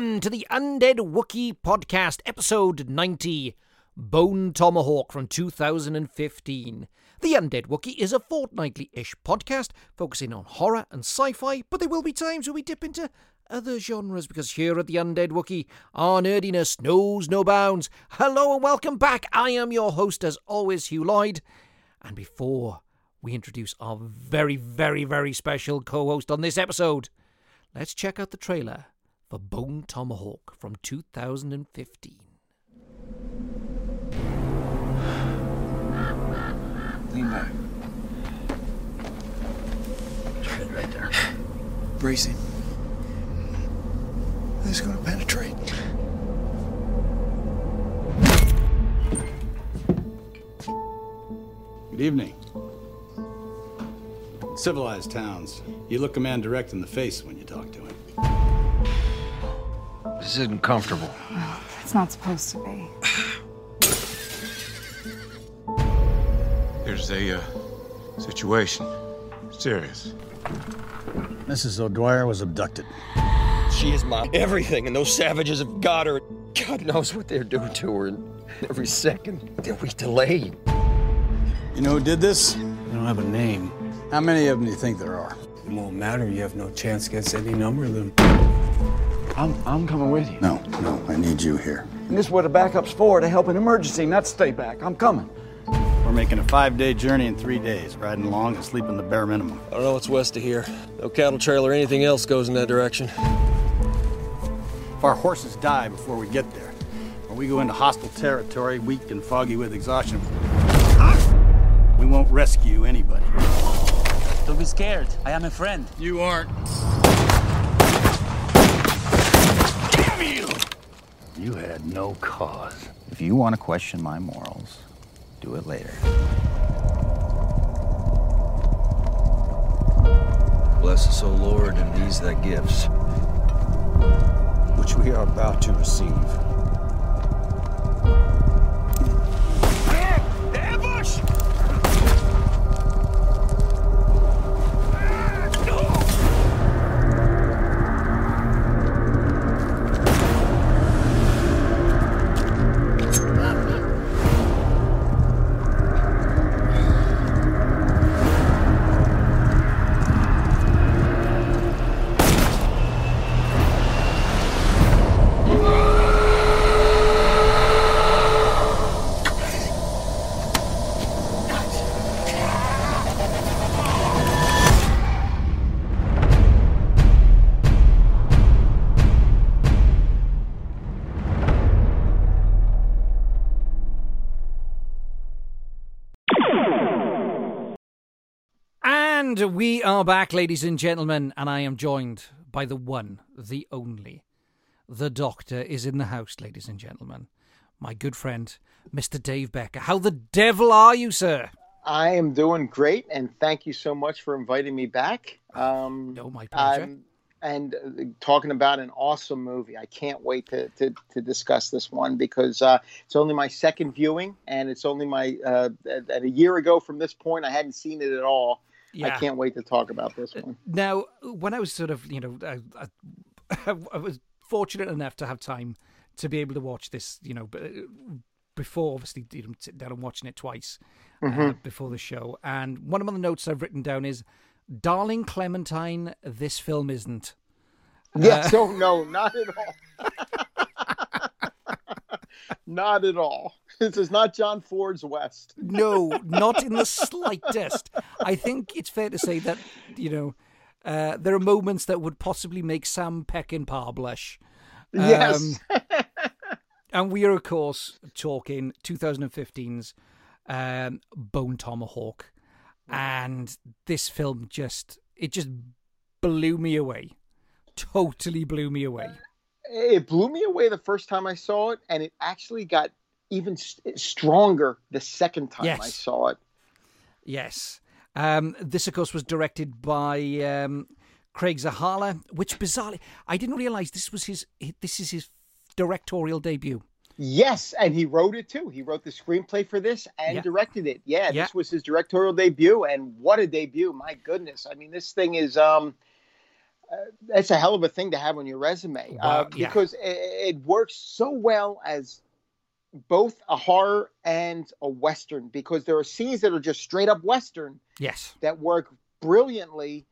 [0.00, 3.54] welcome to the Undead Wookie podcast, episode 90
[3.94, 6.88] Bone Tomahawk from 2015.
[7.20, 11.80] The Undead Wookie is a fortnightly ish podcast focusing on horror and sci fi, but
[11.80, 13.10] there will be times where we dip into
[13.50, 17.90] other genres because here at the Undead Wookie, our nerdiness knows no bounds.
[18.12, 19.26] Hello and welcome back.
[19.34, 21.42] I am your host, as always, Huw Lloyd.
[22.00, 22.80] And before
[23.20, 27.10] we introduce our very, very, very special co host on this episode,
[27.74, 28.86] let's check out the trailer
[29.30, 32.16] for Bone Tomahawk from 2015.
[37.12, 37.52] Lean back.
[40.42, 41.10] Tread right there.
[42.00, 42.34] Bracing.
[44.64, 45.54] This is going to penetrate.
[51.92, 52.34] Good evening.
[54.42, 57.78] In civilized towns, you look a man direct in the face when you talk to
[57.78, 57.89] him.
[60.20, 61.10] This isn't comfortable.
[61.82, 62.86] It's not supposed to be.
[66.84, 67.40] There's a uh,
[68.18, 68.86] situation.
[69.50, 70.12] Serious.
[71.46, 71.80] Mrs.
[71.80, 72.84] O'Dwyer was abducted.
[73.72, 76.20] She is my everything, and those savages have got her.
[76.66, 78.06] God knows what they're doing to her.
[78.08, 80.52] And every second that we delay.
[81.74, 82.56] You know who did this?
[82.56, 82.62] You
[82.92, 83.72] don't have a name.
[84.10, 85.34] How many of them do you think there are?
[85.66, 86.28] It won't matter.
[86.28, 88.12] You have no chance against any number of them.
[89.36, 90.38] I'm, I'm coming with you.
[90.40, 91.86] No, no, I need you here.
[92.08, 94.82] And this is what a backup's for, to help an emergency, not stay back.
[94.82, 95.28] I'm coming.
[95.66, 99.26] We're making a five day journey in three days, riding along and sleeping the bare
[99.26, 99.60] minimum.
[99.68, 100.66] I don't know what's west of here.
[101.00, 103.08] No cattle trail or anything else goes in that direction.
[104.98, 106.72] If our horses die before we get there,
[107.28, 110.20] or we go into hostile territory, weak and foggy with exhaustion,
[111.96, 113.24] we won't rescue anybody.
[114.46, 115.06] Don't be scared.
[115.24, 115.86] I am a friend.
[115.98, 116.50] You aren't.
[121.40, 122.90] You had no cause.
[123.10, 124.80] If you want to question my morals,
[125.40, 125.94] do it later.
[130.82, 132.88] Bless us, O Lord, and these thy gifts.
[134.78, 136.49] Which we are about to receive.
[189.40, 193.66] And we are back, ladies and gentlemen, and I am joined by the one, the
[193.72, 194.22] only.
[194.86, 197.28] The doctor is in the house, ladies and gentlemen.
[197.78, 198.54] My good friend,
[198.94, 199.22] Mr.
[199.22, 199.80] Dave Becker.
[199.80, 201.48] How the devil are you, sir?
[201.86, 205.38] I am doing great, and thank you so much for inviting me back.
[205.54, 206.82] Um, No, my pleasure.
[206.82, 207.04] I'm-
[207.42, 209.78] and uh, talking about an awesome movie.
[209.78, 213.92] I can't wait to, to, to discuss this one because uh, it's only my second
[213.92, 217.46] viewing, and it's only my uh, at a year ago from this point.
[217.46, 218.60] I hadn't seen it at all.
[219.02, 220.56] I can't wait to talk about this uh, one.
[220.66, 222.86] Now, when I was sort of, you know, I,
[223.66, 225.76] I, I was fortunate enough to have time
[226.16, 227.68] to be able to watch this, you know, uh,
[228.56, 230.78] before obviously you know, sitting down and watching it twice
[231.22, 231.50] uh, mm-hmm.
[231.62, 232.38] before the show.
[232.44, 234.22] And one of the notes I've written down is,
[234.80, 237.34] "Darling Clementine, this film isn't."
[238.16, 240.06] Yeah, uh, so oh, no, not at all.
[242.66, 243.54] not at all.
[243.78, 245.54] This is not John Ford's West.
[245.58, 247.88] No, not in the slightest.
[248.20, 249.56] I think it's fair to say that
[249.96, 250.34] you know
[250.84, 254.38] uh, there are moments that would possibly make Sam Peckinpah blush.
[254.92, 255.60] Yes.
[255.70, 255.80] Um,
[256.92, 259.94] and we are, of course, talking 2015's
[260.46, 262.32] um, Bone Tomahawk,
[262.88, 263.56] and
[263.86, 265.48] this film just it just
[266.20, 267.12] blew me away,
[267.76, 269.10] totally blew me away.
[269.72, 272.90] It blew me away the first time I saw it, and it actually got
[273.30, 276.38] even st- stronger the second time I saw it.
[277.24, 277.80] Yes.
[278.16, 280.88] Um, this, of course, was directed by um,
[281.32, 284.46] Craig Zahler, which bizarrely, I didn't realize this was his.
[284.80, 285.30] This is his
[285.76, 286.82] directorial debut.
[287.16, 288.70] Yes, and he wrote it too.
[288.70, 290.40] He wrote the screenplay for this and Yeah.
[290.40, 291.02] directed it.
[291.04, 291.44] Yeah, Yeah.
[291.44, 293.92] this was his directorial debut, and what a debut!
[293.92, 295.94] My goodness, I mean, this thing is um,
[297.28, 299.66] that's a hell of a thing to have on your resume uh, yeah.
[299.68, 302.20] because it, it works so well as
[303.08, 307.22] both a horror and a western because there are scenes that are just straight up
[307.22, 308.34] western Yes.
[308.40, 308.88] that work
[309.20, 310.06] brilliantly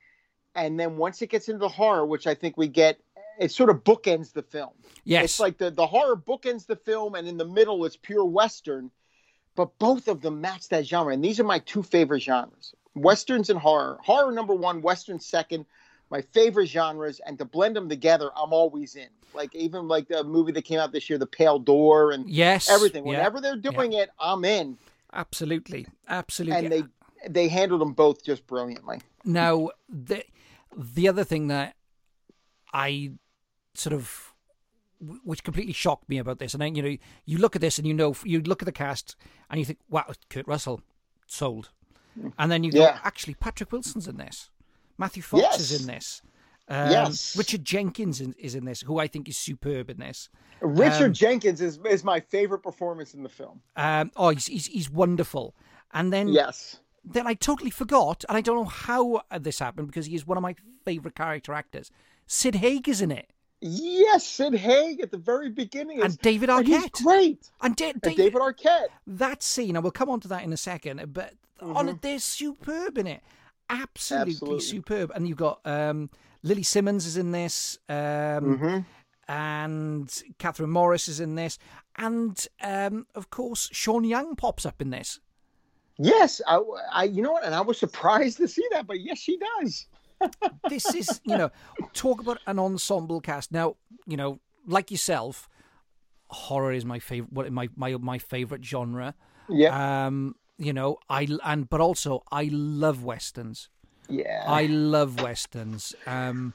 [0.54, 2.98] and then once it gets into the horror which i think we get
[3.40, 4.70] it sort of bookends the film
[5.04, 5.24] Yes.
[5.24, 8.90] it's like the, the horror bookends the film and in the middle it's pure western
[9.56, 13.50] but both of them match that genre and these are my two favorite genres westerns
[13.50, 15.64] and horror horror number one western second
[16.10, 20.24] my favorite genres and to blend them together i'm always in like even like the
[20.24, 22.68] movie that came out this year the pale door and Yes.
[22.68, 24.76] everything yeah, whenever they're doing it i'm in
[25.12, 25.86] Absolutely.
[26.08, 26.64] Absolutely.
[26.66, 26.84] and they
[27.28, 30.22] they handled them both just brilliantly Now, the
[30.76, 31.74] the other thing that
[32.72, 33.12] I
[33.74, 34.34] sort of,
[35.24, 37.86] which completely shocked me about this, and then you know, you look at this and
[37.86, 39.16] you know, you look at the cast
[39.50, 40.80] and you think, wow, Kurt Russell,
[41.26, 41.70] sold,
[42.38, 42.98] and then you go, Yeah.
[43.02, 44.50] actually, Patrick Wilson's in this,
[44.98, 46.20] Matthew Fox is in this.
[46.68, 47.34] Um, Yes.
[47.36, 50.28] Richard Jenkins is in this, who I think is superb in this.
[50.60, 54.66] richard Um, jenkins is, is my favorite performance in the film Um, oh, he's, he's
[54.66, 55.54] he's wonderful.
[55.94, 59.86] And then yes then I totally forgot, and I don't know how uh, this happened
[59.86, 60.54] because he is one of my
[60.84, 61.90] favorite character actors.
[62.26, 63.30] Sid Haig is in it,
[63.60, 67.02] yes sid haig at the very beginning and is- David and he's Arquette.
[67.02, 70.42] great And, Da- and David, david arquette that scene, and we'll come on to that
[70.44, 71.12] in a second.
[71.14, 73.22] But on it, they're superb in it,
[73.70, 74.60] absolutely, Absolutely.
[74.60, 75.12] superb.
[75.14, 76.10] And you've got um,
[76.42, 78.78] Lili Simmons is in this, um, Mm-hmm.
[79.28, 81.58] and Kathryn Morris is in this,
[81.96, 85.20] and um, of course Sean Young pops up in this.
[85.98, 86.60] Yes, I,
[86.92, 89.86] I, you know what, and I was surprised to see that, but yes, she does.
[90.68, 91.48] this is you know
[91.92, 95.48] talk about an ensemble cast now you know like yourself
[96.26, 99.14] horror is my favorite what my my my favorite genre
[99.48, 103.68] Yeah, um you know i and but also i love westerns
[104.08, 104.44] yeah.
[104.46, 106.52] i love westerns um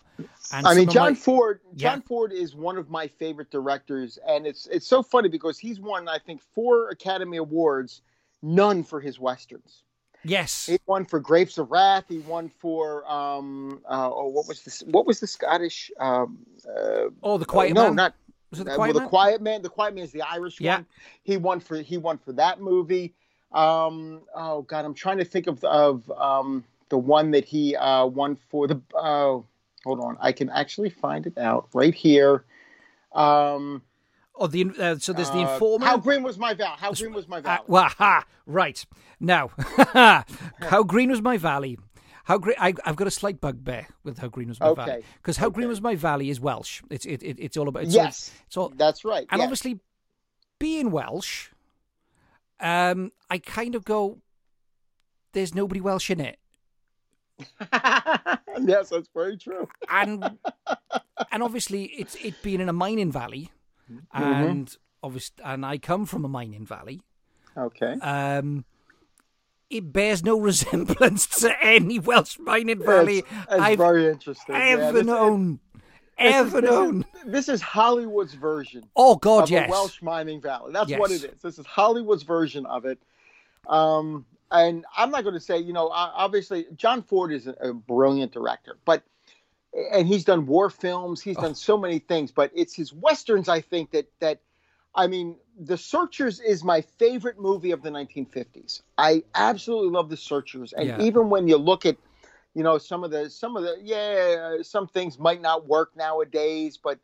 [0.54, 1.62] and I mean, John my- Ford.
[1.76, 1.90] Yeah.
[1.90, 5.80] John Ford is one of my favorite directors, and it's it's so funny because he's
[5.80, 8.04] won, I think, four Academy Awards,
[8.44, 9.82] none for his westerns.
[10.24, 12.06] yes He won for Grapes of Wrath.
[12.08, 14.82] He won for um, uh, oh, what was this?
[14.86, 15.90] What was the Scottish?
[16.00, 16.38] Um,
[16.70, 18.14] uh, oh the quiet no, man not
[18.52, 19.62] was it the Uh, quiet well, man the Quiet Man.
[19.64, 20.76] The Quiet Man is the Irish Yeah.
[20.76, 20.86] one.
[21.24, 23.16] He won for he won for that movie.
[23.54, 28.06] Um, oh God, I'm trying to think of of um, the one that he uh,
[28.06, 28.82] won for the.
[28.96, 29.40] Uh,
[29.84, 32.44] hold on, I can actually find it out right here.
[33.14, 33.84] Um,
[34.36, 36.76] oh the uh, so there's the uh, How green was my vow?
[36.78, 37.60] How green was my Uh, vow?
[37.68, 38.84] well, ha, right
[39.20, 39.50] now,
[39.94, 41.78] how green was my valley?
[42.26, 42.56] How green?
[42.60, 45.68] I, I've got a slight bugbear with how green was my valley because how green
[45.68, 46.82] was my valley is Welsh.
[46.90, 49.28] It's it, it it's all about it's yes, All, it's all that's right.
[49.30, 49.46] and yes.
[49.46, 49.80] obviously
[50.58, 51.50] being Welsh,
[52.60, 54.20] um, I kind of go.
[55.34, 56.38] There's nobody Welsh in it,
[58.62, 59.68] yes, that's very true.
[59.90, 60.24] and
[61.32, 63.50] and obviously it's it being in a mining valley,
[63.92, 64.24] Mm-hmm.
[64.24, 67.02] and obviously, and I come from a mining valley.
[67.58, 67.94] Okay.
[68.02, 68.64] um,
[69.70, 74.56] it bears no resemblance to any Welsh mining valley It's, it's I've very interesting.
[74.56, 74.62] yeah.
[74.62, 75.60] ever This- known.
[76.20, 77.06] This is- Ever this is- known.
[77.26, 78.84] This is Hollywood's version.
[78.96, 79.70] Oh God, of yes.
[79.70, 80.74] Welsh mining valley.
[80.74, 81.42] That's what it is.
[81.42, 83.00] This is Hollywood's version of it.
[83.68, 87.74] Um, and I'm not going to say, you know, obviously John Ford is a, a
[87.74, 89.04] brilliant director, but
[89.92, 93.50] and he's done war films, he's done so many things, but it's his westerns.
[93.50, 94.40] I think that that,
[94.94, 98.84] I mean, The Searchers is my favorite movie of the 1950s.
[99.00, 101.02] I absolutely love The Searchers, and Yeah.
[101.02, 101.98] even when you look at,
[102.54, 106.78] you know, some of the some of the yeah, some things might not work nowadays,
[106.82, 107.00] but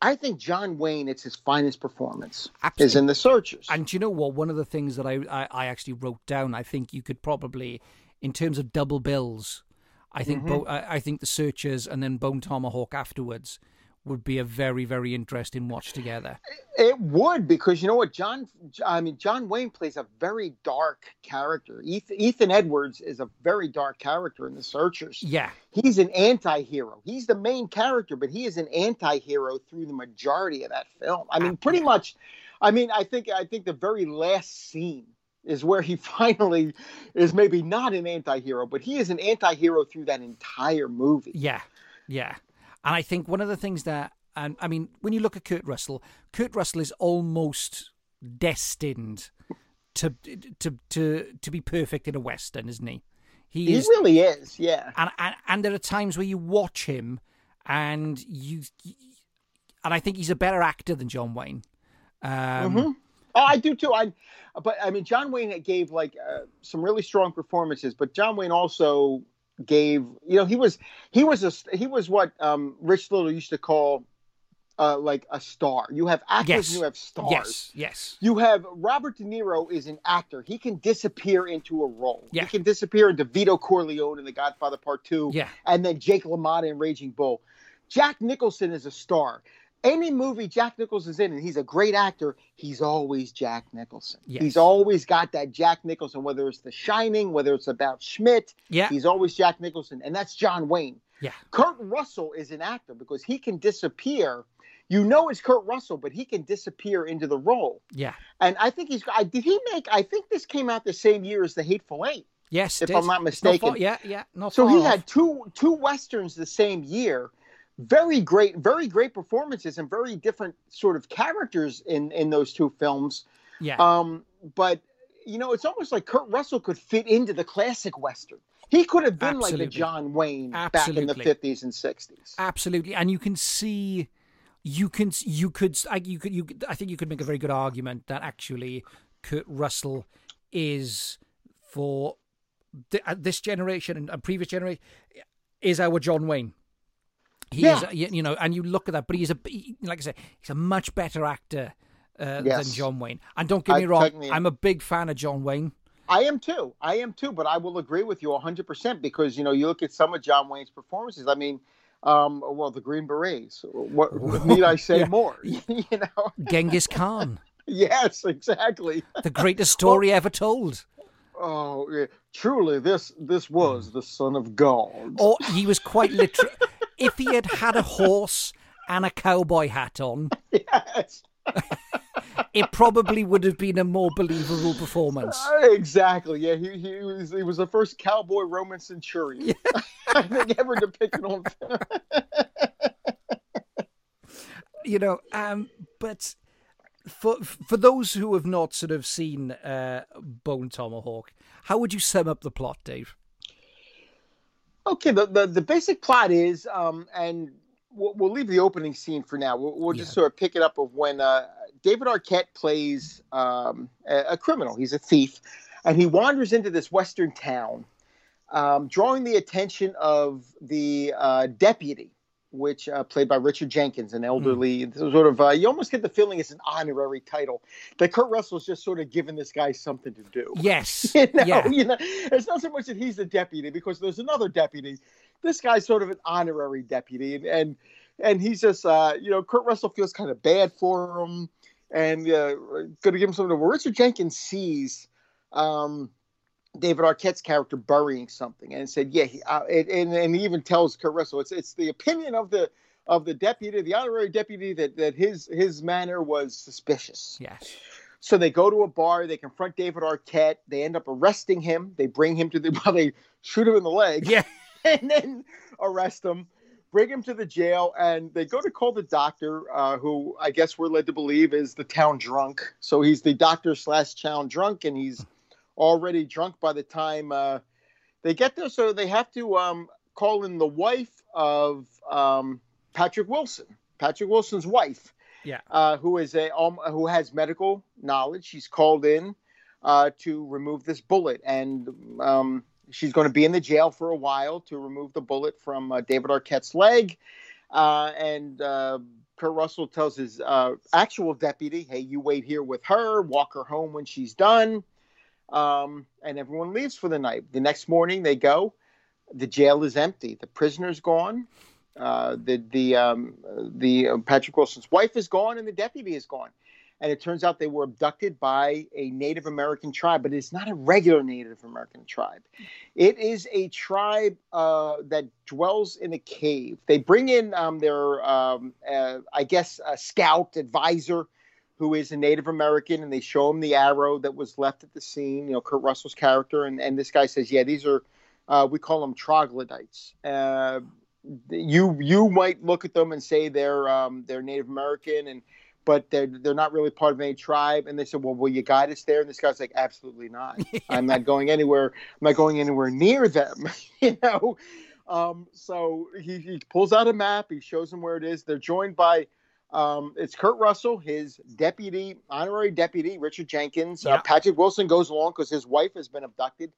[0.00, 3.66] I think John Wayne, it's his finest performance, is in The Searchers.
[3.70, 4.34] And do you know what?
[4.34, 7.22] One of the things that I, I, I actually wrote down, I think you could
[7.22, 7.80] probably,
[8.20, 9.62] in terms of double bills,
[10.12, 10.48] I think Mm-hmm.
[10.48, 13.58] Bo- I, I think the Searchers and then Bone Tomahawk afterwards
[14.04, 16.38] would be a very very interesting watch together.
[16.76, 18.48] It would because you know what, John.
[18.84, 21.80] I mean, John Wayne plays a very dark character.
[21.82, 25.22] Ethan, Ethan Edwards is a very dark character in The Searchers.
[25.22, 27.00] Yeah, He's an anti-hero.
[27.04, 31.26] He's the main character, but he is an anti-hero through the majority of that film.
[31.30, 32.14] I mean, pretty much.
[32.60, 35.06] I mean, I think I think the very last scene
[35.44, 36.74] is where he finally
[37.14, 41.32] is maybe not an anti-hero, but he is an anti-hero through that entire movie.
[41.34, 41.60] Yeah,
[42.06, 42.36] yeah.
[42.84, 45.44] And I think one of the things that, and I mean, when you look at
[45.44, 47.90] Kurt Russell, Kurt Russell is almost
[48.38, 49.30] destined
[49.94, 50.14] to
[50.58, 53.02] to to to be perfect in a western, isn't he?
[53.48, 54.90] He He is, really is, yeah.
[54.96, 57.20] and, and and there are times where you watch him,
[57.66, 58.62] and you,
[59.84, 61.62] and I think he's a better actor than John Wayne.
[62.22, 62.96] Um, Mhm.
[63.36, 63.92] Oh, I do too.
[63.92, 64.12] I,
[64.62, 68.52] but I mean, John Wayne gave like uh, some really strong performances, but John Wayne
[68.52, 69.22] also
[69.64, 70.78] gave you know he was
[71.10, 74.04] he was a he was what um, Rich Little used to call
[74.78, 75.86] uh, like a star.
[75.92, 76.68] You have actors Yes.
[76.70, 77.30] and you have stars.
[77.30, 78.16] Yes, yes.
[78.20, 80.42] You have Robert De Niro is an actor.
[80.42, 82.26] He can disappear into a role.
[82.32, 82.42] Yeah.
[82.42, 85.30] He can disappear into Vito Corleone in The Godfather Part Two.
[85.32, 85.48] Yeah.
[85.66, 87.40] And then Jake LaMotta in Raging Bull.
[87.88, 89.42] Jack Nicholson is a star.
[89.84, 94.18] Any movie Jack Nicholson is in, and he's a great actor, he's always Jack Nicholson.
[94.26, 94.42] Yes.
[94.42, 98.54] He's always got that Jack Nicholson, whether it's The Shining, whether it's about Schmidt.
[98.70, 98.88] Yeah.
[98.88, 100.00] He's always Jack Nicholson.
[100.02, 101.00] And that's John Wayne.
[101.20, 101.32] Yeah.
[101.50, 104.44] Kurt Russell is an actor because he can disappear.
[104.88, 107.80] You know it's Kurt Russell, but he can disappear into the role.
[107.92, 108.14] Yeah.
[108.40, 109.02] And I think he's.
[109.14, 109.86] I, did he make?
[109.92, 112.26] I think this came out the same year as The Hateful Eight.
[112.50, 112.82] Yes.
[112.82, 113.70] If I'm not mistaken.
[113.70, 114.24] far- yeah, yeah.
[114.34, 114.86] Not So he off.
[114.86, 117.30] had two two westerns the same year.
[117.78, 122.72] Very great, very great performances and very different sort of characters in in those two
[122.78, 123.24] films.
[123.60, 123.76] Yeah.
[123.78, 124.80] Um, but
[125.26, 128.38] you know, it's almost like Kurt Russell could fit into the classic western.
[128.68, 129.66] He could have been like a Absolutely.
[129.66, 132.34] John Wayne back in the fifties and sixties.
[132.38, 134.08] Absolutely, and you can see,
[134.62, 137.24] you can you could I- you could you could- I think you could make a
[137.24, 138.84] very good argument that actually
[139.22, 140.06] Kurt Russell
[140.52, 141.18] is
[141.70, 142.16] for
[142.90, 144.82] th- uh, this generation and, and previous generation
[145.60, 146.52] is our John Wayne.
[147.54, 147.90] He is, Yeah.
[147.92, 150.14] you you know, and you look at that, but he's a he- like I said,
[150.40, 151.72] he's a much better actor
[152.18, 152.66] uh, Yes.
[152.66, 153.20] than John Wayne.
[153.36, 155.72] And don't get I me wrong, totally- I'm a big fan of John Wayne.
[156.08, 156.74] I am too.
[156.82, 157.32] I am too.
[157.32, 160.20] But I will agree with you 100% because, you know, you look at some of
[160.20, 161.26] John Wayne's performances.
[161.26, 161.60] I mean,
[162.02, 163.64] um, well, the Green Berets.
[163.72, 165.06] What, what need I say Yeah.
[165.06, 165.36] more?
[165.42, 165.58] you
[165.92, 166.32] know?
[166.50, 169.02] Genghis Khan, Yes, exactly.
[169.22, 170.84] the greatest story ever told.
[171.40, 172.06] Oh, yeah.
[172.32, 175.16] truly, this this was the son of God.
[175.18, 176.52] Or he was quite literal.
[176.98, 178.52] If he had had a horse
[178.88, 181.22] and a cowboy hat on, Yes,
[182.54, 185.38] it probably would have been a more believable performance.
[185.62, 186.40] exactly.
[186.40, 189.54] Yeah, he, he was he was the first cowboy Roman centurion
[190.08, 191.78] I think ever depicted on film.
[194.84, 196.34] You know, um, but
[197.08, 201.32] for for those who have not sort of seen uh, Bone Tomahawk,
[201.64, 203.16] how would you sum up the plot, Dave?
[204.86, 207.50] Okay, the, the, the basic plot is, um, and
[207.90, 209.56] we'll, we'll leave the opening scene for now.
[209.56, 210.14] We'll, we'll just Yeah.
[210.14, 211.46] sort of pick it up of when uh,
[211.82, 214.76] David Arquette plays um, a, a criminal.
[214.76, 215.40] He's a thief,
[215.84, 217.86] and he wanders into this western town,
[218.52, 222.10] um, drawing the attention of the uh, deputy,
[222.54, 225.40] which uh, played by Richard Jenkins, an elderly sort of.
[225.40, 227.62] Uh, you almost get the feeling it's an honorary title
[227.98, 230.52] that Kurt Russell's just sort of given this guy something to do.
[230.56, 233.98] Yes, You know, yeah, you know, it's not so much that he's the deputy because
[233.98, 234.98] there's another deputy.
[235.42, 237.76] This guy's sort of an honorary deputy, and and,
[238.20, 241.48] and he's just, uh, you know, Kurt Russell feels kind of bad for him,
[241.90, 243.58] and uh, going to give him something.
[243.58, 245.08] Well, Richard Jenkins sees
[245.52, 246.10] um,
[246.78, 250.62] David Arquette's character burying something, and said, "Yeah," he, uh, it, and and he even
[250.62, 252.70] tells Kurt Russell, "It's it's the opinion of the."
[253.06, 257.36] Of the deputy, the honorary deputy, that, that his his manner was suspicious.
[257.38, 257.76] yes,
[258.20, 259.26] So they go to a bar.
[259.26, 260.56] They confront David Arquette.
[260.68, 261.92] They end up arresting him.
[261.98, 262.70] They bring him to the.
[262.86, 263.12] Well, they
[263.42, 264.26] shoot him in the leg.
[264.26, 264.42] yeah,
[264.86, 265.44] And then
[265.82, 266.46] arrest him,
[266.92, 270.50] bring him to the jail, and they go to call the doctor, uh, who I
[270.50, 272.62] guess we're led to believe is the town drunk.
[272.80, 275.26] So he's the doctor slash town drunk, and he's
[275.76, 277.58] already drunk by the time uh,
[278.22, 278.68] they get there.
[278.68, 282.60] So they have to um, call in the wife of um,
[282.92, 283.66] Patrick Wilson,
[283.98, 285.14] Patrick Wilson's wife
[285.44, 288.44] yeah, uh, who is a um, who has medical knowledge.
[288.44, 289.34] She's called in
[289.82, 291.88] uh, to remove this bullet, and
[292.20, 295.60] um, she's going to be in the jail for a while to remove the bullet
[295.60, 297.16] from uh, David Arquette's leg.
[297.70, 298.98] Uh, and uh,
[299.36, 303.22] Kurt Russell tells his uh, actual deputy, "Hey, you wait here with her.
[303.22, 304.82] Walk her home when she's done."
[305.54, 307.44] Um, and everyone leaves for the night.
[307.52, 308.74] The next morning, they go.
[309.32, 310.36] The jail is empty.
[310.40, 311.46] The prisoner's gone.
[311.96, 313.34] Uh, the the um,
[313.76, 316.50] the uh, Patrick Wilson's wife is gone and the deputy is gone,
[317.00, 320.68] and it turns out they were abducted by a Native American tribe, but it's not
[320.68, 322.42] a regular Native American tribe.
[322.96, 326.78] It is a tribe uh, that dwells in a cave.
[326.86, 331.28] They bring in um, their um, uh, I guess a scout advisor
[331.78, 334.94] who is a Native American, and they show him the arrow that was left at
[334.94, 335.46] the scene.
[335.48, 338.02] You know, Kurt Russell's character, and and this guy says, yeah, these are
[338.48, 340.14] uh, we call them troglodytes.
[340.22, 340.80] Uh,
[341.50, 345.42] you you might look at them and say they're um, they're Native American and
[345.84, 348.62] but they're they're not really part of any tribe and they said well will you
[348.62, 352.34] guide us there and this guy's like absolutely not I'm not going anywhere I'm not
[352.34, 353.68] going anywhere near them
[354.00, 354.56] you know
[355.06, 358.58] um, so he, he pulls out a map he shows them where it is they're
[358.58, 359.26] joined by
[359.74, 364.14] um, it's Kurt Russell his deputy honorary deputy Richard Jenkins Yeah.
[364.14, 366.72] uh, Patrick Wilson goes along because his wife has been abducted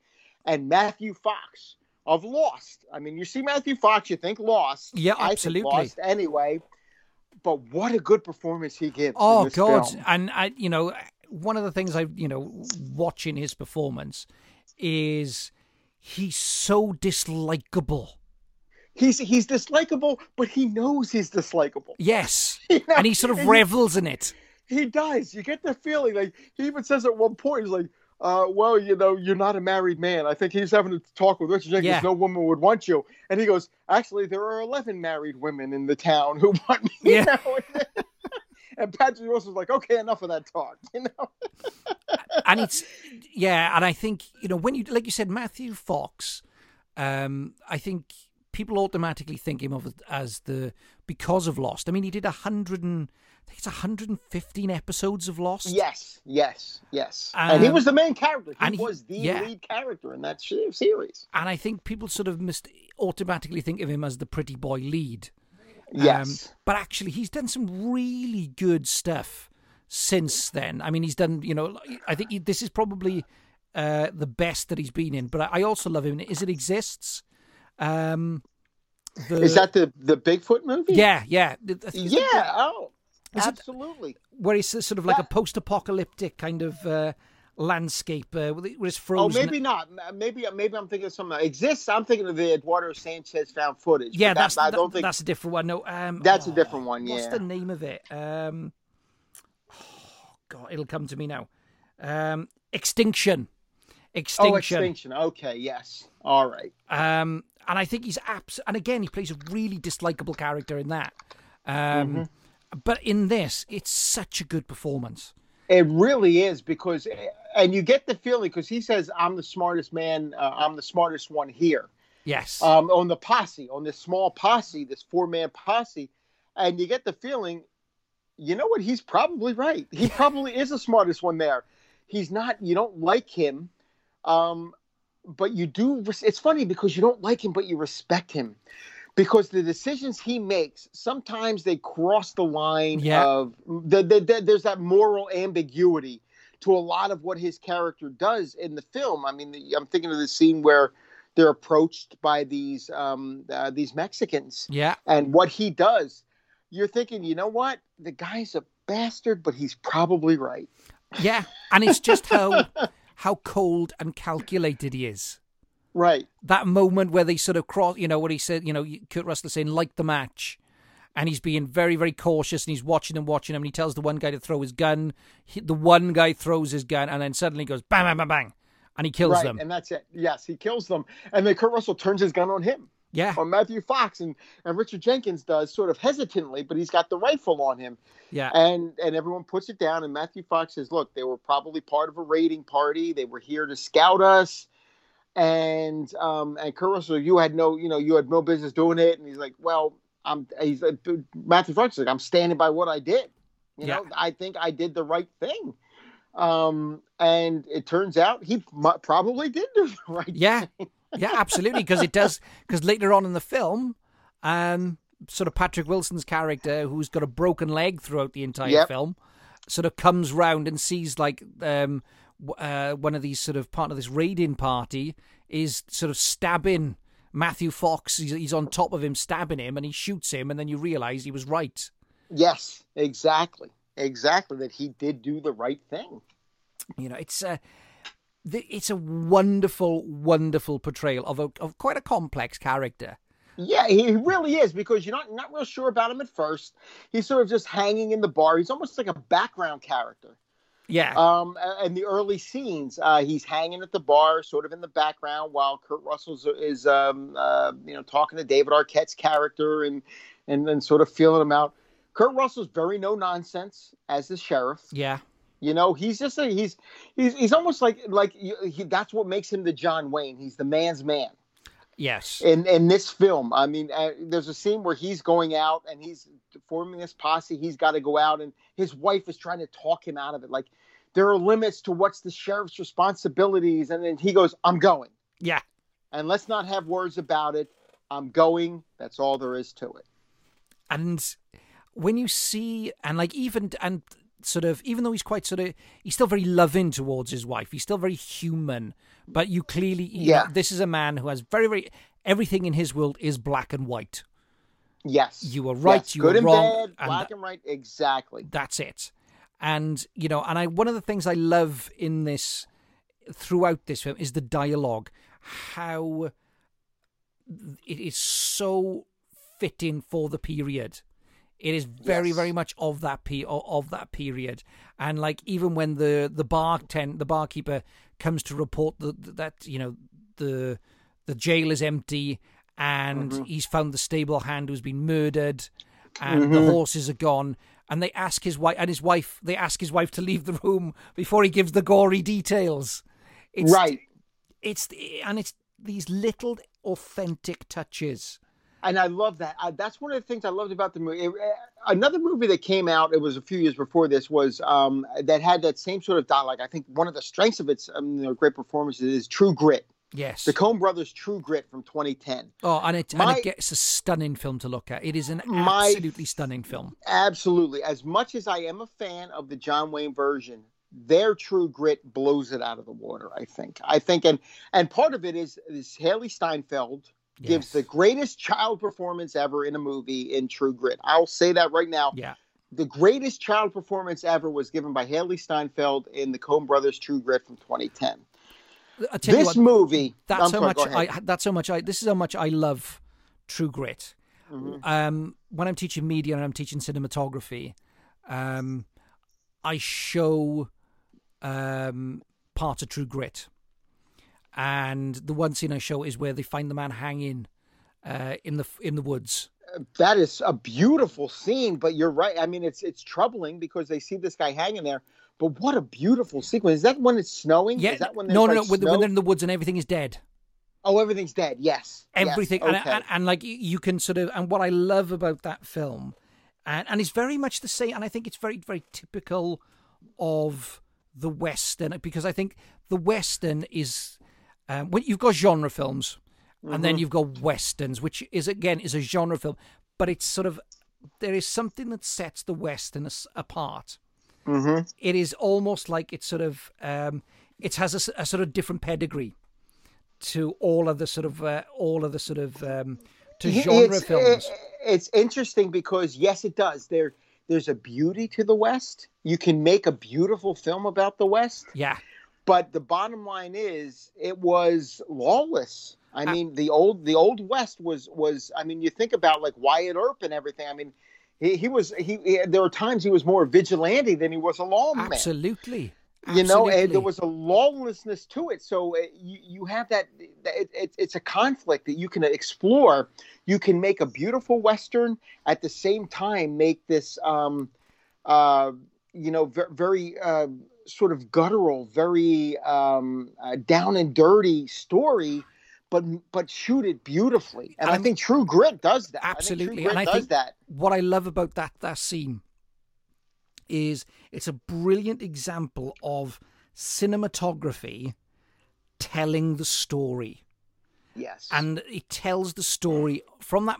[0.46, 1.76] and Matthew Fox
[2.06, 2.84] of Lost.
[2.92, 4.96] I mean, you see Matthew Fox, you think Lost.
[4.96, 5.62] Yeah, absolutely.
[5.62, 6.60] Lost anyway.
[7.42, 9.16] But what a good performance he gives.
[9.18, 9.88] Oh God!
[9.88, 10.04] film.
[10.06, 10.92] And I, you know,
[11.28, 14.26] one of the things I, you know, watching his performance
[14.78, 15.52] is
[15.98, 18.10] he's so dislikable.
[18.96, 21.94] He's he's dislikable, but he knows he's dislikable.
[21.98, 24.32] Yes, You know, and he sort of and he- revels in it.
[24.66, 25.32] He does.
[25.32, 27.86] You get the feeling like he even says at one point, he's like,
[28.20, 30.26] uh, well, you know, you're not a married man.
[30.26, 31.84] I think he's having a talk with Richard Jenkins.
[31.86, 32.00] Yeah.
[32.02, 33.04] No woman would want you.
[33.30, 36.90] And he goes, actually, there are 11 married women in the town who want me.
[37.02, 37.36] Yeah.
[38.78, 40.78] and Patrick Wilson's like, okay, enough of that talk.
[40.94, 41.30] You know?
[42.46, 42.82] and it's
[43.34, 46.42] yeah, and I think you know when you like you said Matthew Fox,
[46.96, 48.06] um, I think
[48.56, 50.72] people automatically think him of as the
[51.06, 51.88] because of Lost.
[51.88, 53.08] I mean, he did a hundred and
[53.42, 55.68] I think it's 115 episodes of Lost.
[55.68, 57.30] Yes, yes, yes.
[57.34, 58.52] and he Um, was the main character.
[58.52, 59.42] He and he- was the yeah.
[59.42, 61.28] lead character in that series.
[61.34, 62.66] and I think people sort of must
[62.98, 65.28] automatically think of him as the pretty boy lead.
[65.92, 66.48] Yes.
[66.48, 69.50] Um, but actually, he's done some really good stuff
[69.86, 70.80] since then.
[70.82, 73.22] I mean, he's done, you know, I think he, this is probably
[73.74, 75.26] uh, the best that he's been in.
[75.28, 76.18] But I also love him.
[76.20, 77.22] Is it exists?
[77.78, 78.42] Um,
[79.28, 80.94] the, Is that the the Bigfoot movie?
[80.94, 81.56] Yeah, yeah.
[81.62, 82.52] The- the- is Yeah.
[82.54, 82.90] Oh,
[83.34, 84.16] Is it- absolutely.
[84.38, 87.12] where he's sort of like a post-apocalyptic kind of uh,
[87.56, 89.40] landscape uh, where it's frozen.
[89.40, 89.88] Oh, maybe not.
[90.14, 91.88] Maybe maybe I'm thinking of some exists.
[91.88, 94.14] I'm thinking of the Eduardo Sanchez found footage.
[94.14, 95.66] Yeah, that's that, I don't think that's a different one.
[95.66, 97.06] No, um, that's a oh, different one.
[97.06, 97.14] Yeah.
[97.14, 98.02] What's the name of it?
[98.10, 98.72] Um,
[99.72, 99.74] oh
[100.48, 101.48] God, it'll come to me now.
[101.98, 103.48] Um, Extinction.
[104.12, 104.52] Extinction.
[104.52, 105.12] Oh, extinction.
[105.12, 105.56] Okay.
[105.56, 106.08] Yes.
[106.22, 106.72] All right.
[106.90, 108.60] Um, and I think he's abs.
[108.66, 111.12] And again, he plays a really dislikable character in that.
[111.66, 112.22] Um, Mm-hmm.
[112.84, 115.32] But in this, it's such a good performance.
[115.68, 117.06] It really is because,
[117.56, 120.34] and you get the feeling because he says, "I'm the smartest man.
[120.36, 121.88] Uh, I'm the smartest one here."
[122.24, 122.60] Yes.
[122.60, 126.10] um, on the posse, on this small posse, this four man posse,
[126.56, 127.62] and you get the feeling,
[128.36, 128.80] you know what?
[128.80, 129.86] He's probably right.
[129.92, 131.62] He probably is the smartest one there.
[132.08, 132.60] He's not.
[132.60, 133.68] You don't like him,
[134.24, 134.74] um,
[135.26, 136.02] but you do.
[136.22, 138.56] It's funny because you don't like him, but you respect him.
[139.14, 143.24] Because the decisions he makes, sometimes they cross the line Yeah.
[143.24, 146.20] of the, the, the, there's that moral ambiguity
[146.60, 149.24] to a lot of what his character does in the film.
[149.24, 150.92] I mean, I'm thinking of the scene where
[151.34, 154.94] they're approached by these um, uh, these Mexicans, Yeah.
[155.06, 156.24] and what he does,
[156.70, 160.68] you're thinking, you know what, the guy's a bastard, but he's probably right.
[161.20, 161.44] Yeah.
[161.72, 162.66] And it's just how
[163.16, 165.40] how cold and calculated he is.
[165.94, 166.28] Right.
[166.42, 169.24] that moment where they sort of cross, you know, what he said, you know, Kurt
[169.24, 170.58] Russell saying, like the match.
[171.18, 173.62] And he's being very, very cautious and he's watching and watching him.
[173.62, 175.14] And he tells the one guy to throw his gun.
[175.46, 178.52] He, the one guy throws his gun and then suddenly goes bang, bang, bang, bang.
[178.98, 179.58] And he kills right, them.
[179.58, 180.04] and that's it.
[180.12, 183.34] Yes, he kills them, and then Kurt Russell turns his gun on him, yeah.
[183.36, 187.18] on Matthew Fox, and and Richard Jenkins does sort of hesitantly, but he's got the
[187.18, 187.96] rifle on him,
[188.30, 188.50] Yeah.
[188.54, 192.08] and and everyone puts it down, and Matthew Fox says, "Look, they were probably part
[192.08, 193.12] of a raiding party.
[193.12, 194.66] They were here to scout us."
[195.34, 198.98] And um and Kurt Russell, you had no, you know, you had no business doing
[198.98, 199.18] it.
[199.18, 199.92] And he's like, well,
[200.24, 200.46] I'm.
[200.62, 200.98] He's like,
[201.34, 203.28] Matthew Fox is like, I'm standing by what I did.
[203.78, 205.74] You know, I think I did the right thing.
[206.34, 208.64] Um, and it turns out he
[209.02, 210.28] probably did do the right.
[210.28, 210.66] Yeah.
[211.16, 211.82] Yeah, absolutely.
[211.82, 213.96] Because it does, because later on in the film,
[214.42, 218.88] um, sort of Patrick Wilson's character, who's got a broken leg throughout the entire Yep.
[218.88, 219.16] film,
[219.68, 222.02] sort of comes round and sees like um,
[222.58, 225.14] uh, one of these sort of part of this raiding party
[225.48, 226.96] is sort of stabbing
[227.32, 228.16] Matthew Fox.
[228.18, 230.76] He's, he's on top of him, stabbing him, and he shoots him, and then you
[230.76, 231.90] realise he was right.
[232.30, 234.58] Yes, exactly, exactly.
[234.58, 236.20] That he did do the right thing.
[236.98, 237.60] You know, it's a the-
[238.52, 243.18] it's a wonderful, wonderful portrayal of a of quite a complex character.
[243.56, 246.74] Yeah, he really is because you're not not real sure about him at first.
[247.10, 248.58] He's sort of just hanging in the bar.
[248.58, 250.36] He's almost like a background character.
[250.88, 251.14] Yeah.
[251.16, 254.88] Um, in the early scenes, uh, he's hanging at the bar, sort of in the
[254.88, 260.02] background, while Kurt Russell is, um, uh, you know, talking to David Arquette's character and
[260.48, 261.74] and then sort of feeling him out.
[262.14, 264.80] Kurt Russell's very no nonsense as the sheriff.
[264.92, 265.18] Yeah.
[265.60, 266.76] You know, he's just a he's
[267.16, 270.36] he's he's almost like like he, that's what makes him the John Wayne.
[270.36, 271.28] He's the man's man
[271.96, 272.42] Yes.
[272.44, 273.52] in in this film.
[273.54, 276.28] I mean, uh, there's a scene where he's going out and he's
[276.68, 277.56] forming this posse.
[277.56, 280.44] He's got to go out, and his wife is trying to talk him out of
[280.44, 280.50] it.
[280.50, 280.66] Like
[281.14, 285.08] there are limits to what's the sheriff's responsibilities, and then he goes, "I'm going,"
[285.40, 285.60] Yeah.
[286.12, 287.70] and let's not have words about it.
[288.10, 288.84] I'm going.
[288.98, 290.04] That's all there is to it.
[290.90, 291.34] and
[291.94, 294.02] when you see and like even and
[294.46, 297.72] sort of even though he's quite sort of he's still very loving towards his wife.
[297.72, 298.94] He's still very human,
[299.26, 300.42] but you clearly you Yeah.
[300.44, 301.88] know, this is a man who has very very
[302.24, 304.22] everything in his world is black and white.
[305.04, 305.42] Yes.
[305.44, 306.16] You were right, Yes.
[306.16, 307.60] you Good were and wrong, bad, and black and right.
[307.64, 308.46] Exactly.
[308.50, 309.12] That's it.
[309.60, 312.66] And you know, and I one of the things I love in this
[313.32, 315.10] throughout this film is the dialogue,
[315.74, 316.30] how
[317.86, 319.06] it is so
[319.58, 321.00] fitting for the period.
[321.58, 322.36] It is very, Yes.
[322.36, 324.62] very much of that pe- of that period,
[324.98, 327.82] and like even when the the bartend the barkeeper
[328.18, 329.96] comes to report that that you know
[330.36, 330.78] the
[331.26, 332.38] the jail is empty
[332.78, 333.44] and Mm-hmm.
[333.44, 335.68] he's found the stable hand who's been murdered,
[336.20, 336.70] and the Mhm.
[336.70, 337.56] horses are gone,
[337.88, 340.58] and they ask his wife and his wife they ask his wife to leave the
[340.62, 343.02] room before he gives the gory details.
[343.54, 344.00] It's, Right.
[344.60, 344.88] It's
[345.24, 348.38] and it's these little authentic touches.
[348.88, 349.56] And I love that.
[349.60, 351.20] I, that's one of the things I loved about the movie.
[351.24, 354.60] It- uh, another movie that came out, it was a few years before this, was
[354.64, 356.58] um, that had that same sort of dialogue.
[356.60, 359.54] I think one of the strengths of its um, you know, great performances is True
[359.54, 359.86] Grit.
[360.14, 360.44] Yes.
[360.44, 362.50] The Coen Brothers True Grit from 2010.
[362.62, 365.04] Oh, and it and it gets a stunning film to look at.
[365.04, 366.96] It is an My- absolutely stunning film.
[367.06, 367.82] Absolutely.
[367.82, 372.14] As much as I am a fan of the John Wayne version, their True Grit
[372.14, 373.30] blows it out of the water.
[373.36, 373.80] I think.
[373.84, 374.38] I think, and
[374.72, 377.10] and part of it is is Hailee Steinfeld
[377.42, 380.98] gives the greatest child performance ever in a movie in True Grit.
[381.04, 382.12] I'll say that right now.
[382.14, 382.34] Yeah.
[382.72, 387.20] The greatest child performance ever was given by Hailee Steinfeld in the Coen Brothers True
[387.20, 388.18] Grit from 2010.
[389.12, 390.14] I tell you This what, movie.
[390.26, 391.10] That's I'm how sorry, much.
[391.10, 391.20] I.
[391.22, 391.80] That's how much I.
[391.80, 393.00] This is how much I love
[393.46, 394.14] True Grit.
[394.52, 394.78] Mm-hmm.
[394.84, 397.74] Um, when I'm teaching media and I'm teaching cinematography,
[398.28, 398.86] um,
[399.64, 400.68] I show
[401.42, 402.22] um,
[402.54, 403.48] parts of True Grit,
[404.56, 407.46] and the one scene I show is where they find the man hanging
[408.04, 409.50] uh, in the in the woods.
[409.98, 413.98] that is a beautiful scene but you're right i mean it's it's troubling because they
[413.98, 415.02] see this guy hanging there
[415.38, 418.46] but what a beautiful sequence is that when it's snowing Yeah, is that when no,
[418.46, 418.62] no, like, no.
[418.70, 420.18] When, when they're in the woods and everything is dead.
[420.84, 422.76] oh everything's dead yes Yes, everything okay.
[422.76, 425.66] and, and, and like you- you can sort of and what i love about that
[425.66, 426.14] film
[426.64, 429.60] and and it's very much the same and i think it's very very typical
[430.18, 430.80] of
[431.14, 432.54] the western because i think
[432.88, 434.16] the western is
[434.68, 436.18] um, when you've got genre films
[436.62, 437.00] and then Mhm.
[437.00, 439.56] you've got westerns which is again is a genre film
[439.98, 440.58] but it's sort of
[441.20, 443.98] there is something that sets the western apart.
[444.46, 444.92] Mhm.
[444.98, 447.22] it is almost like it's sort of um
[447.60, 449.34] it has a sort of different pedigree
[450.20, 452.98] to all of the sort of uh, all of the sort of um
[453.38, 454.46] to genre it's, films.
[454.46, 454.52] it-
[454.94, 456.86] it's interesting because yes it does.
[456.88, 457.14] There
[457.48, 459.06] there's a beauty to the west.
[459.22, 461.66] You can make a beautiful film about the west.
[461.74, 461.98] Yeah
[462.46, 465.96] but the bottom line is it was lawless.
[466.14, 469.52] I mean the old the old west was was i mean you think about like
[469.58, 470.66] wyatt earp and everything.
[470.66, 470.92] I mean
[471.40, 474.58] he, he was he, he there were times he was more vigilante than he was
[474.58, 475.12] a lawman.
[475.12, 475.92] Absolutely.
[476.34, 478.62] You know and there was a lawlessness to it.
[478.62, 483.10] So uh, you, you have that, it, it, it's a conflict that you can explore.
[483.44, 487.68] You can make a beautiful western at the same time make this um
[488.24, 488.72] uh
[489.12, 490.46] you know very, very uh
[490.86, 495.42] sort of guttural very um uh, down and dirty story
[495.90, 497.76] but but shoot it beautifully.
[497.78, 499.24] And i think true grit does that.
[499.24, 500.54] I absolutely Grit and i does think that.
[500.66, 502.40] what i love about that that scene
[503.68, 506.38] is it's a brilliant example of
[506.74, 508.14] cinematography
[508.98, 510.42] telling the story.
[511.14, 511.48] Yes.
[511.50, 513.78] And it tells the story from that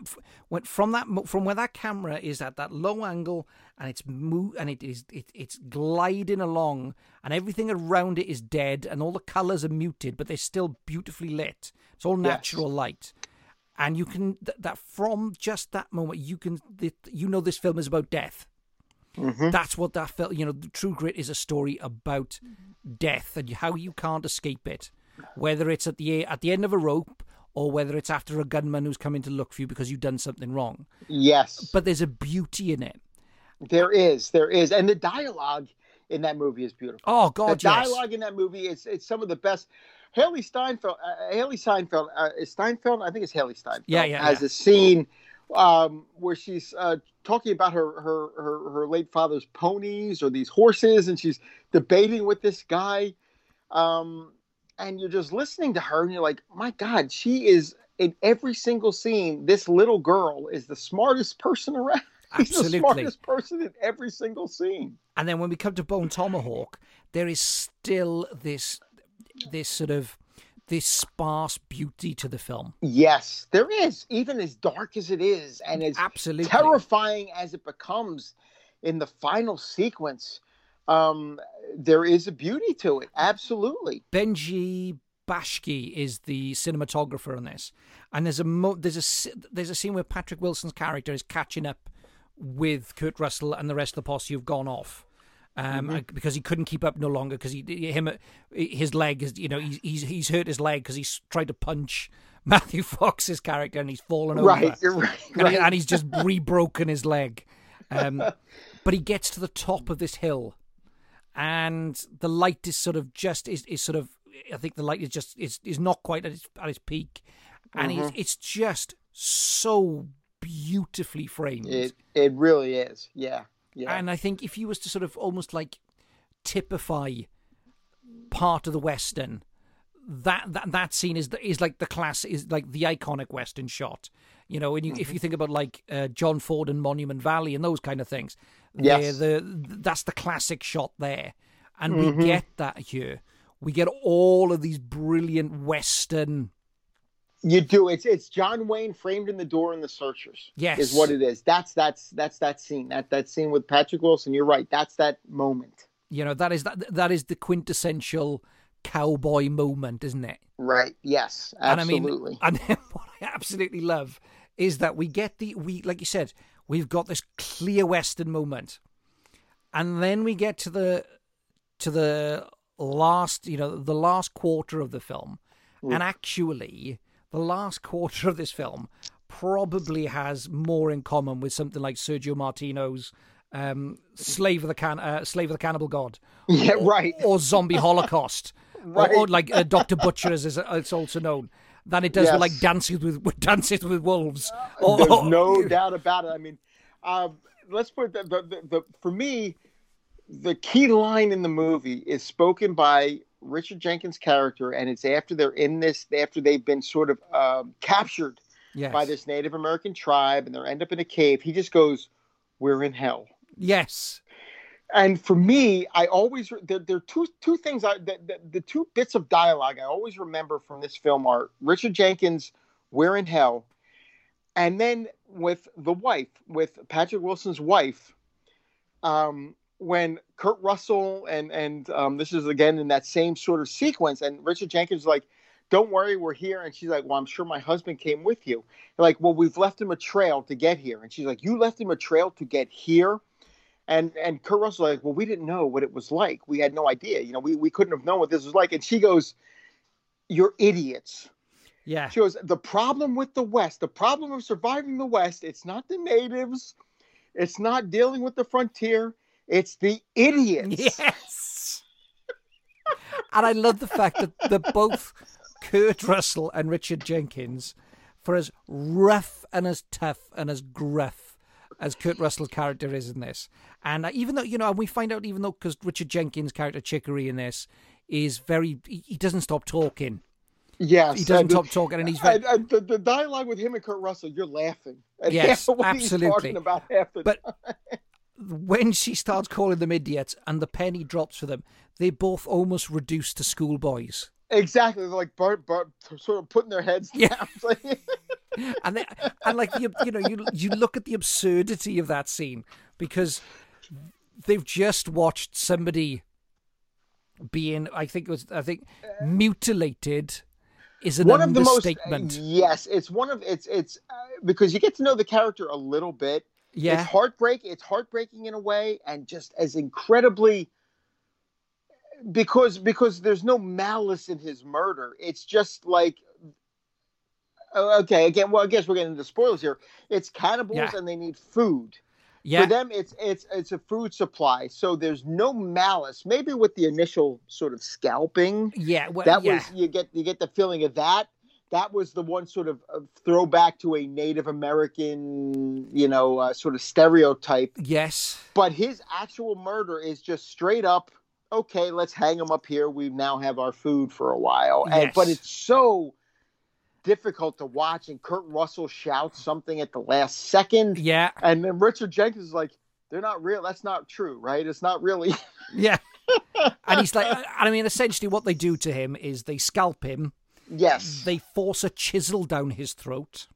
[0.49, 4.53] when- from that from where that camera is at that low angle and it's mo-
[4.57, 9.11] and it is it, it's gliding along and everything around it is dead and all
[9.11, 11.71] the colors are muted but they're still beautifully lit.
[11.93, 12.23] It's all Yes.
[12.25, 13.13] natural light.
[13.77, 17.57] And you can th- that from just that moment you can th- you know this
[17.59, 18.47] film is about death.
[19.15, 19.51] Mhm.
[19.51, 22.39] that's what that film you know the true grit is a story about
[22.99, 24.91] death and how you can't escape it.
[25.35, 27.23] Whether it's at the at the end of a rope
[27.55, 30.19] or whether it's after a gunman who's coming to look for you because you've done
[30.19, 30.85] something wrong.
[31.07, 31.69] Yes.
[31.73, 33.01] But there's a beauty in it
[33.61, 35.67] There is, there is, and the dialogue
[36.09, 37.01] in that movie is beautiful.
[37.05, 37.87] Oh, God, the yes.
[37.87, 39.67] dialogue in that movie is it's some of the best.
[40.15, 43.83] Hailee Steinfeld, uh, Hailee Steinfeld, uh, is Steinfeld, I think it's Hailee Steinfeld.
[43.87, 44.45] Yeah, yeah, Has yeah.
[44.45, 45.07] a scene
[45.53, 50.49] um, where she's uh, talking about her, her her her late father's ponies or these
[50.49, 51.39] horses, and she's
[51.71, 53.13] debating with this guy,
[53.71, 54.31] um,
[54.79, 58.53] and you're just listening to her, and you're like, my God, she is in every
[58.53, 59.45] single scene.
[59.45, 62.01] This little girl is the smartest person around.
[62.37, 62.79] She's the Absolutely.
[62.79, 64.97] smartest person in every single scene.
[65.15, 66.79] and then when we come to bone tomahawk
[67.13, 68.79] there is still this
[69.51, 70.17] this sort of
[70.67, 74.05] this sparse beauty to the film Yes, there is.
[74.09, 76.45] Even as dark as it is, and as Absolutely.
[76.45, 78.33] terrifying as it becomes
[78.83, 80.41] in the final sequence,
[80.89, 81.39] um,
[81.77, 83.09] there is a beauty to it.
[83.15, 84.03] Absolutely.
[84.11, 87.71] Benji Bakshi is the cinematographer on this,
[88.11, 91.65] and there's a mo- there's a there's a scene where Patrick Wilson's character is catching
[91.65, 91.89] up
[92.37, 95.05] with Kurt Russell and the rest of the posse who've gone off.
[95.59, 96.13] Um, Mhm.
[96.13, 98.09] because he couldn't keep up no longer because he him
[98.53, 101.53] his leg is you know he's he's, he's hurt his leg because he's tried to
[101.55, 102.11] punch
[102.45, 105.57] Matthew Fox's character and he's fallen over Right, you're right, and, right.
[105.57, 107.43] and he's just re-broken his leg
[107.89, 108.21] um,
[108.83, 110.53] but he gets to the top of this hill
[111.35, 114.09] and the light is sort of just is, is sort of
[114.53, 117.23] I think the light is just is is not quite at its at its peak,
[117.73, 117.97] and Mhm.
[118.09, 120.07] it's it's just so
[120.39, 121.67] beautifully framed.
[121.67, 123.09] It it really is.
[123.13, 123.43] Yeah.
[123.73, 123.93] Yeah.
[123.95, 125.79] And I think if you was to sort of almost like
[126.43, 127.11] typify
[128.29, 129.43] part of the western,
[130.07, 133.67] that that that scene is the, is like the class is like the iconic western
[133.67, 134.09] shot.
[134.47, 135.01] You know, and you, Mm-hmm.
[135.01, 138.07] if you think about like uh, John Ford and Monument Valley and those kind of
[138.07, 138.37] things,
[138.79, 139.17] Yes.
[139.17, 141.33] the that's the classic shot there,
[141.79, 142.15] and Mhm.
[142.15, 143.21] we get that here.
[143.59, 146.51] We get all of these brilliant western.
[147.43, 147.89] You do.
[147.89, 150.51] It's it's John Wayne framed in the door in the Searchers.
[150.55, 150.79] Yes.
[150.79, 151.41] is what it is.
[151.41, 152.89] That's that's that's that scene.
[152.89, 154.33] That that scene with Patrick Wilson.
[154.33, 154.67] You're right.
[154.71, 155.87] That's that moment.
[156.09, 158.43] You know, that is that that is the quintessential
[158.83, 160.39] cowboy moment, isn't it?
[160.57, 160.95] Right.
[161.03, 161.53] Yes.
[161.59, 162.37] And Absolutely.
[162.41, 164.19] I mean, and what I absolutely love
[164.57, 166.33] is that we get the we like you said,
[166.67, 168.79] we've got this clear western moment,
[169.73, 171.05] and then we get to the
[171.79, 172.47] to the
[172.79, 175.37] last, you know, the last quarter of the film,
[175.83, 175.93] Mm.
[175.93, 176.99] and actually,
[177.31, 178.87] the last quarter of this film
[179.27, 183.11] probably has more in common with something like Sergio Martino's
[183.51, 187.13] um, "Slave of the Can uh, Slave of the Cannibal God," Yeah, or, right.
[187.23, 189.09] or "Zombie Holocaust," Right.
[189.15, 191.49] or, or like uh, Doctor Butcher, as is- it's also known,
[191.85, 192.33] than it does Yes.
[192.33, 194.51] with like Dances with, with Dances with Wolves.
[194.81, 196.29] Or- There's no doubt about it.
[196.33, 196.57] I mean,
[197.03, 197.37] um,
[197.69, 199.55] let's put the, the, the, the for me,
[200.29, 205.35] the key line in the movie is spoken by Richard Jenkins' character, and it's after
[205.35, 208.39] they're in this, after they've been sort of um, captured
[208.75, 208.93] Yes.
[208.93, 211.41] by this Native American tribe, and they end up in a cave.
[211.41, 212.09] He just goes,
[212.59, 214.21] "We're in hell." Yes.
[214.93, 217.83] And for me, I always there, there are two two things.
[217.83, 221.49] I the, the, the two bits of dialogue I always remember from this film are
[221.59, 222.51] Richard Jenkins,
[222.91, 223.65] "We're in hell,"
[224.55, 228.13] and then with the wife, with Patrick Wilson's wife,
[229.01, 233.69] um, when Kurt Russell and and um, this is again in that same sort of
[233.69, 235.23] sequence, and Richard Jenkins is like,
[235.69, 238.63] "Don't worry, we're here," and she's like, "Well, I'm sure my husband came with you."
[238.95, 241.57] They're like, "Well, we've left him a trail to get here," and she's like, "You
[241.57, 243.19] left him a trail to get here."
[243.87, 246.41] And and Kurt Russell like, well, we didn't know what it was like.
[246.47, 247.21] We had no idea.
[247.21, 248.73] You know, we, we couldn't have known what this was like.
[248.73, 249.33] And she goes,
[250.27, 251.29] You're idiots.
[251.85, 252.09] Yeah.
[252.09, 255.87] She goes, The problem with the West, the problem of surviving the West, it's not
[255.87, 256.75] the natives,
[257.33, 259.15] it's not dealing with the frontier,
[259.47, 260.99] it's the idiots.
[260.99, 261.83] Yes.
[263.33, 265.13] and I love the fact that, that both
[265.61, 267.75] Kurt Russell and Richard Jenkins,
[268.23, 271.37] for as rough and as tough and as gruff
[271.79, 273.49] as Kurt Russell's character is in this,
[273.83, 276.51] and uh, even though you know, and we find out even though because Richard Jenkins'
[276.51, 277.67] character Chicory in this
[278.07, 280.21] is very, he, doesn't stop talking.
[280.79, 281.19] Yes.
[281.19, 283.83] He doesn't stop talking, and he's very, and- and the, the dialogue with him and
[283.83, 284.97] Kurt Russell, you're laughing.
[285.21, 286.55] At Yes, half of what absolutely.
[286.55, 287.75] About half the But time.
[288.47, 291.63] when she starts calling them idiots and the penny drops for them,
[291.99, 294.29] they both almost reduce to schoolboys.
[294.49, 295.03] Exactly.
[295.03, 297.29] They're like bar, bar, sort of putting their heads Yeah.
[297.29, 297.47] down.
[297.63, 297.99] Like-
[298.83, 299.05] and they,
[299.45, 302.65] and like you, you know you you look at the absurdity of that scene
[302.97, 303.39] because
[304.47, 306.23] they've just watched somebody
[307.51, 308.87] being I think it was I think
[309.23, 310.41] mutilated
[311.03, 312.33] is an one of the most understatement.
[312.41, 315.75] yes it's one of it's it's uh, because you get to know the character a
[315.75, 316.43] little bit
[316.77, 317.01] Yeah.
[317.01, 320.69] it's heartbreak it's heartbreaking in a way and just as incredibly
[322.31, 326.17] because because there's no malice in his murder it's just like
[327.75, 330.91] okay again well i guess we're getting into spoilers here it's cannibals Yeah.
[330.93, 331.97] and they need food
[332.43, 332.61] Yeah.
[332.61, 336.85] for them it's it's it's a food supply so there's no malice maybe with the
[336.85, 339.55] initial sort of scalping yeah, well, that yeah.
[339.55, 341.27] was you get you get the feeling of that
[341.71, 342.79] that was the one sort of
[343.25, 347.71] throwback to a native american you know uh, sort of stereotype.
[347.77, 351.11] Yes, but his actual murder is just straight up
[351.51, 352.89] okay let's hang him up here.
[352.89, 354.85] We now have our food for a while.
[354.91, 356.13] And but it's so
[357.03, 360.97] difficult to watch and kurt russell shouts something at the last second.
[360.97, 362.71] Yeah, and then richard jenkins is like
[363.09, 364.65] they're not real that's not true right?
[364.65, 365.33] It's not really
[365.73, 365.97] yeah.
[366.87, 370.33] and he's like, I mean, essentially, what they do to him is they scalp him.
[370.69, 373.47] Yes They force a chisel down his throat.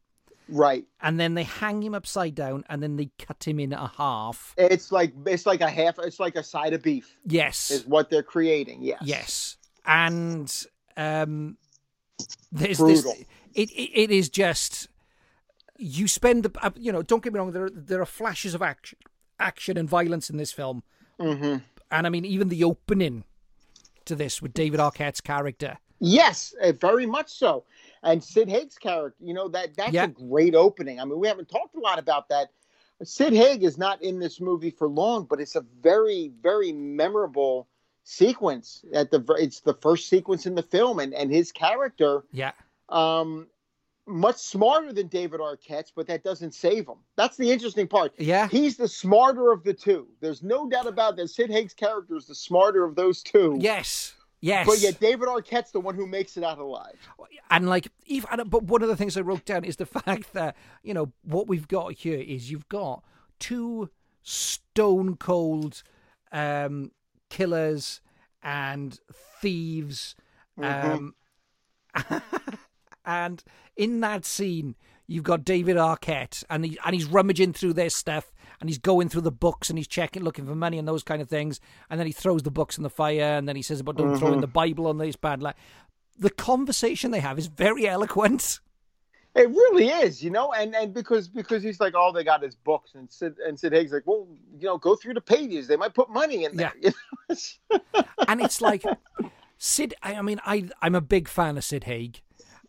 [0.50, 0.84] Right.
[1.02, 4.54] and then they hang him upside down, and then they cut him in a half.
[4.58, 5.97] It's like it's like a half.
[6.00, 7.15] It's like a side of beef.
[7.26, 8.82] Yes, Is what they're creating.
[8.82, 9.00] Yes.
[9.02, 10.65] yes, and
[10.97, 11.58] um,
[12.52, 13.13] there's Brutal.
[13.13, 13.26] this.
[13.54, 14.89] It, it it is just
[15.78, 18.54] you spend the uh, you know don't get me wrong there are, there are flashes
[18.54, 19.00] of action
[19.39, 20.84] action and violence in this film
[21.19, 21.58] hmm
[21.89, 23.24] and I mean even the opening
[24.06, 27.64] to this with David Arquette's character Yes, uh, very much so.
[28.04, 30.06] And Sid Haig's character, you know that that's Yeah.
[30.06, 31.00] a great opening.
[31.00, 32.50] I mean, we haven't talked a lot about that.
[33.04, 37.68] Sid Haig is not in this movie for long, but it's a very, very memorable
[38.04, 38.84] sequence.
[38.94, 42.52] At the it's the first sequence in the film, and and his character, yeah
[42.90, 43.48] um,
[44.08, 46.98] much smarter than David Arquette's, but that doesn't save him.
[47.16, 48.14] That's the interesting part.
[48.18, 50.08] yeah He's the smarter of the two.
[50.20, 51.30] There's no doubt about that.
[51.30, 53.58] Sid Haig's character is the smarter of those two.
[53.62, 56.97] yes yes But yet David Arquette's the one who makes it out alive.
[57.49, 60.34] and like even and- but one of the things I wrote down is the fact
[60.34, 63.04] that you know what we've got here is you've got
[63.39, 63.89] two
[64.23, 65.84] stone cold
[66.32, 66.91] um
[67.30, 68.01] killers
[68.43, 68.99] and
[69.41, 70.15] thieves
[70.58, 71.15] um
[73.06, 73.43] and
[73.75, 74.75] in that scene
[75.08, 79.10] you've got David Arquette and he and he's rummaging through their stuff and he's going
[79.10, 82.00] through the books and he's checking looking for money and those kind of things and
[82.00, 84.30] then he throws the books in the fire and then he says about don't throw
[84.30, 84.41] in mm-hmm.
[84.41, 85.58] the Bible on this bad luck.
[86.17, 88.60] The conversation they have is very eloquent.
[89.34, 92.54] It really is, you know, and and because because he's like, all they got is
[92.54, 94.28] books, and Sid and Sid Haig's like, well,
[94.60, 95.67] you know, go through the pages.
[95.69, 96.74] They might put money in there.
[96.82, 96.91] you
[97.30, 98.04] know?
[98.28, 98.84] And it's like
[99.58, 102.21] Sid I I mean I I'm a big fan of Sid Haig.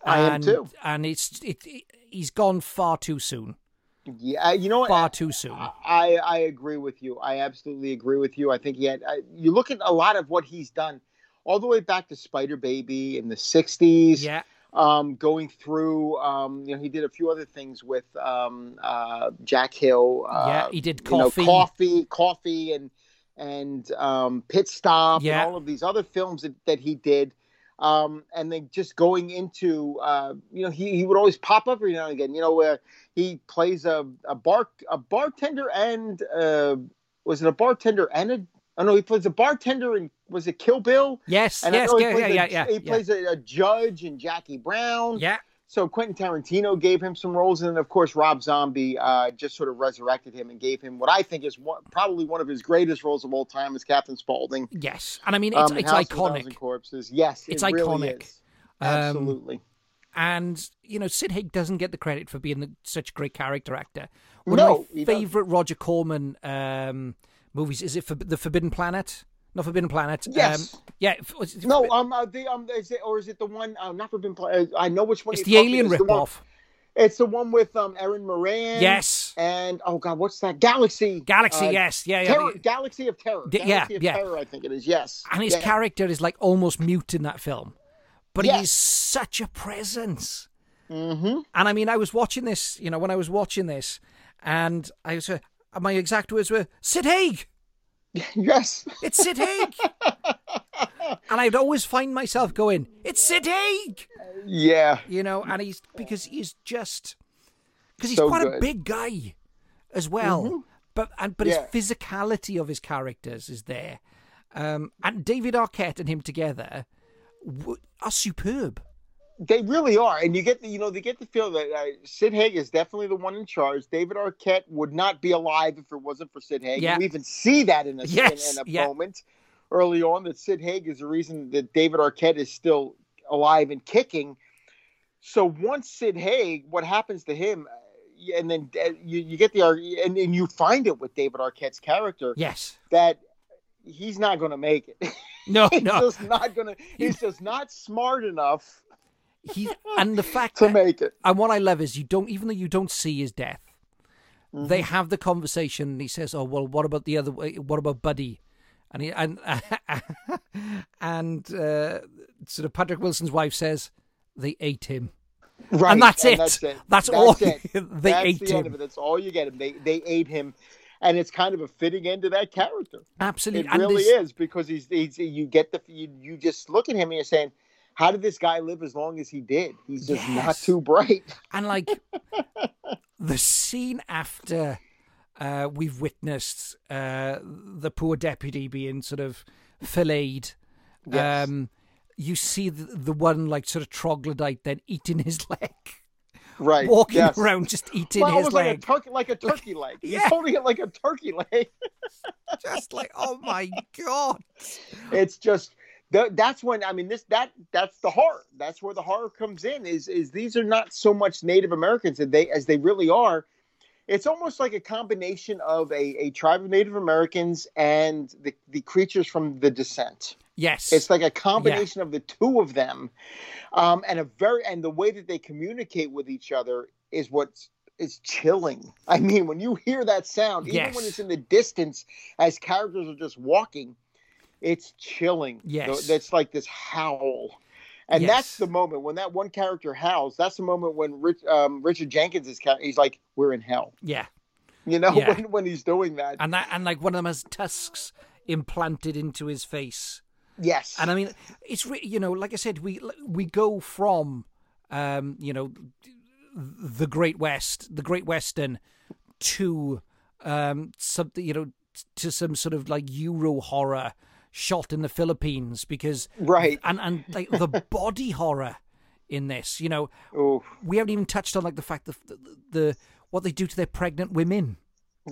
[0.04, 0.68] I am and, too.
[0.84, 3.56] And it's it, it he's gone far too soon.
[4.04, 4.88] Yeah, you know what?
[4.88, 5.52] Far too soon.
[5.52, 7.18] I I agree with you.
[7.18, 8.50] I absolutely agree with you.
[8.50, 9.02] I think he had.
[9.06, 11.00] I, you look at a lot of what he's done,
[11.44, 14.22] all the way back to Spider Baby in the '60s.
[14.22, 14.42] Yeah.
[14.72, 16.16] um, going through.
[16.18, 20.26] Um, you know, he did a few other things with um, uh, Jack Hill.
[20.28, 21.44] Uh, Yeah, he did you know, Coffy.
[21.44, 22.90] coffee, coffee, and
[23.36, 25.42] and um, Pit Stop, Yeah.
[25.42, 27.32] and all of these other films that, that he did.
[27.78, 31.78] Um, and then just going into, uh, you know, he, he would always pop up
[31.78, 32.32] every now and again.
[32.34, 32.78] You know, where
[33.14, 36.76] he plays a a bar a bartender and uh,
[37.24, 38.42] was it a bartender and a
[38.78, 41.20] oh no he plays a bartender and was it Kill Bill?
[41.26, 42.66] Yes, And yes, yeah, yeah, a- yeah, yeah.
[42.66, 42.78] He yeah.
[42.80, 45.18] plays a, a judge in Jackie Brown.
[45.18, 45.36] Yeah.
[45.66, 49.56] So Quentin Tarantino gave him some roles, and then of course Rob Zombie uh, just
[49.56, 52.48] sort of resurrected him and gave him what I think is one, probably one of
[52.48, 54.68] his greatest roles of all time as Captain Spaulding.
[54.70, 57.10] Yes, and I mean it's Um, it's House iconic, Corpses.
[57.10, 58.22] Yes, It's it really iconic.
[58.22, 58.40] is.
[58.82, 59.60] Um, Absolutely.
[60.14, 63.34] And you know Sid Haig doesn't get the credit for being the, such a great
[63.34, 64.08] character actor.
[64.44, 67.14] One No, of my favorite Roger Corman um,
[67.54, 69.24] movies is it for the Forbidden Planet?
[69.54, 70.26] Not Forbidden Planet.
[70.30, 70.74] Yes.
[70.74, 71.14] Um, yeah.
[71.40, 73.76] it- no, um, uh, the um, is it or is it the one?
[73.80, 74.70] Uh, not Forbidden Planet.
[74.76, 75.34] I know which one.
[75.34, 76.26] it's the Alien it's the one-
[76.96, 78.80] It's the one with um Erin Moran.
[78.82, 79.32] Yes.
[79.36, 80.58] And oh god, what's that?
[80.58, 81.20] Galaxy.
[81.20, 81.66] Galaxy.
[81.68, 82.06] uh, yes.
[82.06, 82.22] Yeah.
[82.22, 82.34] Yeah.
[82.34, 83.44] Terror, the- Galaxy of Terror.
[83.52, 84.16] Yeah, Galaxy of yeah.
[84.16, 84.86] Terror, I think it is.
[84.86, 85.22] Yes.
[85.32, 85.60] and his Yeah.
[85.60, 87.74] character is like almost mute in that film,
[88.34, 88.56] but Yes.
[88.56, 90.48] he is such a presence.
[90.90, 91.40] Mm-hmm.
[91.54, 94.00] And I mean, I was watching this, you know, when I was watching this,
[94.42, 95.38] and I was, uh,
[95.80, 97.46] my exact words were Sid Haig.
[98.34, 98.86] Yes.
[99.02, 99.74] It's Sid Haig.
[101.30, 104.06] and I'd always find myself going, "It's Sid Haig,"
[104.44, 104.98] Yeah.
[105.08, 107.16] you know, and he's because he's just
[107.96, 109.34] because he's So quite a big guy
[109.94, 110.64] as well.
[110.94, 111.66] But and but Yeah.
[111.72, 114.00] his physicality of his characters is there,
[114.54, 116.84] um, and David Arquette and him together
[118.00, 118.82] are superb.
[119.38, 121.84] They really are, and you get the, you know they get the feel that uh,
[122.04, 123.86] Sid Haig is definitely the one in charge.
[123.90, 126.82] David Arquette would not be alive if it wasn't for Sid Haig.
[126.82, 126.98] Yeah.
[126.98, 128.86] We even see that in a Yes, in, in a yeah.
[128.86, 129.22] moment
[129.72, 132.94] early on that Sid Haig is the reason that David Arquette is still
[133.28, 134.36] alive and kicking.
[135.20, 139.52] So once Sid Haig, what happens to him, uh, and then uh, you, you get
[139.52, 139.62] the
[140.04, 143.18] and, and you find it with David Arquette's character Yes, that
[143.84, 145.12] he's not going to make it.
[145.46, 146.76] no, he's no, just not to.
[146.98, 148.82] He's just not smart enough
[149.42, 149.68] he
[149.98, 151.14] and the fact to that make it.
[151.24, 153.60] And what I love is you don't, even though you don't see his death,
[154.54, 154.66] Mm-hmm.
[154.66, 155.92] they have the conversation.
[155.92, 157.30] And he says, "Oh well, what about the other?
[157.30, 158.42] What about Buddy?"
[158.90, 159.38] And he and
[161.00, 162.00] and uh,
[162.46, 163.90] sort of Patrick Wilson's wife says,
[164.36, 165.10] "They ate him."
[165.70, 166.36] Right, And that's it.
[166.38, 166.76] That's, it.
[166.88, 167.34] That's all.
[167.40, 167.62] it.
[167.72, 168.74] They that's ate the end him.
[168.74, 168.78] of it.
[168.78, 169.58] That's all you get.
[169.58, 170.52] They they ate him,
[171.02, 173.00] and it's kind of a fitting end to that character.
[173.20, 176.70] Absolutely, It and really this- is because he's, he's you get the you, you just
[176.70, 177.52] look at him and you're saying,
[177.94, 179.74] how did this guy live as long as he did?
[179.86, 181.24] He's just not too bright.
[181.52, 181.90] And like
[183.20, 184.78] the scene after
[185.38, 189.44] uh, we've witnessed uh, the poor deputy being sort of
[189.82, 190.54] filleted,
[191.04, 191.48] Yes.
[191.48, 191.68] um,
[192.16, 195.72] you see the, the one like sort of troglodyte then eating his leg.
[196.62, 196.88] Right.
[196.88, 197.36] walking yes.
[197.38, 198.66] around just eating well, it his was leg.
[198.66, 199.98] like a turkey, like a turkey leg.
[200.00, 201.68] He's holding it like a turkey leg.
[202.62, 204.42] just like, oh my god.
[205.12, 205.74] it's just
[206.12, 208.44] th- that's when I mean this that that's the horror.
[208.56, 209.86] That's where the horror comes in.
[209.86, 213.46] Is is these are not so much Native Americans as they as they really are.
[214.08, 218.80] It's almost like a combination of a, a tribe of Native Americans and the, the
[218.80, 220.36] creatures from the descent.
[220.56, 220.92] Yes.
[220.92, 223.10] It's like a combination of the two of them,
[223.72, 227.70] um, and a very and the way that they communicate with each other is what's
[227.98, 228.92] is chilling.
[229.08, 232.04] I mean, when you hear that sound, even when it's in the distance,
[232.38, 233.96] as characters are just walking,
[234.60, 235.60] it's chilling.
[235.64, 236.06] Yes.
[236.06, 237.58] that's like this howl.
[238.12, 240.36] And that's the moment when that one character howls.
[240.36, 244.26] That's the moment when Rich, um, Richard Jenkins is he's like, "We're in hell," yeah.
[244.86, 245.32] you know, Yeah.
[245.32, 246.36] when, when he's doing that.
[246.38, 248.12] And that and like one of them has tusks
[248.46, 250.20] implanted into his face.
[250.58, 251.30] yes, And I mean,
[251.62, 254.44] it's you know, like I said, we we go from,
[254.90, 255.72] um, you know,
[256.54, 258.78] the Great West, the Great Western,
[259.40, 260.02] to
[260.44, 261.66] um, something you know,
[262.16, 264.12] to some sort of like Euro horror
[264.52, 266.78] shot in the Philippines because right.
[266.84, 268.76] and and like the body horror
[269.28, 270.62] in this, you know, Oof.
[270.84, 272.38] we haven't even touched on like the fact that the,
[272.70, 272.96] the
[273.30, 274.76] what they do to their pregnant women.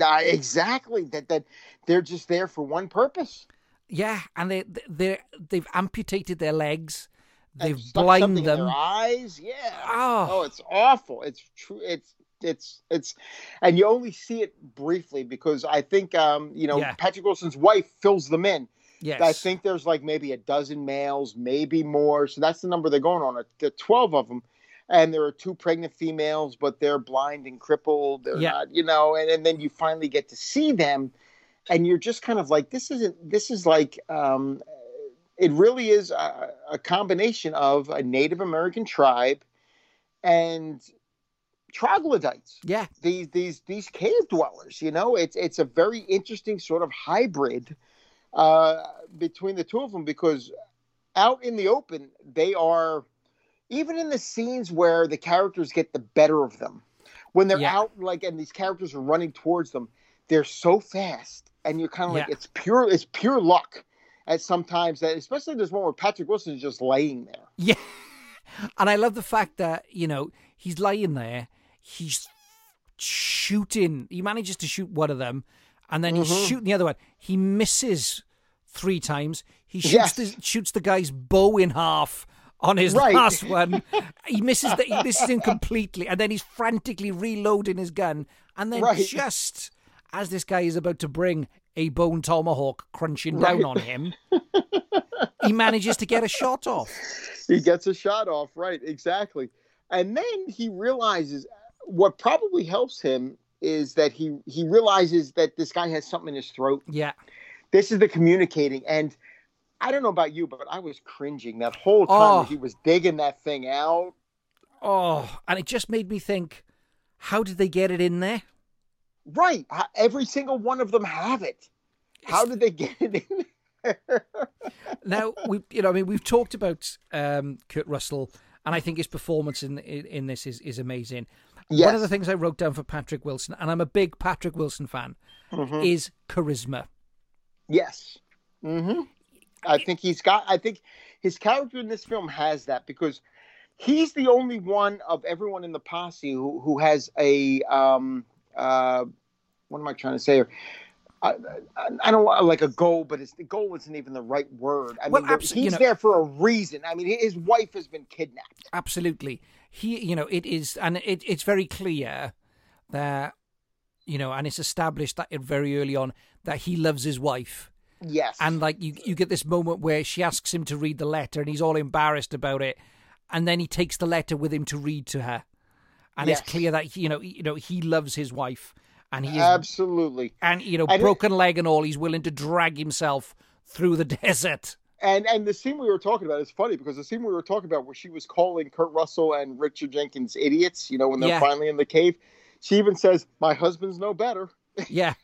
[0.00, 1.04] Uh, exactly.
[1.04, 1.44] That that
[1.86, 3.46] they're just there for one purpose.
[3.88, 5.18] Yeah, and they they
[5.50, 7.08] they've amputated their legs,
[7.56, 8.60] they've blinded them.
[8.60, 9.38] their eyes.
[9.38, 9.54] Yeah.
[9.86, 10.28] Oh.
[10.30, 11.22] Oh, it's awful.
[11.22, 11.80] It's true.
[11.82, 13.14] It's it's it's,
[13.60, 16.94] and you only see it briefly because I think um you know Yeah.
[16.94, 18.68] Patrick Wilson's wife fills them in.
[19.01, 22.26] Yes, I think there's like maybe a dozen males, maybe more.
[22.26, 23.42] So that's the number they're going on.
[23.59, 24.42] There are twelve of them.
[24.92, 28.24] And there are two pregnant females, but they're blind and crippled.
[28.24, 28.51] They're Yeah.
[28.51, 31.12] not, you know, and, and then you finally get to see them
[31.68, 34.61] and you're just kind of like, this isn't, this is like, um,
[35.38, 39.44] it really is a, a combination of a Native American tribe
[40.24, 40.82] and
[41.72, 42.59] troglodytes.
[42.64, 44.82] Yeah, These these these cave dwellers.
[44.82, 47.76] You know, it's it's a very interesting sort of hybrid
[48.34, 48.84] uh,
[49.18, 50.50] between the two of them because
[51.16, 53.04] out in the open they are
[53.68, 56.82] even in the scenes where the characters get the better of them
[57.32, 57.76] when they're Yeah.
[57.78, 59.88] out like and these characters are running towards them
[60.28, 62.34] they're so fast and you're kind of like Yeah.
[62.34, 63.84] it's pure it's pure luck
[64.28, 67.74] at sometimes that especially there's one where patrick wilson is just laying there yeah,
[68.78, 71.48] and I love the fact that you know he's lying there,
[71.80, 72.28] he's
[72.96, 74.06] shooting.
[74.10, 75.44] He manages to shoot one of them,
[75.91, 76.47] and then he's Mhm.
[76.49, 76.95] shooting the other one.
[77.18, 78.22] He misses
[78.66, 79.45] three times.
[79.66, 80.12] He shoots Yes.
[80.14, 82.26] the, shoots the guy's bow in half
[82.61, 83.14] on his Right.
[83.14, 83.82] last one.
[84.26, 88.26] He misses the, he misses him completely, and then he's frantically reloading his gun.
[88.57, 89.05] And then Right.
[89.07, 89.70] just
[90.12, 94.12] as this guy is about to bring a bone tomahawk crunching down on him,
[95.45, 96.91] he manages to get a shot off.
[97.49, 99.49] he gets a shot off right exactly
[99.91, 101.47] and then he realizes
[101.86, 106.34] what probably helps him is that he he realizes that this guy has something in
[106.36, 107.12] his throat Yeah.
[107.72, 109.16] this is the communicating and
[109.80, 112.42] i don't know about you but i was cringing that whole time Oh.
[112.44, 114.14] he was digging that thing out
[114.82, 116.64] Oh, and it just made me think,
[117.18, 118.42] how did they get it in there?
[119.26, 121.68] right every single one of them have it
[122.24, 123.44] how did they get it in
[123.84, 124.24] there
[125.04, 128.30] Now we, you know, I mean, we've talked about um, Kurt Russell,
[128.66, 131.26] and I think his performance in in, in this is is amazing.
[131.70, 134.18] Yes One of the things I wrote down for Patrick Wilson, and I'm a big
[134.18, 135.16] Patrick Wilson fan,
[135.52, 135.84] Mhm.
[135.84, 136.86] is charisma.
[137.68, 138.18] Yes.
[138.62, 139.02] hmm
[139.64, 140.44] I think he's got.
[140.48, 140.80] I think
[141.20, 143.20] his character in this film has that because
[143.76, 148.24] he's the only one of everyone in the posse who who has a um
[148.56, 149.04] uh
[149.68, 150.48] what am I trying to say here?
[151.22, 151.34] I,
[152.04, 154.96] I, don't want like a goal, but it's the goal isn't even the right word.
[155.04, 156.80] I Well, mean, abso- he's you know- there for a reason.
[156.86, 158.68] I mean, his wife has been kidnapped.
[158.72, 162.32] Absolutely, he, you know, it is, and it, it's very clear
[162.90, 163.34] that,
[164.06, 166.12] you know, and it's established that very early on
[166.44, 167.70] that he loves his wife.
[168.02, 171.04] Yes, And like you, you get this moment where she asks him to read the
[171.04, 172.78] letter, and he's all embarrassed about it,
[173.30, 175.44] and then he takes the letter with him to read to her,
[176.16, 176.40] and Yes.
[176.40, 178.72] it's clear that you know, you know, he loves his wife,
[179.12, 180.32] and he is, absolutely.
[180.42, 183.34] and you know, and it- broken leg and all, he's willing to drag himself
[183.66, 184.76] through the desert.
[185.02, 187.42] And and the scene we were talking about is funny because the scene we were
[187.42, 191.20] talking about where she was calling Kurt Russell and Richard Jenkins idiots, you know, when
[191.20, 191.40] they're Yeah.
[191.40, 192.16] finally in the cave,
[192.61, 194.50] she even says, "My husband's no better."
[194.88, 195.14] Yeah,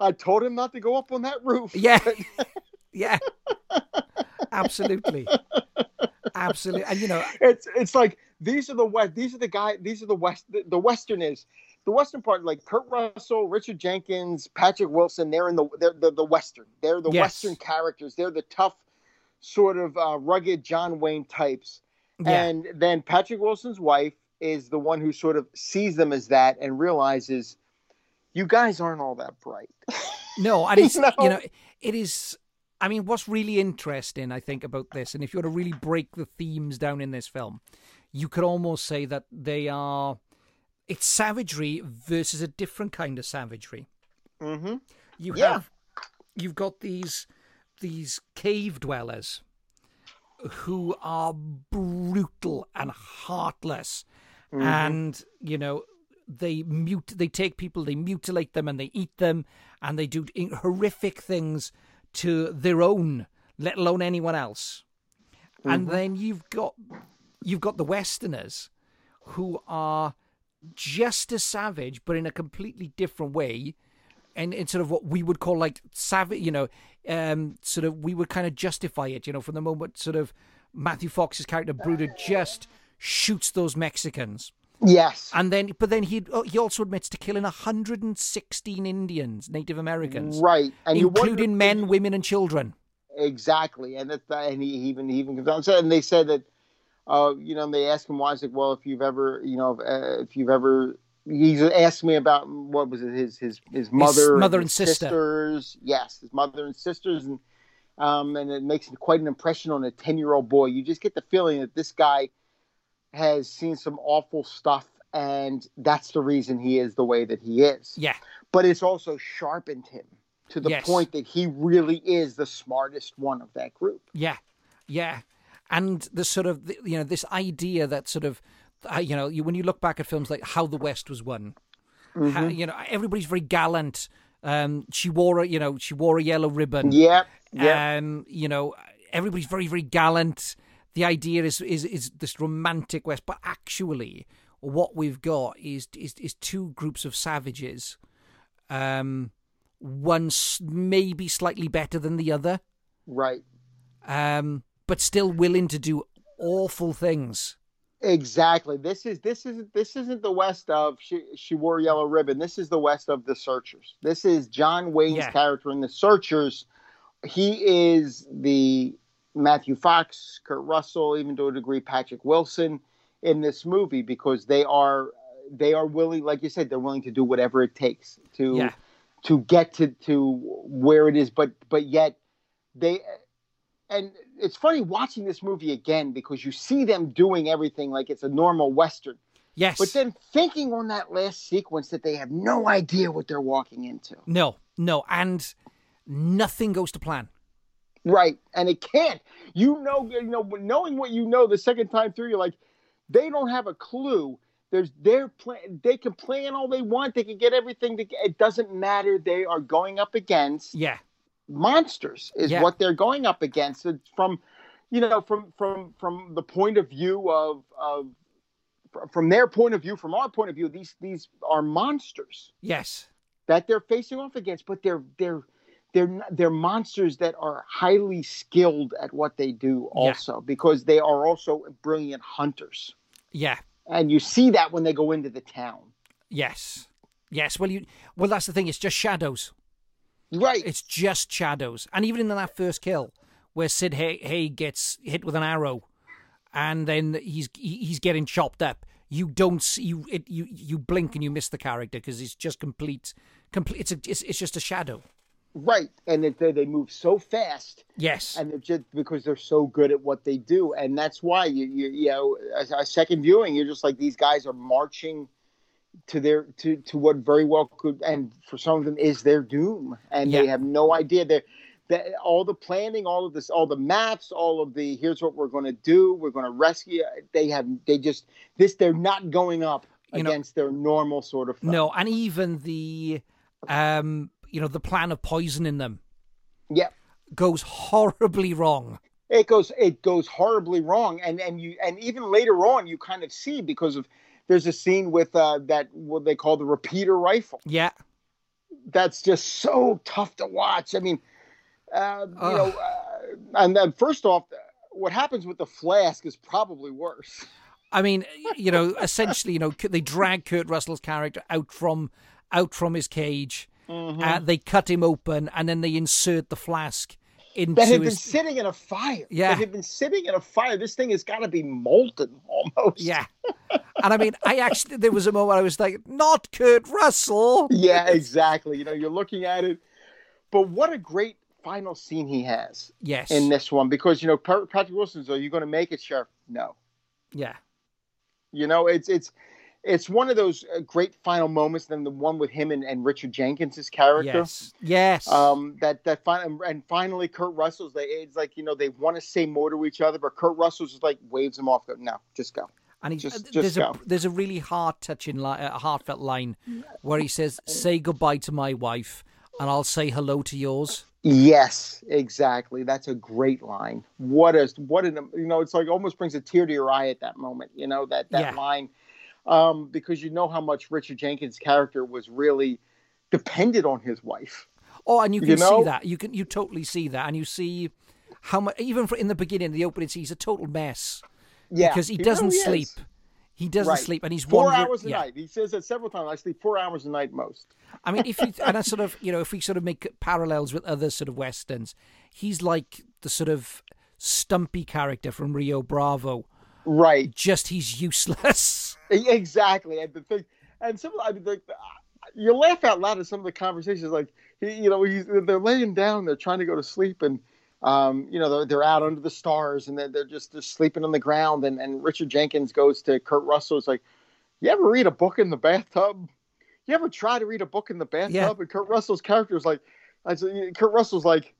[0.00, 1.74] I told him not to go up on that roof.
[1.76, 2.00] yeah,
[2.92, 3.18] yeah,
[4.52, 5.26] absolutely,
[6.34, 9.14] absolutely, and you know, it's it's like these are the west.
[9.14, 9.76] These are the guy.
[9.80, 10.44] These are the west.
[10.50, 11.46] The, the western is
[11.90, 12.44] the western part.
[12.44, 15.30] Like Kurt Russell, Richard Jenkins, Patrick Wilson.
[15.30, 16.66] They're in the they're the, the western.
[16.82, 17.22] They're the Yes.
[17.22, 18.14] western characters.
[18.14, 18.76] They're the tough,
[19.40, 21.82] sort of uh, rugged John Wayne types.
[22.18, 22.44] Yeah.
[22.44, 26.56] And then Patrick Wilson's wife is the one who sort of sees them as that
[26.60, 27.56] and realizes
[28.32, 29.70] you guys aren't all that bright.
[30.38, 31.12] No, and it's You know?
[31.20, 31.40] you know
[31.82, 32.38] it is.
[32.80, 35.72] I mean, what's really interesting, I think, about this, and if you were to really
[35.72, 37.60] break the themes down in this film,
[38.12, 40.18] you could almost say that they are.
[40.90, 43.86] It's savagery versus a different kind of savagery.
[44.40, 44.76] Mm-hmm.
[45.18, 45.52] You Yeah.
[45.52, 45.70] have,
[46.34, 47.26] you've got these
[47.80, 49.42] these cave dwellers
[50.64, 54.04] who are brutal and heartless,
[54.52, 54.62] Mhm.
[54.62, 55.84] and you know
[56.26, 59.44] they mute they take people they mutilate them and they eat them
[59.80, 60.26] and they do
[60.62, 61.72] horrific things
[62.12, 63.26] to their own
[63.58, 64.84] let alone anyone else
[65.64, 65.90] and Mhm.
[65.90, 66.74] then you've got
[67.42, 68.70] you've got the westerners
[69.34, 70.14] who are
[70.74, 73.74] just as savage but in a completely different way
[74.36, 76.68] and it's sort of what we would call like savage you know
[77.08, 80.16] um sort of we would kind of justify it you know from the moment sort
[80.16, 80.32] of
[80.74, 84.52] matthew fox's character Brooder just shoots those mexicans
[84.82, 85.30] Yes.
[85.34, 90.72] and then, but then he he also admits to killing 116 Indians, Native Americans, Right,
[90.86, 92.74] and wonder including men, women, and children.
[93.16, 96.42] Exactly, and that, and he even he even comes out and they said that,
[97.06, 98.32] uh, you know, and they asked him why.
[98.32, 100.98] He's like, well, if you've ever, you know, uh, if you've ever,
[101.28, 105.06] he's asked me about what was it, his his his mother, mother his and sister.
[105.06, 107.38] sisters, yes, his mother and sisters, and
[107.98, 110.66] um, and it makes quite an impression on a ten year old boy.
[110.66, 112.28] You just get the feeling that this guy
[113.12, 117.62] has seen some awful stuff, and that's the reason he is the way that he
[117.62, 117.94] is.
[117.98, 118.14] Yeah,
[118.52, 120.04] but it's also sharpened him
[120.50, 120.84] to the Yes.
[120.84, 124.00] point that he really is the smartest one of that group.
[124.12, 124.36] yeah,
[124.86, 125.20] yeah,
[125.70, 128.42] and the sort of you know this idea that sort of
[128.94, 131.22] uh, you know you, when you look back at films like How the West Was
[131.22, 131.54] Won,
[132.14, 132.56] how, Mhm.
[132.56, 134.08] you know everybody's very gallant.
[134.42, 136.92] Um, she wore a you know she wore a yellow ribbon.
[136.92, 137.98] Yep, yep.
[138.02, 138.74] Um, you know
[139.12, 140.56] everybody's very very gallant.
[140.94, 144.26] The idea is is is this romantic West, but actually
[144.60, 147.96] what we've got is is is two groups of savages.
[148.68, 149.30] Um,
[149.78, 152.60] one maybe slightly better than the other.
[153.06, 153.42] Right.
[154.06, 156.02] Um, but still willing to do
[156.36, 157.56] awful things.
[158.00, 158.76] Exactly.
[158.76, 162.38] This is this isn't this isn't the West of she she wore a yellow ribbon.
[162.40, 163.94] This is the West of the Searchers.
[164.02, 165.30] This is John Wayne's Yeah.
[165.30, 166.64] character in the Searchers.
[167.24, 167.52] He
[167.94, 168.96] is the
[169.36, 172.80] Matthew Fox, Kurt Russell, even to a degree Patrick Wilson
[173.22, 175.10] in this movie because they are
[175.52, 178.72] they are willing, like you said, they're willing to do whatever it takes to Yeah.
[179.24, 181.30] to get to to where it is.
[181.30, 182.16] But but yet
[182.74, 183.00] they
[183.90, 188.22] and it's funny watching this movie again because you see them doing everything like it's
[188.22, 189.18] a normal western
[189.56, 189.76] Yes.
[189.78, 193.84] but then thinking on that last sequence that they have no idea what they're walking
[193.84, 195.54] into no, no, and
[196.06, 197.28] nothing goes to plan.
[198.04, 199.20] right and it can't
[199.52, 202.54] you know you know knowing what you know the second time through you're like
[203.10, 204.38] they don't have a clue
[204.70, 208.38] there's their plan they can plan all they want they can get everything to, it
[208.38, 210.96] doesn't matter they are going up against Yeah.
[211.50, 212.62] Monsters is Yeah.
[212.62, 214.38] what they're going up against It's from
[214.90, 218.06] you know from from from the point of view of of
[219.12, 223.08] from their point of view from our point of view these these are monsters Yes.
[223.46, 225.42] that they're facing off against but they're they're
[225.92, 230.00] they're they're monsters that are highly skilled at what they do Yeah.
[230.00, 232.94] also because they are also brilliant hunters
[233.32, 233.58] Yeah.
[233.86, 235.80] and you see that when they go into the town
[236.32, 236.86] Yes.
[237.32, 237.58] Yes.
[237.58, 237.86] Well, you.
[238.16, 238.68] Well, that's the thing.
[238.68, 239.52] It's just shadows.
[240.32, 241.86] Right It's just shadows.
[241.92, 243.12] And even in that first kill,
[243.52, 245.82] where Sid Haig, Haig gets hit with an arrow,
[246.52, 248.86] and then he's he's getting chopped up.
[249.08, 252.34] You don't see you it, you you blink and you miss the character because it's
[252.36, 253.12] just complete
[253.52, 253.80] complete.
[253.80, 255.02] It's a, it's it's just a shadow.
[255.52, 258.36] right and they, they move so fast Yes.
[258.36, 261.66] and they're just because they're so good at what they do, and that's why you
[261.66, 265.28] you, you know a, a second viewing, you're just like these guys are marching
[266.08, 269.42] to their to to what very well could, and for some of them is their
[269.42, 271.24] doom, and they have no idea.
[271.24, 271.42] They're
[271.88, 275.34] that all the planning, all of this, all the maps, all of the here's what
[275.34, 276.14] we're going to do.
[276.14, 277.02] We're going to rescue.
[277.32, 278.26] They have they just
[278.56, 281.60] this they're not going up You know- against their normal sort of.
[281.64, 283.22] No, and even the
[283.68, 285.98] um you know the plan of poisoning them
[286.70, 286.88] Yeah.
[287.34, 288.98] goes horribly wrong.
[289.28, 293.22] it goes it goes horribly wrong and and you and even later on you kind
[293.22, 294.06] of see because of
[294.50, 297.90] there's a scene with uh that what they call the repeater rifle Yeah.
[298.88, 301.20] that's just so tough to watch i mean
[301.94, 302.56] uh you Ugh.
[302.56, 304.44] know uh, and then first off
[304.90, 307.46] what happens with the flask is probably worse
[307.92, 308.24] I mean,
[308.56, 312.12] you know, essentially, you know, they drag Kurt Russell's character out from
[312.52, 313.68] out from his cage.
[313.88, 314.22] Mm-hmm.
[314.22, 317.16] Uh, they cut him open, and then they insert the flask
[317.54, 319.26] into that had been his sitting in a fire.
[319.30, 319.48] Yeah.
[319.50, 320.76] that had been sitting in a fire.
[320.76, 323.00] This thing has got to be molten almost.
[323.00, 323.26] yeah.
[324.02, 327.68] And I mean, I actually there was a moment I was like, not Kurt Russell.
[327.70, 328.78] yeah, exactly.
[328.78, 329.78] You know, you're looking at it,
[330.50, 333.30] but what a great final scene he has Yes.
[333.30, 335.28] in this one because you know Patrick Wilson's.
[335.28, 336.28] Are you going to make it, Sheriff?
[336.48, 336.74] No.
[337.32, 337.54] yeah.
[338.52, 339.30] You know, it's it's
[339.82, 341.86] it's one of those uh, great final moments.
[341.86, 344.38] Then the one with him and, and Richard Jenkins's character.
[344.38, 344.72] Yes.
[344.80, 345.28] Yes.
[345.28, 347.92] Um, that that fin- and finally Kurt Russell's.
[347.92, 350.56] They it's like you know they want to say more to each other, but Kurt
[350.56, 351.86] Russell's just like waves him off.
[351.86, 352.68] Go no, just go.
[353.02, 353.92] And he, Just- uh, just there's go.
[353.92, 356.56] a there's a really heart touching, li- uh, heartfelt line
[357.00, 359.24] where he says, "Say goodbye to my wife,
[359.58, 362.82] and I'll say hello to yours." Yes, exactly.
[362.82, 364.04] That's a great line.
[364.18, 367.08] What a what an you know it's like almost brings a tear to your eye
[367.08, 367.70] at that moment.
[367.74, 368.50] You know that that Yeah.
[368.54, 368.90] line
[369.50, 372.80] um, because you know how much Richard Jenkins' character was really
[373.30, 374.66] dependent on his wife.
[375.06, 375.78] Oh, and you can You know?
[375.80, 376.04] see that.
[376.06, 377.90] You can you totally see that, and you see
[378.42, 381.20] how much even for in the beginning, the opening, he's a total mess
[381.70, 382.88] Yeah, because he, doesn't really sleep.
[382.88, 382.96] is.
[383.54, 383.98] He doesn't Right.
[383.98, 385.18] sleep, and he's four wandering- hours a yeah.
[385.20, 385.32] night.
[385.36, 386.28] He says that several times.
[386.30, 387.74] I sleep four hours a night most.
[388.04, 390.06] I mean, if you and I sort of you know if we sort of make
[390.20, 391.94] parallels with other sort of westerns,
[392.32, 393.82] he's like the sort of
[394.16, 396.46] stumpy character from Rio Bravo.
[396.86, 397.34] Right.
[397.34, 398.79] Just he's useless.
[399.28, 400.44] Exactly, and the thing,
[400.80, 401.62] and some, I mean, like,
[402.34, 404.10] you laugh out loud at some of the conversations.
[404.10, 404.28] Like,
[404.60, 407.40] he, you know, he's, they're laying down, they're trying to go to sleep, and
[407.82, 411.04] um, you know, they're, they're out under the stars, and they're, they're just they're sleeping
[411.04, 411.64] on the ground.
[411.64, 413.78] And, and Richard Jenkins goes to Kurt Russell.
[413.78, 414.02] It's like,
[414.60, 416.28] you ever read a book in the bathtub?
[416.86, 418.34] You ever try to read a book in the bathtub?
[418.34, 418.50] Yeah.
[418.50, 419.80] And Kurt Russell's character is like,
[420.26, 421.54] I said, Kurt Russell's like.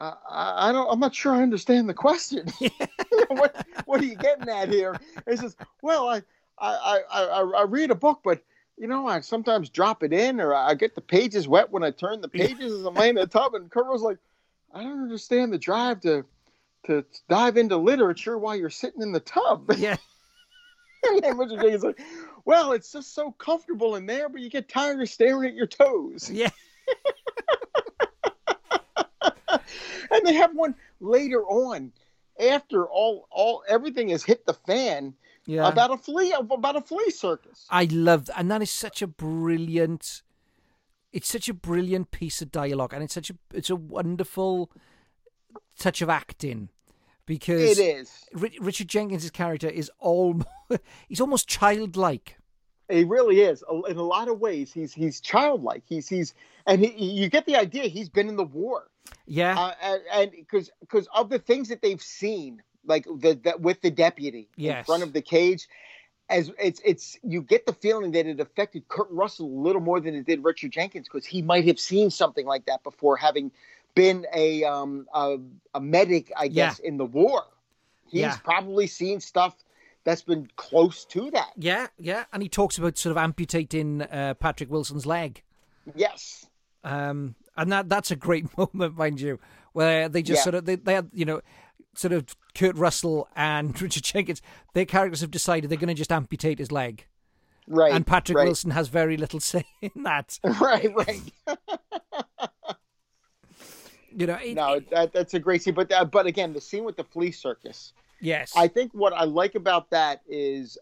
[0.00, 0.88] I, I I don't.
[0.88, 2.46] I'm not sure I understand the question.
[3.28, 4.96] what What are you getting at here?
[5.28, 6.22] He says, "Well, I
[6.60, 8.42] I, I, I, I read a book, but
[8.76, 11.90] you know, I sometimes drop it in, or I get the pages wet when I
[11.90, 14.18] turn the pages as I'm laying in the tub." And Kurt was like,
[14.72, 16.24] "I don't understand the drive to
[16.86, 19.96] to dive into literature while you're sitting in the tub." Yeah.
[21.24, 22.00] and Richard Jenkins like,
[22.44, 25.66] "Well, it's just so comfortable in there, but you get tired of staring at your
[25.66, 26.50] toes." Yeah.
[29.48, 31.92] and they have one later on
[32.40, 35.14] after all all everything has hit the fan
[35.48, 35.66] Yeah.
[35.66, 40.22] about a flea about a flea circus I love, and that is such a brilliant.
[41.10, 44.70] It's such a brilliant piece of dialogue, and it's such a it's a wonderful
[45.78, 46.68] touch of acting
[47.24, 50.42] because it is Ri- Richard Jenkins' character is all
[51.08, 52.36] he's almost childlike.
[52.90, 56.34] it really is in a lot of ways he's he's childlike he's he's
[56.66, 56.88] and he,
[57.20, 58.90] you get the idea he's been in the war
[59.26, 63.80] Yeah, uh, and because because of the things that they've seen like the, the with
[63.82, 65.68] the deputy in front of the cage
[66.30, 70.00] as it's it's you get the feeling that it affected Kurt Russell a little more
[70.00, 73.50] than it did Richard Jenkins because he might have seen something like that before having
[73.94, 75.36] been a um a,
[75.74, 77.44] a medic I guess in the war
[78.10, 78.36] he's Yeah.
[78.44, 79.54] probably seen stuff
[80.04, 84.34] that's been close to that yeah, yeah, and he talks about sort of amputating uh,
[84.34, 85.42] Patrick Wilson's leg.
[85.94, 86.46] yes
[86.84, 89.38] Um, and that that's a great moment, mind you,
[89.72, 90.44] where they just Yeah.
[90.44, 91.40] sort of they, they had you know
[91.98, 94.40] sort of Kurt Russell and Richard Jenkins,
[94.74, 97.06] their characters have decided they're going to just amputate his leg,
[97.66, 98.44] right and Patrick right.
[98.46, 100.38] Wilson has very little say in that.
[100.60, 101.32] right right
[104.10, 106.82] You know, it- no that, that's a great scene but uh, but again the scene
[106.84, 110.76] with the flea circus yes, I think what I like about that is,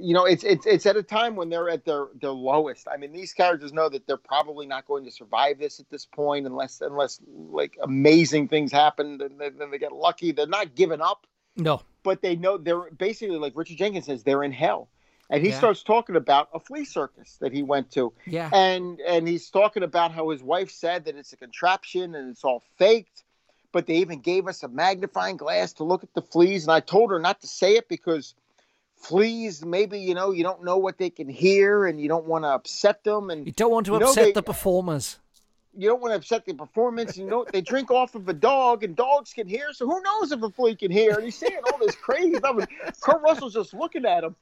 [0.00, 2.88] you know, it's it's it's at a time when they're at their their lowest.
[2.92, 6.06] I mean, these characters know that they're probably not going to survive this at this
[6.06, 10.32] point, unless unless like amazing things happen, and then then they get lucky.
[10.32, 11.26] They're not giving up,
[11.56, 14.88] no, but they know they're basically like Richard Jenkins says they're in hell,
[15.28, 15.58] and he Yeah.
[15.58, 19.82] starts talking about a flea circus that he went to, yeah, and and he's talking
[19.82, 23.24] about how his wife said that it's a contraption and it's all faked
[23.72, 26.80] but they even gave us a magnifying glass to look at the fleas and i
[26.80, 28.34] told her not to say it because
[29.00, 32.44] fleas maybe you know you don't know what they can hear and you don't want
[32.44, 35.18] to upset them and you don't want to upset they- the performers.
[35.76, 37.16] you don't want to upset the performance.
[37.16, 39.72] You know they drink off of a dog and dogs can hear.
[39.72, 41.14] So who knows if a flea can hear?
[41.14, 42.56] And he's saying all this crazy stuff?
[42.58, 42.68] And
[43.00, 44.36] kurt russell's just looking at him.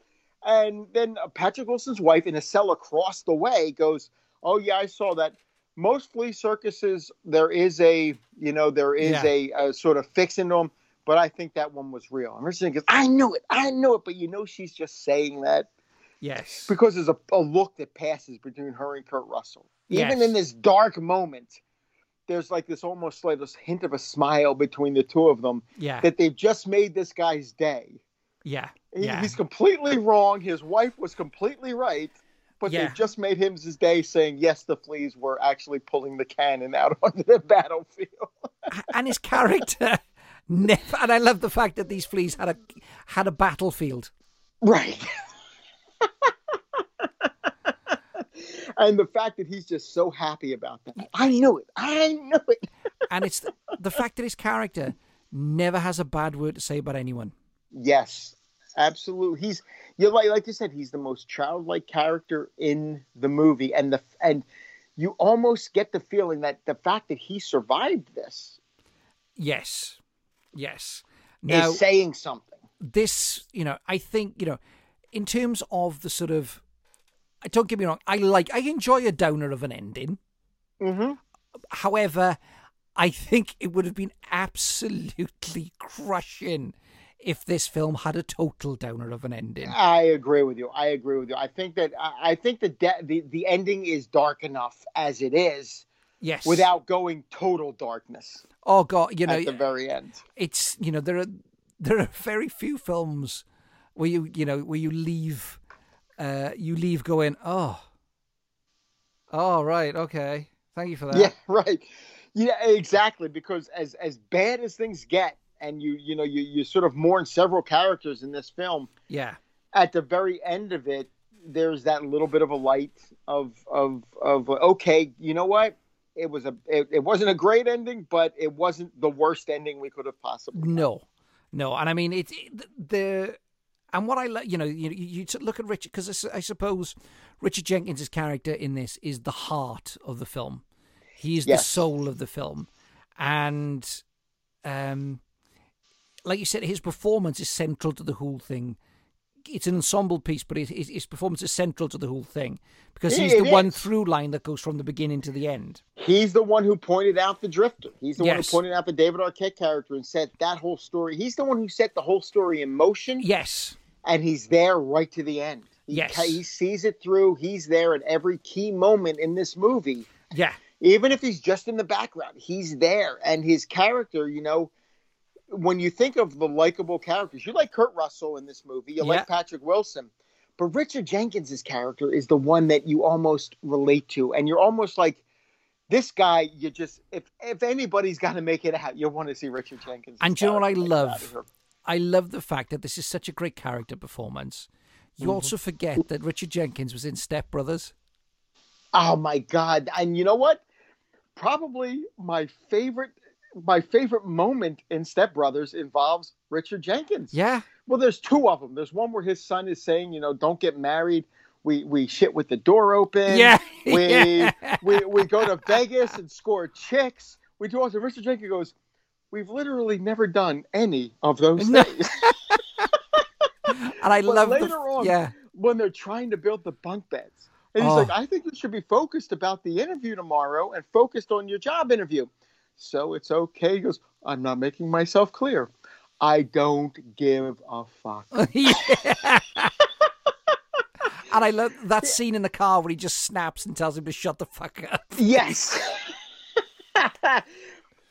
[0.45, 4.11] And then uh, patrick wilson's wife in a cell across the way goes
[4.43, 5.35] oh yeah i saw that.
[5.77, 9.25] Most flea circuses there is a you know there is Yeah.
[9.25, 10.73] a, a sort of fixing them
[11.09, 13.95] but i think that one was real and richard goes i knew it i knew
[13.95, 15.71] it but you know she's just saying that
[16.21, 19.67] Yes, because there's a, a look that passes between her and Kurt Russell.
[19.89, 20.23] Even Yes.
[20.27, 21.61] in this dark moment,
[22.27, 25.63] there's like this almost like this hint of a smile between the two of them
[25.77, 28.01] yeah, that they've just made this guy's day.
[28.43, 29.21] yeah, He- yeah.
[29.21, 30.41] He's completely wrong.
[30.41, 32.11] His wife was completely right.
[32.59, 32.87] but Yeah.
[32.87, 36.75] they've just made him his day saying yes, the fleas were actually pulling the cannon
[36.75, 38.09] out onto the battlefield.
[38.93, 39.97] and his character
[40.49, 40.97] never.
[41.01, 42.57] And I love the fact that these fleas had a
[43.07, 44.11] had a battlefield.
[44.61, 44.99] Right.
[48.79, 51.09] and the fact that he's just so happy about that.
[51.15, 51.67] I know it.
[51.77, 52.69] I know it.
[53.11, 54.95] and it's the, the fact that his character
[55.31, 57.33] never has a bad word to say about anyone.
[57.71, 58.37] Yes,
[58.77, 59.41] absolutely.
[59.41, 59.63] He's
[59.97, 64.01] you like like you said, he's the most childlike character in the movie, and the
[64.21, 64.43] and
[64.97, 68.59] you almost get the feeling that the fact that he survived this
[69.41, 69.99] Yes,
[70.59, 71.03] yes.
[71.43, 72.59] Now, is saying something.
[72.81, 74.59] this, you know, I think, you know,
[75.13, 76.61] in terms of the sort of,
[77.51, 80.19] don't get me wrong, I like, I enjoy a downer of an ending.
[80.83, 81.13] Mm-hmm.
[81.71, 82.39] However,
[82.97, 86.75] I think it would have been absolutely crushing
[87.19, 89.69] if this film had a total downer of an ending.
[89.69, 90.69] I agree with you.
[90.69, 91.37] I agree with you.
[91.37, 95.35] I think that I think the de- the the ending is dark enough as it
[95.35, 95.85] is
[96.21, 96.47] Yes.
[96.47, 100.13] without going total darkness Oh God, you know, at the very end.
[100.37, 101.27] it's you know there are
[101.81, 103.45] there are very few films
[103.95, 105.59] where you you know where you leave
[106.19, 107.81] uh you leave going oh
[109.33, 111.81] oh right okay thank you for that Yeah, right.
[112.35, 113.29] Yeah, exactly.
[113.29, 116.95] Because as as bad as things get, and you you know you you sort of
[116.95, 118.89] mourn several characters in this film.
[119.09, 119.35] yeah
[119.73, 121.09] At the very end of it,
[121.47, 122.93] there's that little bit of a light
[123.27, 125.77] of of of okay, you know what?
[126.19, 129.81] It was a it, it wasn't a great ending, but it wasn't the worst ending
[129.81, 130.69] we could have possibly.
[130.71, 131.09] no
[131.53, 133.37] no and I mean it's it, the
[133.93, 136.95] and what I like you know you you, you look at Richard because I, suppose
[137.41, 140.63] Richard Jenkins' character in this is the heart of the film
[141.17, 142.69] he is the soul of the film
[143.19, 144.03] and
[144.65, 145.21] um
[146.25, 148.77] like you said, his performance is central to the whole thing.
[149.51, 152.59] It's an ensemble piece, but his, his his performance is central to the whole thing
[152.95, 155.83] because he's It the one through line that goes from the beginning to the end.
[155.95, 157.91] He's the one who pointed out the drifter.
[158.01, 161.17] He's the one who pointed out the David Arquette character and said that whole story.
[161.17, 163.21] He's the one who set the whole story in motion.
[163.23, 163.77] Yes,
[164.07, 165.65] and he's there right to the end.
[165.87, 166.17] He, Yes.
[166.23, 167.37] he sees it through.
[167.37, 171.77] He's there at every key moment in this movie, yeah, even if he's just in
[171.77, 172.35] the background.
[172.37, 174.71] He's there, and his character, you know,
[175.51, 179.03] when you think of the likable characters, you like Kurt Russell in this movie, you
[179.05, 179.09] Yeah.
[179.09, 180.11] like Patrick Wilson,
[180.57, 184.99] but Richard Jenkins' character is the one that you almost relate to, and you're almost
[184.99, 185.23] like.
[185.91, 189.35] This guy, you just if if anybody's got to make it out, you want to
[189.35, 190.19] see Richard Jenkins.
[190.21, 191.47] and do you know what I character make it out of love?
[191.87, 194.69] I love the fact that this is such a great character performance.
[195.17, 195.33] You Mhm.
[195.33, 197.95] also forget that Richard Jenkins was in Step Brothers.
[198.93, 199.89] Oh my god!
[199.97, 200.63] And you know what?
[201.35, 203.13] Probably my favorite,
[203.65, 207.33] my favorite moment in Step Brothers involves Richard Jenkins.
[207.33, 208.75] Yeah, Well, there's two of them.
[208.75, 211.25] There's one where his son is saying, you know, don't get married.
[211.65, 213.37] We we shit with the door open.
[213.37, 214.77] Yeah, We yeah.
[214.83, 217.37] we we go to Vegas and score chicks.
[217.59, 217.91] We do all.
[217.91, 218.75] So Richard Jenkins goes.
[219.31, 221.83] We've literally never done any of those No.
[221.83, 222.09] things.
[223.67, 225.31] and I But love later the on, yeah.
[225.53, 227.49] when they're trying to build the bunk beds.
[227.75, 227.97] And he's Oh.
[227.97, 231.59] like, I think you should be focused about the interview tomorrow and focused on your
[231.59, 232.27] job interview.
[232.79, 233.75] So it's okay.
[233.75, 235.71] He goes, I'm not making myself clear.
[236.21, 238.27] I don't give a fuck.
[241.33, 244.05] And I love that scene in the car where he just snaps and tells him
[244.07, 245.03] to shut the fuck up.
[245.19, 245.79] yes.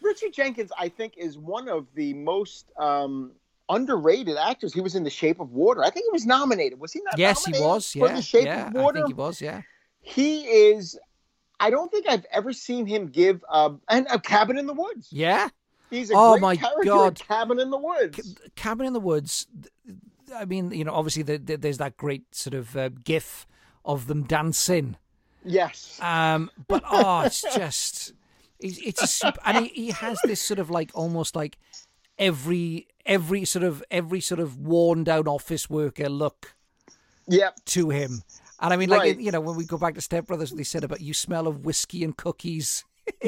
[0.02, 3.32] Richard Jenkins, I think, is one of the most um,
[3.70, 4.74] underrated actors.
[4.74, 5.84] He was in The Shape of Water.
[5.84, 6.80] I think he was nominated.
[6.80, 7.18] Was he not?
[7.18, 7.92] Yes, he was.
[7.92, 8.68] for Yeah, The Shape yeah.
[8.70, 9.42] of I think he was.
[9.42, 9.62] Yeah.
[10.02, 10.98] He is.
[11.60, 15.08] I don't think I've ever seen him give um, and a cabin in the woods.
[15.12, 15.50] Yeah.
[15.90, 17.20] He's a Oh, great my character in God.
[17.20, 18.36] Cabin in the Woods.
[18.56, 19.48] Cabin in the Woods.
[20.36, 23.48] I mean, you know, obviously the, the, there's that great sort of uh, gif
[23.86, 24.98] of them dancing.
[25.46, 25.98] Yes.
[26.02, 28.12] Um, but oh, it's just
[28.60, 31.58] it's, it's a super, and he, he has this sort of like almost like
[32.20, 36.56] every every sort of every sort of worn down office worker look
[37.30, 37.56] Yep.
[37.66, 38.24] to him.
[38.60, 39.20] And I mean, like Right.
[39.20, 41.66] you know, when we go back to Step Brothers, they said about you smell of
[41.66, 42.84] whiskey and cookies.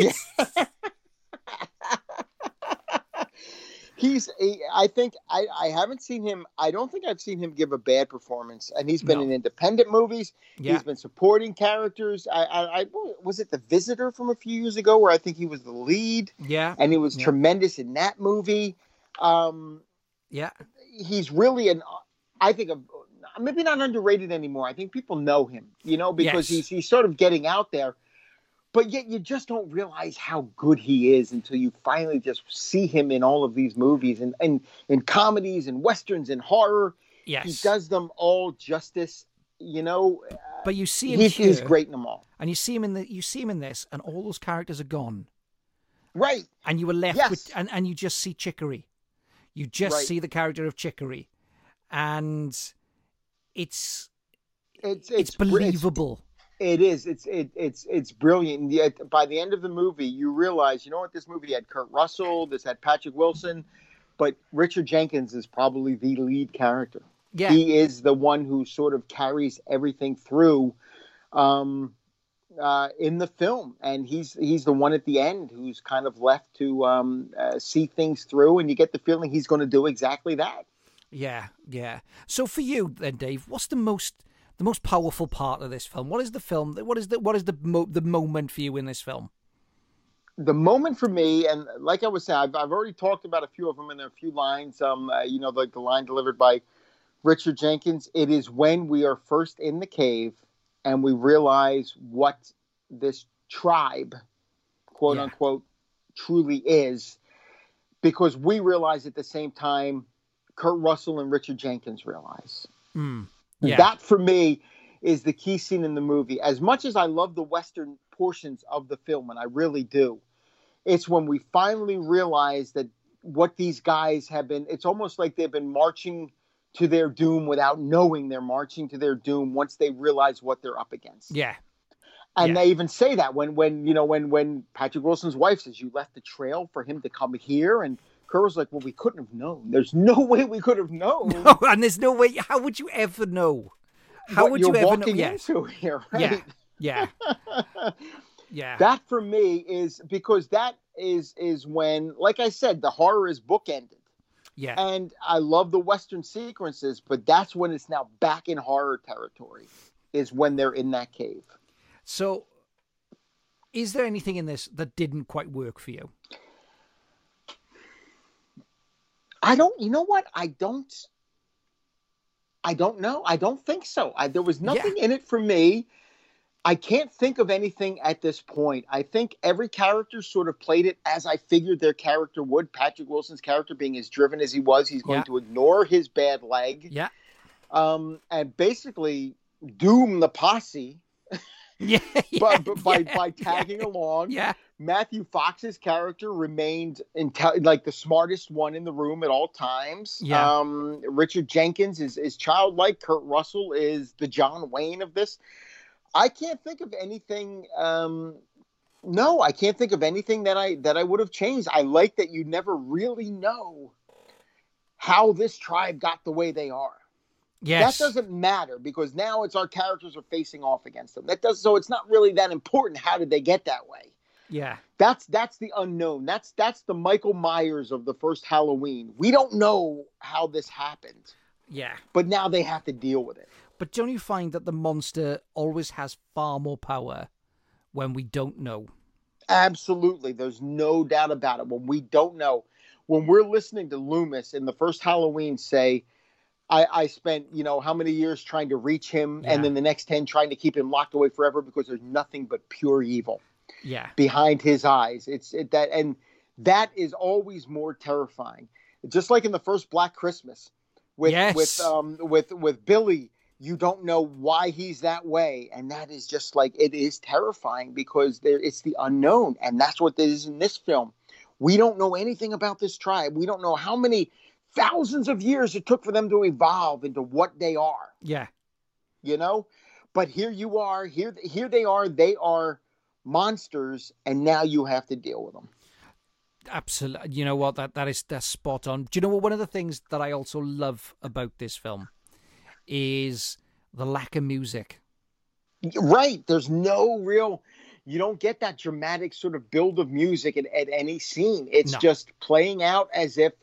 [3.95, 7.51] He's a, I think I, I haven't seen him I don't think I've seen him
[7.51, 9.25] give a bad performance and he's been No.
[9.25, 10.71] in independent movies Yeah.
[10.73, 12.85] he's been supporting characters I, I I
[13.21, 15.73] was it the visitor from a few years ago where I think he was the
[15.73, 17.25] lead Yeah, and he was Yeah.
[17.25, 18.77] tremendous in that movie
[19.19, 19.81] um
[20.29, 20.51] yeah,
[20.97, 21.83] he's really an
[22.39, 22.79] I think a,
[23.39, 24.67] maybe not underrated anymore.
[24.67, 26.57] I think people know him, you know, because Yes.
[26.57, 27.95] he's he's sort of getting out there.
[28.71, 32.85] But yet you just don't realize how good he is until you finally just see
[32.85, 36.95] him in all of these movies and and in comedies and westerns and horror.
[37.25, 37.45] yes.
[37.45, 39.25] He does them all justice.
[39.61, 40.21] You know,
[40.63, 42.25] but you see him he's, here, he's great in them all.
[42.39, 44.79] and you see him in the you see him in this, and all those characters
[44.79, 45.27] are gone,
[46.13, 46.45] Right.
[46.65, 47.29] and you were left Yes.
[47.29, 48.85] with, and, and you just see Chicory,
[49.53, 50.05] you just Right.
[50.05, 51.27] see the character of Chicory,
[51.91, 52.57] and
[53.59, 54.09] it's
[54.81, 56.21] It's it's it's br- it's- believable.
[56.59, 57.05] It is.
[57.05, 58.63] It's it, it's it's brilliant.
[58.63, 61.13] And yet, by the end of the movie, you realize, you know what?
[61.13, 62.47] This movie had Kurt Russell.
[62.47, 63.63] This had Patrick Wilson,
[64.17, 67.01] but Richard Jenkins is probably the lead character.
[67.33, 67.49] Yeah.
[67.51, 70.73] He is the one who sort of carries everything through,
[71.31, 71.93] um,
[72.59, 76.19] uh, in the film, and he's he's the one at the end who's kind of
[76.19, 79.67] left to um, uh, see things through, and you get the feeling he's going to
[79.77, 80.65] do exactly that.
[81.11, 82.01] Yeah, yeah.
[82.27, 84.15] So for you then, Dave, what's the most
[84.57, 86.09] the most powerful part of this film?
[86.09, 86.75] What is the film?
[86.75, 89.29] What is the what is the mo- the moment for you in this film?
[90.39, 93.47] the moment for me, and like I was saying, I've, I've already talked about a
[93.47, 94.81] few of them in a few lines.
[94.81, 96.61] Um, uh, you know, like the line delivered by
[97.23, 98.09] Richard Jenkins.
[98.13, 100.33] It is when we are first in the cave
[100.85, 102.37] and we realize what
[102.89, 104.15] this tribe,
[104.85, 105.23] quote Yeah.
[105.23, 105.63] unquote,
[106.15, 107.17] truly is,
[108.01, 110.05] because we realize at the same time,
[110.59, 112.67] Kurt Russell and Richard Jenkins realize.
[112.95, 113.27] Mm.
[113.61, 113.77] Yeah.
[113.77, 114.61] That for me
[115.01, 116.41] is the key scene in the movie.
[116.41, 120.19] As much as I love the Western portions of the film, and I really do,
[120.83, 122.87] it's when we finally realize that
[123.21, 126.31] what these guys have been, it's almost like they've been marching
[126.73, 130.79] to their doom without knowing they're marching to their doom once they realize what they're
[130.79, 131.31] up against.
[131.31, 131.55] yeah.
[132.35, 132.61] And Yeah.
[132.61, 135.89] they even say that when, when you know, when when Patrick Wilson's wife says you
[135.93, 137.97] left the trail for him to come here, and
[138.29, 139.71] Kurt was like, "Well, we couldn't have known.
[139.71, 142.35] There's no way we could have known." Oh, and there's no way.
[142.35, 143.73] How would you ever know?
[144.27, 145.07] How what would you ever know?
[145.07, 145.31] Yeah.
[145.31, 146.21] into here, right?
[146.21, 146.41] Yeah.
[146.77, 147.07] Yeah.
[148.51, 148.77] yeah.
[148.77, 153.41] That for me is because that is is when, like I said, the horror is
[153.41, 153.97] bookended,
[154.55, 154.75] yeah.
[154.77, 159.67] and I love the western sequences, but that's when it's now back in horror territory,
[160.13, 161.43] is when they're in that cave.
[162.05, 162.45] So,
[163.73, 166.11] is there anything in this that didn't quite work for you?
[169.41, 169.79] I don't.
[169.79, 170.25] You know what?
[170.33, 170.93] I don't.
[172.63, 173.23] I don't know.
[173.25, 174.13] I don't think so.
[174.15, 175.87] I, there was nothing in it for me.
[176.65, 178.85] I can't think of anything at this point.
[178.89, 182.73] I think every character sort of played it as I figured their character would.
[182.73, 185.23] Patrick Wilson's character being as driven as he was, he's going Yeah.
[185.23, 187.07] to ignore his bad leg Yeah.
[187.71, 189.35] um, and basically
[189.77, 190.99] doom the posse
[191.79, 191.99] Yeah.
[192.41, 194.31] but, but by, yeah, by tagging along.
[194.31, 194.51] Yeah.
[194.79, 200.21] Matthew Fox's character remained intel- like the smartest one in the room at all times.
[200.23, 200.59] Yeah.
[200.59, 203.01] Um, Richard Jenkins is, is childlike.
[203.01, 205.37] Kurt Russell is the John Wayne of this.
[206.15, 207.67] I can't think of anything.
[207.77, 208.35] Um,
[209.03, 211.67] no, I can't think of anything that I that I would have changed.
[211.71, 213.91] I like that you never really know
[214.95, 216.95] how this tribe got the way they are.
[217.61, 217.97] Yes.
[217.97, 221.25] That doesn't matter because now it's our characters are facing off against them.
[221.25, 222.97] That does so it's not really that important.
[222.97, 224.13] How did they get that way?
[224.49, 224.77] Yeah.
[224.97, 226.25] That's that's the unknown.
[226.25, 229.13] That's that's the Michael Myers of the first Halloween.
[229.17, 231.33] We don't know how this happened,
[231.69, 231.95] Yeah.
[232.13, 233.47] but now they have to deal with it.
[233.77, 237.29] But don't you find that the monster always has far more power
[237.93, 238.87] when we don't know?
[239.47, 240.33] Absolutely.
[240.33, 241.67] There's no doubt about it.
[241.67, 242.65] When we don't know,
[243.07, 246.03] when we're listening to Loomis in the first Halloween say,
[246.69, 249.53] I, I spent, you know, how many years trying to reach him Yeah.
[249.53, 252.45] and then the next 10 trying to keep him locked away forever because there's nothing
[252.45, 253.41] but pure evil
[253.83, 254.09] Yeah.
[254.15, 255.27] behind his eyes.
[255.27, 256.15] It's it, that, and
[256.59, 258.67] that is always more terrifying.
[259.07, 260.71] Just like in the first Black Christmas
[261.17, 261.55] with, Yes.
[261.55, 265.69] with, um, with, with Billy, you don't know why he's that way.
[265.73, 269.55] And that is just like, it is terrifying because there it's the unknown.
[269.61, 271.13] And that's what this is in this film.
[271.59, 273.35] We don't know anything about this tribe.
[273.35, 274.31] We don't know how many
[274.75, 278.45] thousands of years it took for them to evolve into what they are Yeah.
[279.23, 279.65] you know
[280.13, 282.79] but here you are here here they are they are
[283.29, 285.69] monsters and now you have to deal with them
[286.71, 287.29] Absolutely.
[287.31, 287.75] You know what?
[287.75, 289.05] That that is that's spot on.
[289.05, 289.41] Do you know what?
[289.41, 292.09] One of the things that I also love about this film
[292.85, 293.57] is
[293.93, 294.99] the lack of music.
[295.95, 297.63] right there's no real
[298.05, 301.93] you don't get that dramatic sort of build of music at, at any scene it's
[301.93, 301.99] No.
[301.99, 303.53] just playing out as if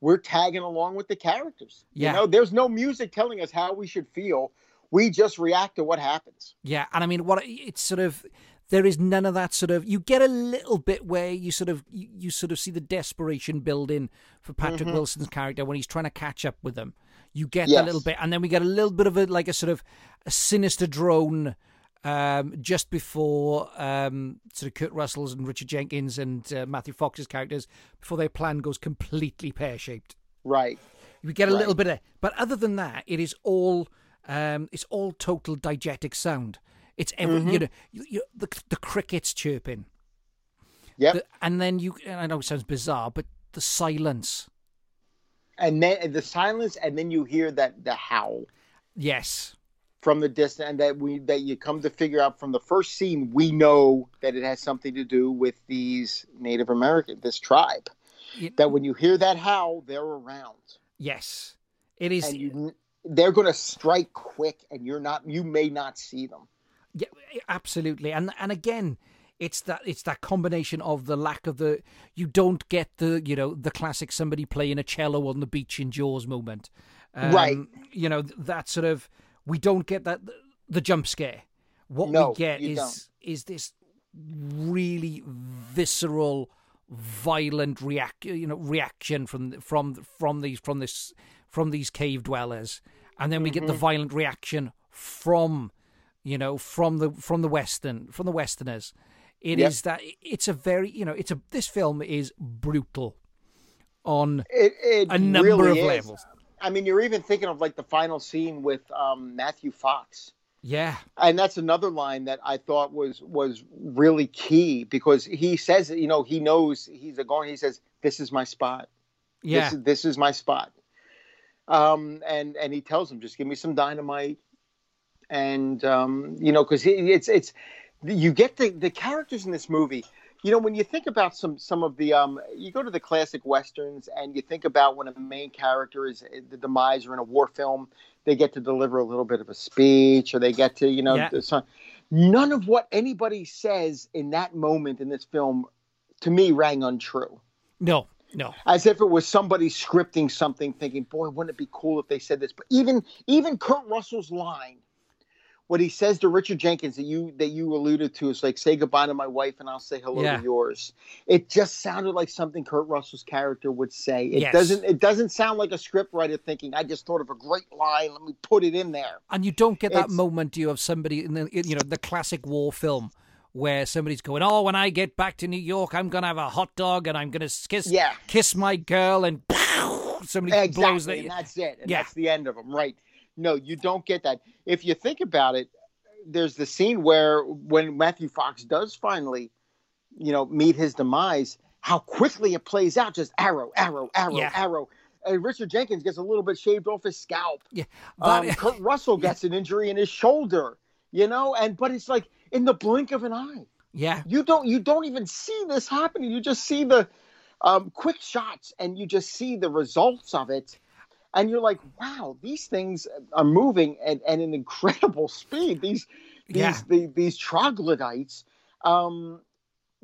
[0.00, 2.10] we're tagging along with the characters Yeah.
[2.10, 4.50] you know there's no music telling us how we should feel
[4.90, 8.26] we just react to what happens Yeah, and I mean, what it's sort of
[8.70, 9.84] there is none of that sort of.
[9.84, 12.80] You get a little bit where you sort of you, you sort of see the
[12.80, 14.08] desperation building
[14.40, 14.94] for Patrick Mhm.
[14.94, 16.94] Wilson's character when he's trying to catch up with them.
[17.32, 17.78] You get Yes.
[17.78, 19.70] that little bit, and then we get a little bit of a like a sort
[19.70, 19.82] of
[20.26, 21.54] a sinister drone
[22.02, 27.26] um, just before um, sort of Kurt Russell's and Richard Jenkins and uh, Matthew Fox's
[27.26, 27.68] characters
[28.00, 30.16] before their plan goes completely pear shaped.
[30.42, 30.78] right
[31.22, 31.58] We get a Right.
[31.58, 33.88] little bit of, but other than that, it is all
[34.28, 36.58] Um, it's all total diegetic sound.
[37.00, 37.62] It's every, you mm-hmm.
[37.62, 39.86] know you, you, the the crickets chirping.
[40.98, 41.14] Yep.
[41.14, 44.50] The- and then you, and I know it sounds bizarre, but the silence.
[45.56, 48.44] and then the silence, and then you hear that the howl
[48.94, 49.56] Yes.
[50.02, 52.90] from the distance, and that we that you come to figure out from the first
[52.98, 57.88] scene, we know that it has something to do with these Native American, this tribe.
[58.36, 58.50] Yeah.
[58.58, 60.66] That when you hear that howl, they're around,
[60.98, 61.56] Yes.
[61.96, 62.28] It is.
[62.28, 62.74] and you
[63.06, 66.46] they're going to strike quick, and you're not, you may not see them.
[66.94, 67.08] Yeah,
[67.48, 68.12] absolutely.
[68.12, 68.98] And and again,
[69.38, 71.82] it's that it's that combination of the lack of the
[72.14, 75.78] you don't get the you know the classic somebody playing a cello on the beach
[75.80, 76.70] in Jaws moment,
[77.14, 77.58] um, Right.
[77.92, 79.08] You know that sort of
[79.46, 80.20] we don't get that
[80.68, 81.42] the jump scare.
[81.88, 83.08] What No, we get is don't.
[83.20, 83.72] is this
[84.14, 86.50] really visceral,
[86.88, 91.12] violent react you know reaction from from from these from this
[91.48, 92.80] from these cave dwellers,
[93.18, 93.80] and then we get the Mm-hmm.
[93.80, 95.72] violent reaction from
[96.22, 98.92] you know from the from the western from the westerners.
[99.40, 100.00] It is Yep.
[100.00, 103.16] that it's a very you know it's a this film is brutal
[104.04, 105.84] on It, it a number really of is.
[105.84, 106.26] levels.
[106.60, 110.32] I mean, you're even thinking of like the final scene with um, Matthew Fox.
[110.60, 110.96] yeah.
[111.16, 116.06] And that's another line that I thought was was really key because he says you
[116.06, 118.90] know he knows he's a going he says this is my spot.
[119.42, 119.70] Yeah.
[119.70, 120.70] this this is my spot.
[121.66, 124.38] Um and and he tells him just give me some dynamite
[125.30, 127.52] and um you know because it's it's
[128.04, 130.04] you get the the characters in this movie
[130.42, 133.00] you know when you think about some some of the um you go to the
[133.00, 137.12] classic westerns and you think about when a main character is uh, the demise or
[137.12, 137.88] in a war film
[138.24, 141.02] they get to deliver a little bit of a speech or they get to you
[141.02, 141.60] know Yeah.
[142.10, 145.66] none of what anybody says in that moment in this film
[146.22, 147.40] to me rang untrue.
[147.78, 148.54] No no.
[148.66, 152.18] As if it was somebody scripting something thinking boy wouldn't it be cool if they
[152.18, 152.52] said this?
[152.52, 154.78] But even even kurt russell's line
[155.70, 158.74] what he says to richard jenkins that you that you alluded to is like say
[158.74, 160.38] goodbye to my wife and i'll say hello Yeah.
[160.38, 160.92] to yours
[161.28, 164.52] it just sounded like something kurt russell's character would say it Yes.
[164.52, 167.72] doesn't it doesn't sound like a script writer thinking i just thought of a great
[167.72, 170.60] line let me put it in there and you don't get that It's- moment do
[170.60, 173.12] you of somebody in the you know the classic war film
[173.52, 176.48] where somebody's going oh when i get back to new york i'm gonna have a
[176.48, 178.12] hot dog and i'm gonna kiss Yeah.
[178.26, 179.42] kiss my girl and
[180.24, 181.98] somebody exactly blows the and that's it and Yeah.
[182.02, 182.96] that's the end of them right
[183.36, 184.40] no you don't get that.
[184.66, 185.68] If you think about it
[186.26, 189.50] there's the scene where when matthew fox does finally
[190.18, 193.14] you know meet his demise how quickly it plays out.
[193.14, 194.52] Just arrow arrow arrow Yeah.
[194.54, 194.88] arrow.
[195.24, 197.62] And richard jenkins gets a little bit shaved off his scalp.
[197.72, 197.84] Yeah
[198.20, 200.76] um, kurt russell gets an injury in his shoulder
[201.12, 201.54] you know?
[201.54, 203.66] And but it's like in the blink of an eye.
[203.92, 204.22] Yeah.
[204.26, 206.30] You don't you don't even see this happening.
[206.30, 207.08] You just see the
[207.62, 210.78] um, quick shots and you just see the results of it
[211.34, 215.80] and you're like wow these things are moving at, at an incredible speed.
[215.80, 216.06] These
[216.48, 216.76] these Yeah.
[216.88, 218.44] the, these troglodytes
[218.84, 219.40] um,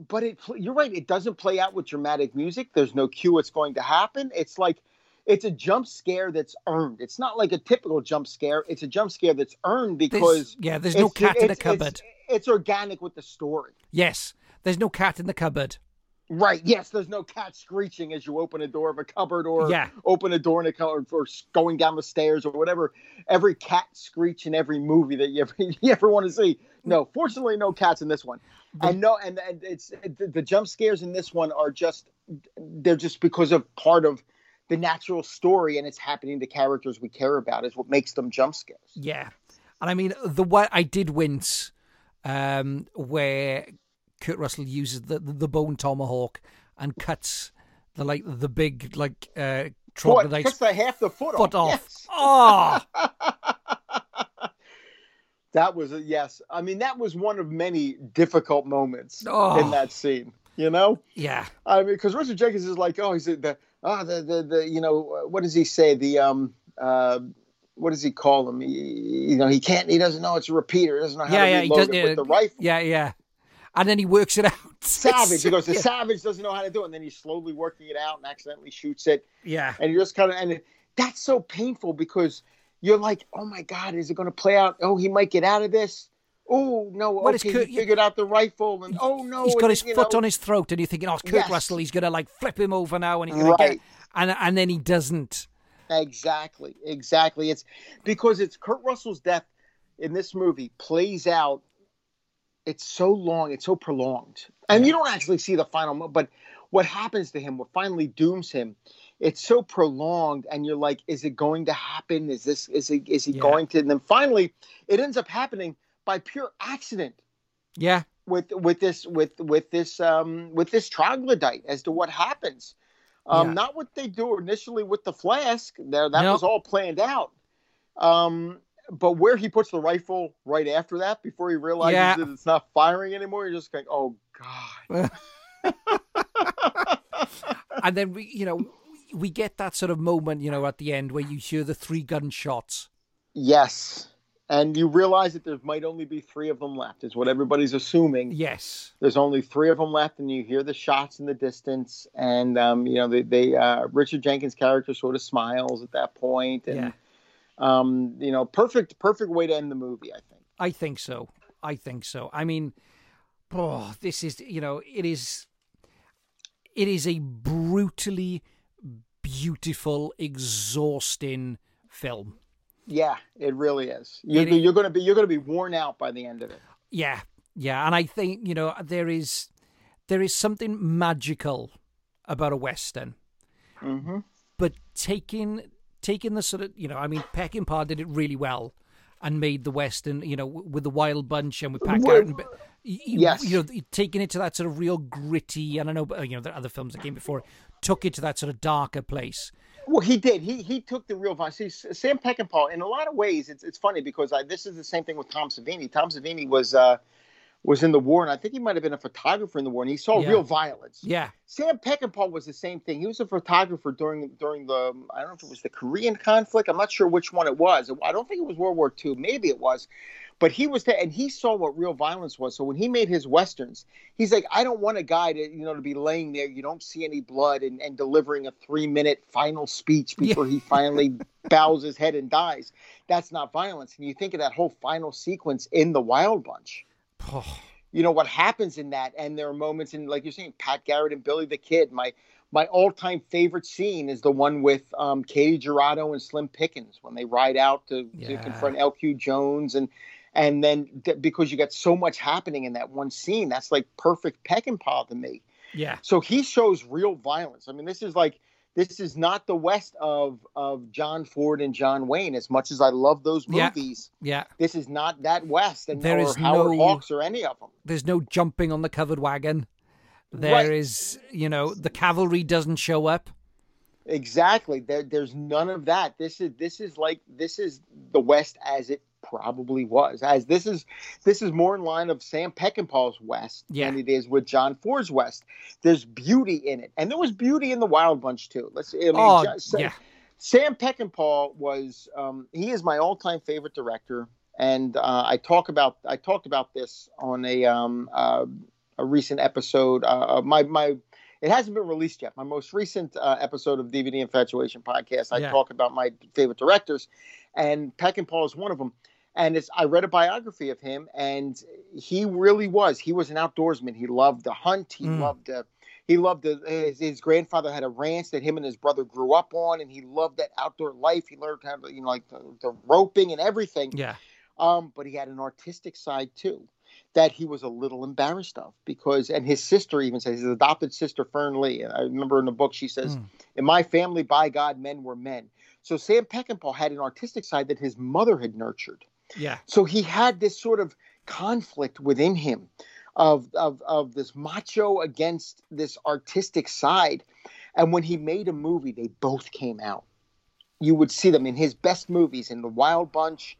[0.08, 2.68] but it you're right it doesn't play out with dramatic music.
[2.74, 4.30] There's no cue what's going to happen.
[4.34, 4.76] It's like
[5.24, 7.00] it's a jump scare that's earned.
[7.00, 8.64] It's not like a typical jump scare.
[8.68, 11.52] It's a jump scare that's earned There's- because yeah there's no it's- cat in the
[11.52, 11.88] it's- cupboard.
[11.88, 13.72] it's, it's organic with the story.
[13.90, 15.78] Yes there's no cat in the cupboard
[16.28, 16.60] Right.
[16.64, 16.90] Yes.
[16.90, 19.88] There's no cat screeching as you open a door of a cupboard or Yeah.
[20.04, 22.92] open a door in a cupboard or going down the stairs or whatever.
[23.28, 26.58] Every cat screech in every movie that you ever, you ever want to see.
[26.84, 28.40] No, fortunately, no cats in this one.
[28.80, 32.10] And no, and, and it's the, the jump scares in this one are just
[32.56, 34.22] they're just because of part of
[34.68, 38.30] the natural story and it's happening to characters we care about is what makes them
[38.30, 38.80] jump scares.
[38.94, 39.30] Yeah,
[39.80, 41.72] and I mean the way I did wince,
[42.24, 43.66] um, where
[44.20, 46.40] Kurt Russell uses the the bone tomahawk
[46.78, 47.52] and cuts
[47.94, 49.72] the like the big like uh What?
[49.94, 51.70] troglodytes Cuts the half the foot, foot off.
[51.70, 52.06] Yes.
[52.10, 52.78] Oh,
[55.52, 56.42] That was a yes.
[56.50, 59.58] I mean, that was one of many difficult moments Oh.
[59.58, 60.32] in that scene.
[60.56, 64.22] You know, yeah, I mean, because Richard Jenkins is like, oh, he's the ah the
[64.22, 67.20] the the you know what does he say the um uh
[67.74, 68.60] what does he call him?
[68.60, 69.90] He, you know, he can't.
[69.90, 70.96] He doesn't know it's a repeater.
[70.96, 71.60] He doesn't know how yeah, to yeah.
[71.60, 72.56] Reload it yeah, with the rifle.
[72.58, 73.12] yeah, yeah,
[73.76, 74.52] and then he works it out.
[74.80, 75.42] Savage.
[75.42, 75.80] He goes, the yeah.
[75.80, 78.26] savage doesn't know how to do it, and then he's slowly working it out and
[78.26, 79.24] accidentally shoots it.
[79.44, 80.66] yeah, and you just kind of and it-
[80.96, 82.42] that's so painful because
[82.80, 84.76] you're like, oh my god, is it going to play out?
[84.80, 86.08] Oh, he might get out of this.
[86.48, 89.56] Oh no, Well, it's okay, Kurt- he figured out the rifle, and oh no, he's
[89.56, 91.50] got his foot know, on his throat, and you're thinking, oh, Kurt Yes.
[91.50, 91.76] Russell.
[91.78, 93.70] He's gonna like flip him over now, and he's gonna Right.
[93.72, 93.80] get,
[94.14, 95.48] and and then he doesn't.
[95.90, 97.50] Exactly, exactly.
[97.50, 97.64] It's
[98.04, 99.44] because it's Kurt Russell's death
[99.98, 101.62] in this movie plays out.
[102.66, 105.94] It's so long, it's so prolonged, and you don't actually see the final.
[105.94, 106.28] mo- But
[106.70, 107.56] what happens to him?
[107.58, 108.76] What finally dooms him
[109.20, 113.08] it's so prolonged and you're like is it going to happen is this is it
[113.08, 113.40] is he Yeah.
[113.40, 114.52] going to and then finally
[114.88, 117.14] it ends up happening by pure accident
[117.76, 118.02] Yeah.
[118.26, 122.74] with with this with with this um with this troglodyte as to what happens
[123.26, 123.54] um Yeah.
[123.54, 127.32] not what they do initially with the flask there that was all planned out
[127.96, 128.60] um
[128.91, 132.16] but where he puts the rifle right after that before he realizes Yeah.
[132.16, 134.16] that it's not firing anymore you're just going oh
[134.89, 135.11] god
[137.82, 138.61] and then we, you know,
[139.14, 141.74] we get that sort of moment, you know, at the end where you hear the
[141.74, 142.89] three gunshots.
[143.34, 144.09] Yes.
[144.49, 147.74] And you realize that there might only be three of them left, is what everybody's
[147.74, 148.30] assuming.
[148.30, 148.93] Yes.
[149.01, 152.07] There's only three of them left, and you hear the shots in the distance.
[152.14, 156.14] And, um, you know, they, they uh, Richard Jenkins' character sort of smiles at that
[156.14, 156.91] point, And, Yeah.
[157.59, 160.42] Um, you know, perfect, perfect way to end the movie, I think.
[160.59, 161.28] I think so.
[161.62, 162.30] I think so.
[162.32, 162.72] I mean,
[163.52, 165.46] oh, this is you know, it is,
[166.74, 168.42] it is a brutally
[169.22, 172.38] beautiful, exhausting film.
[172.86, 174.20] Yeah, it really is.
[174.22, 176.50] You're, you're going to be you're going to be worn out by the end of
[176.50, 176.61] it.
[176.90, 177.20] Yeah,
[177.54, 179.48] yeah, and I think you know there is
[180.09, 181.72] there is something magical
[182.26, 183.14] about a western,
[183.82, 184.18] Mm-hmm.
[184.57, 185.62] but taking
[186.07, 188.72] taking the sort of you know, I mean, Peckinpah did it really well
[189.20, 192.28] and made the western, you know, with the Wild Bunch and with Pat Garrett.
[192.28, 192.44] And, y-
[192.84, 193.44] yes.
[193.44, 195.78] you know, taking it to that sort of real gritty.
[195.78, 197.42] And I know, but, you know, there are other films that came before,
[197.80, 199.50] took it to that sort of darker place.
[199.88, 200.42] Well, he did.
[200.42, 201.52] He he took the real vibe.
[201.52, 204.76] See, Sam Peckinpah, in a lot of ways, it's it's funny because I, this is
[204.76, 205.90] the same thing with Tom Savini.
[205.90, 206.98] Tom Savini was uh,
[207.66, 209.70] was in the war, and I think he might have been a photographer in the
[209.70, 210.28] war, and he saw Yeah.
[210.30, 211.00] real violence.
[211.02, 213.00] Yeah, Sam Peckinpah was the same thing.
[213.00, 215.68] He was a photographer during during the um, I don't know if it was the
[215.68, 216.68] Korean conflict.
[216.68, 217.90] I'm not sure which one it was.
[218.02, 219.16] I don't think it was World War II.
[219.16, 219.88] Maybe it was.
[220.38, 222.54] But he was there, and he saw what real violence was.
[222.54, 223.86] So when he made his westerns,
[224.16, 226.46] he's like, I don't want a guy to you know to be laying there.
[226.46, 230.60] You don't see any blood and, and delivering a three minute final speech before he
[230.60, 231.14] finally
[231.50, 232.72] bows his head and dies.
[233.08, 233.96] That's not violence.
[233.96, 236.86] And you think of that whole final sequence in the Wild Bunch
[237.92, 240.84] you know what happens in that and there are moments in like you're saying pat
[240.84, 241.92] garrett and billy the kid.
[241.92, 242.12] My
[242.52, 247.14] my all-time favorite scene is the one with um, Katy Jurado and slim pickens when
[247.14, 248.36] they ride out to, to Yeah.
[248.38, 249.88] confront lq jones and
[250.32, 253.86] and then th- because you got so much happening in that one scene that's like
[253.96, 255.42] perfect peckinpah to me.
[255.74, 257.68] Yeah, so he shows real violence.
[257.68, 258.38] I mean this is like
[258.76, 262.80] this is not the west of of john ford and john wayne as much as
[262.80, 264.38] i love those movies yeah.
[264.38, 264.44] yeah.
[264.58, 267.70] this is not that west and There is howard no- hawks or any of them
[267.84, 269.66] There's no jumping on the covered wagon.
[270.32, 271.34] There is, Right.
[271.34, 273.30] you know, the cavalry doesn't show up.
[274.04, 274.80] Exactly.
[274.80, 276.18] There, there's none of that.
[276.18, 277.80] This is this is like this is
[278.12, 280.22] the West as it probably was.
[280.22, 280.86] As this is
[281.24, 283.90] this is more in line of Sam Peckinpah's West Yeah.
[283.90, 285.44] than it is with John Ford's West.
[285.82, 288.70] There's beauty in it, and there was beauty in the Wild Bunch too.
[288.74, 288.94] Let's.
[288.94, 289.92] I mean, Oh, Sam, yeah.
[290.38, 295.98] Sam Peckinpah was um, he is my all-time favorite director, and uh, I talk about
[296.04, 298.46] I talked about this on a um, uh,
[298.98, 300.04] a recent episode.
[300.04, 300.96] Uh, of my my
[301.42, 302.32] it hasn't been released yet.
[302.34, 305.50] My most recent uh, episode of DVD Infatuation podcast, I Yeah.
[305.50, 307.08] talk about my favorite directors,
[307.57, 308.92] and Peckinpah is one of them.
[309.34, 311.61] And it's I read a biography of him, and
[311.94, 312.98] he really was.
[312.98, 313.94] He was an outdoorsman.
[313.94, 314.94] He loved to hunt.
[314.94, 315.20] He Mm.
[315.20, 315.66] loved to.
[316.09, 319.34] He loved to, his, his grandfather had a ranch that him and his brother grew
[319.34, 321.26] up on, and he loved that outdoor life.
[321.28, 323.92] He learned how to, you know, like the, the roping and everything.
[323.92, 324.14] Yeah,
[324.57, 326.68] Um, but he had an artistic side too
[327.14, 330.95] that he was a little embarrassed of because, and his sister even says, his adopted
[330.95, 333.24] sister, Fern Lea, I remember in the book she says, Mm.
[333.57, 335.49] In my family, by God, men were men.
[335.87, 339.04] So Sam Peckinpah had an artistic side that his mother had nurtured.
[339.37, 340.96] yeah, So he had this sort of
[341.26, 342.68] conflict within him
[343.14, 347.22] of, of, of this macho against this artistic side.
[347.76, 350.03] And when he made a movie, they both came out.
[350.80, 353.57] You would see them in his best movies, in The Wild Bunch,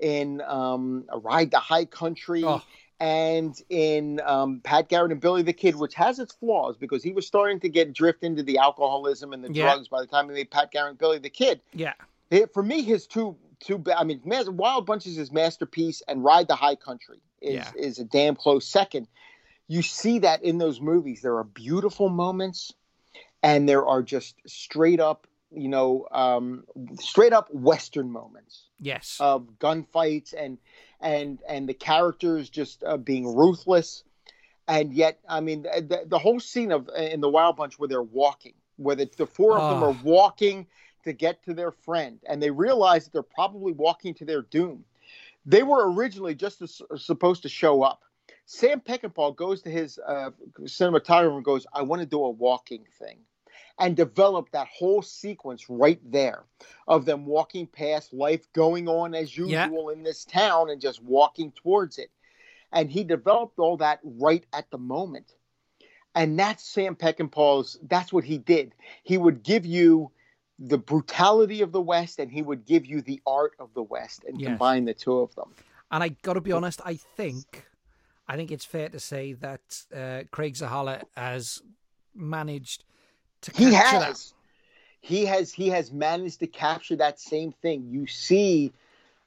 [0.00, 2.60] in um, A Ride to High Country, Oh.
[3.00, 7.12] And in um, Pat Garrett and Billy the Kid, which has its flaws because he
[7.12, 9.64] was starting to get drift into the alcoholism and the Yeah.
[9.64, 11.60] drugs by the time he made Pat Garrett and Billy the Kid.
[11.72, 11.94] yeah,
[12.30, 16.46] He- for me, his two two I mean, Wild Bunch is his masterpiece, and Ride
[16.48, 17.70] the High Country is Yeah.
[17.76, 19.06] is a damn close second.
[19.68, 21.22] You see that in those movies.
[21.22, 22.72] There are beautiful moments,
[23.42, 26.64] and there are just straight up, you know, um,
[27.00, 30.58] straight up Western moments yes, of gunfights and
[31.00, 34.04] and and the characters just uh, being ruthless.
[34.66, 38.02] And yet i mean the, the whole scene of in the wild bunch where they're
[38.02, 39.86] walking where the, the four of them Oh.
[39.86, 40.66] are walking
[41.04, 44.84] to get to their friend and they realize that they're probably walking to their doom.
[45.46, 48.02] They were originally just as, supposed to show up.
[48.44, 50.30] Sam peckinpah goes to his uh,
[50.60, 53.18] cinematographer and goes i want to do a walking thing
[53.78, 56.44] and developed that whole sequence right there
[56.86, 61.52] of them walking past life going on as usual in this town and just walking
[61.52, 62.10] towards it.
[62.72, 65.34] And he developed all that right at the moment.
[66.14, 68.74] And that's Sam Peckinpah's, that's what he did.
[69.04, 70.10] He would give you
[70.58, 74.24] the brutality of the West and he would give you the art of the West
[74.26, 74.48] and Yes.
[74.48, 75.54] combine the two of them.
[75.90, 77.66] And I got to be honest, I think,
[78.26, 81.62] I think it's fair to say that uh, Craig Zahler has
[82.14, 82.84] managed
[83.42, 84.34] to he has
[85.00, 88.72] he has he has managed to capture that same thing you see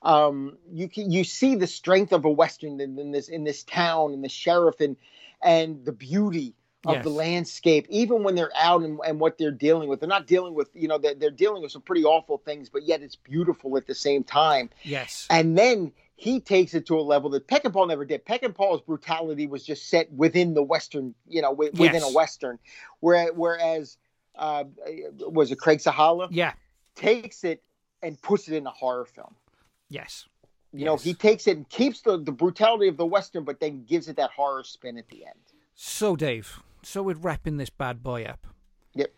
[0.02, 3.64] um you can you see the strength of a western in, in this in this
[3.64, 4.96] town and the sheriff and
[5.42, 6.54] and the beauty
[6.88, 7.04] of Yes.
[7.04, 10.56] the landscape even when they're out and, and what they're dealing with they're not dealing
[10.56, 13.78] with you know they're, they're dealing with some pretty awful things but yet it's beautiful
[13.78, 14.68] at the same time.
[14.84, 15.28] Yes.
[15.30, 18.24] and then he takes it to a level that Peckinpah never did.
[18.26, 22.60] Peckinpah's brutality was just set within the Western, you know, wi- within a Western.
[23.00, 23.98] Where, whereas,
[24.42, 24.64] uh,
[25.20, 26.28] was it Craig Zahler?
[26.32, 26.54] Yeah.
[26.96, 27.64] Takes it
[28.02, 29.36] and puts it in a horror film.
[29.88, 30.26] Yes.
[30.74, 33.84] You know, he takes it and keeps the, the brutality of the Western, but then
[33.84, 35.36] gives it that horror spin at the end.
[35.76, 38.48] So, Dave, so we're wrapping this bad boy up.
[38.96, 39.14] Yep.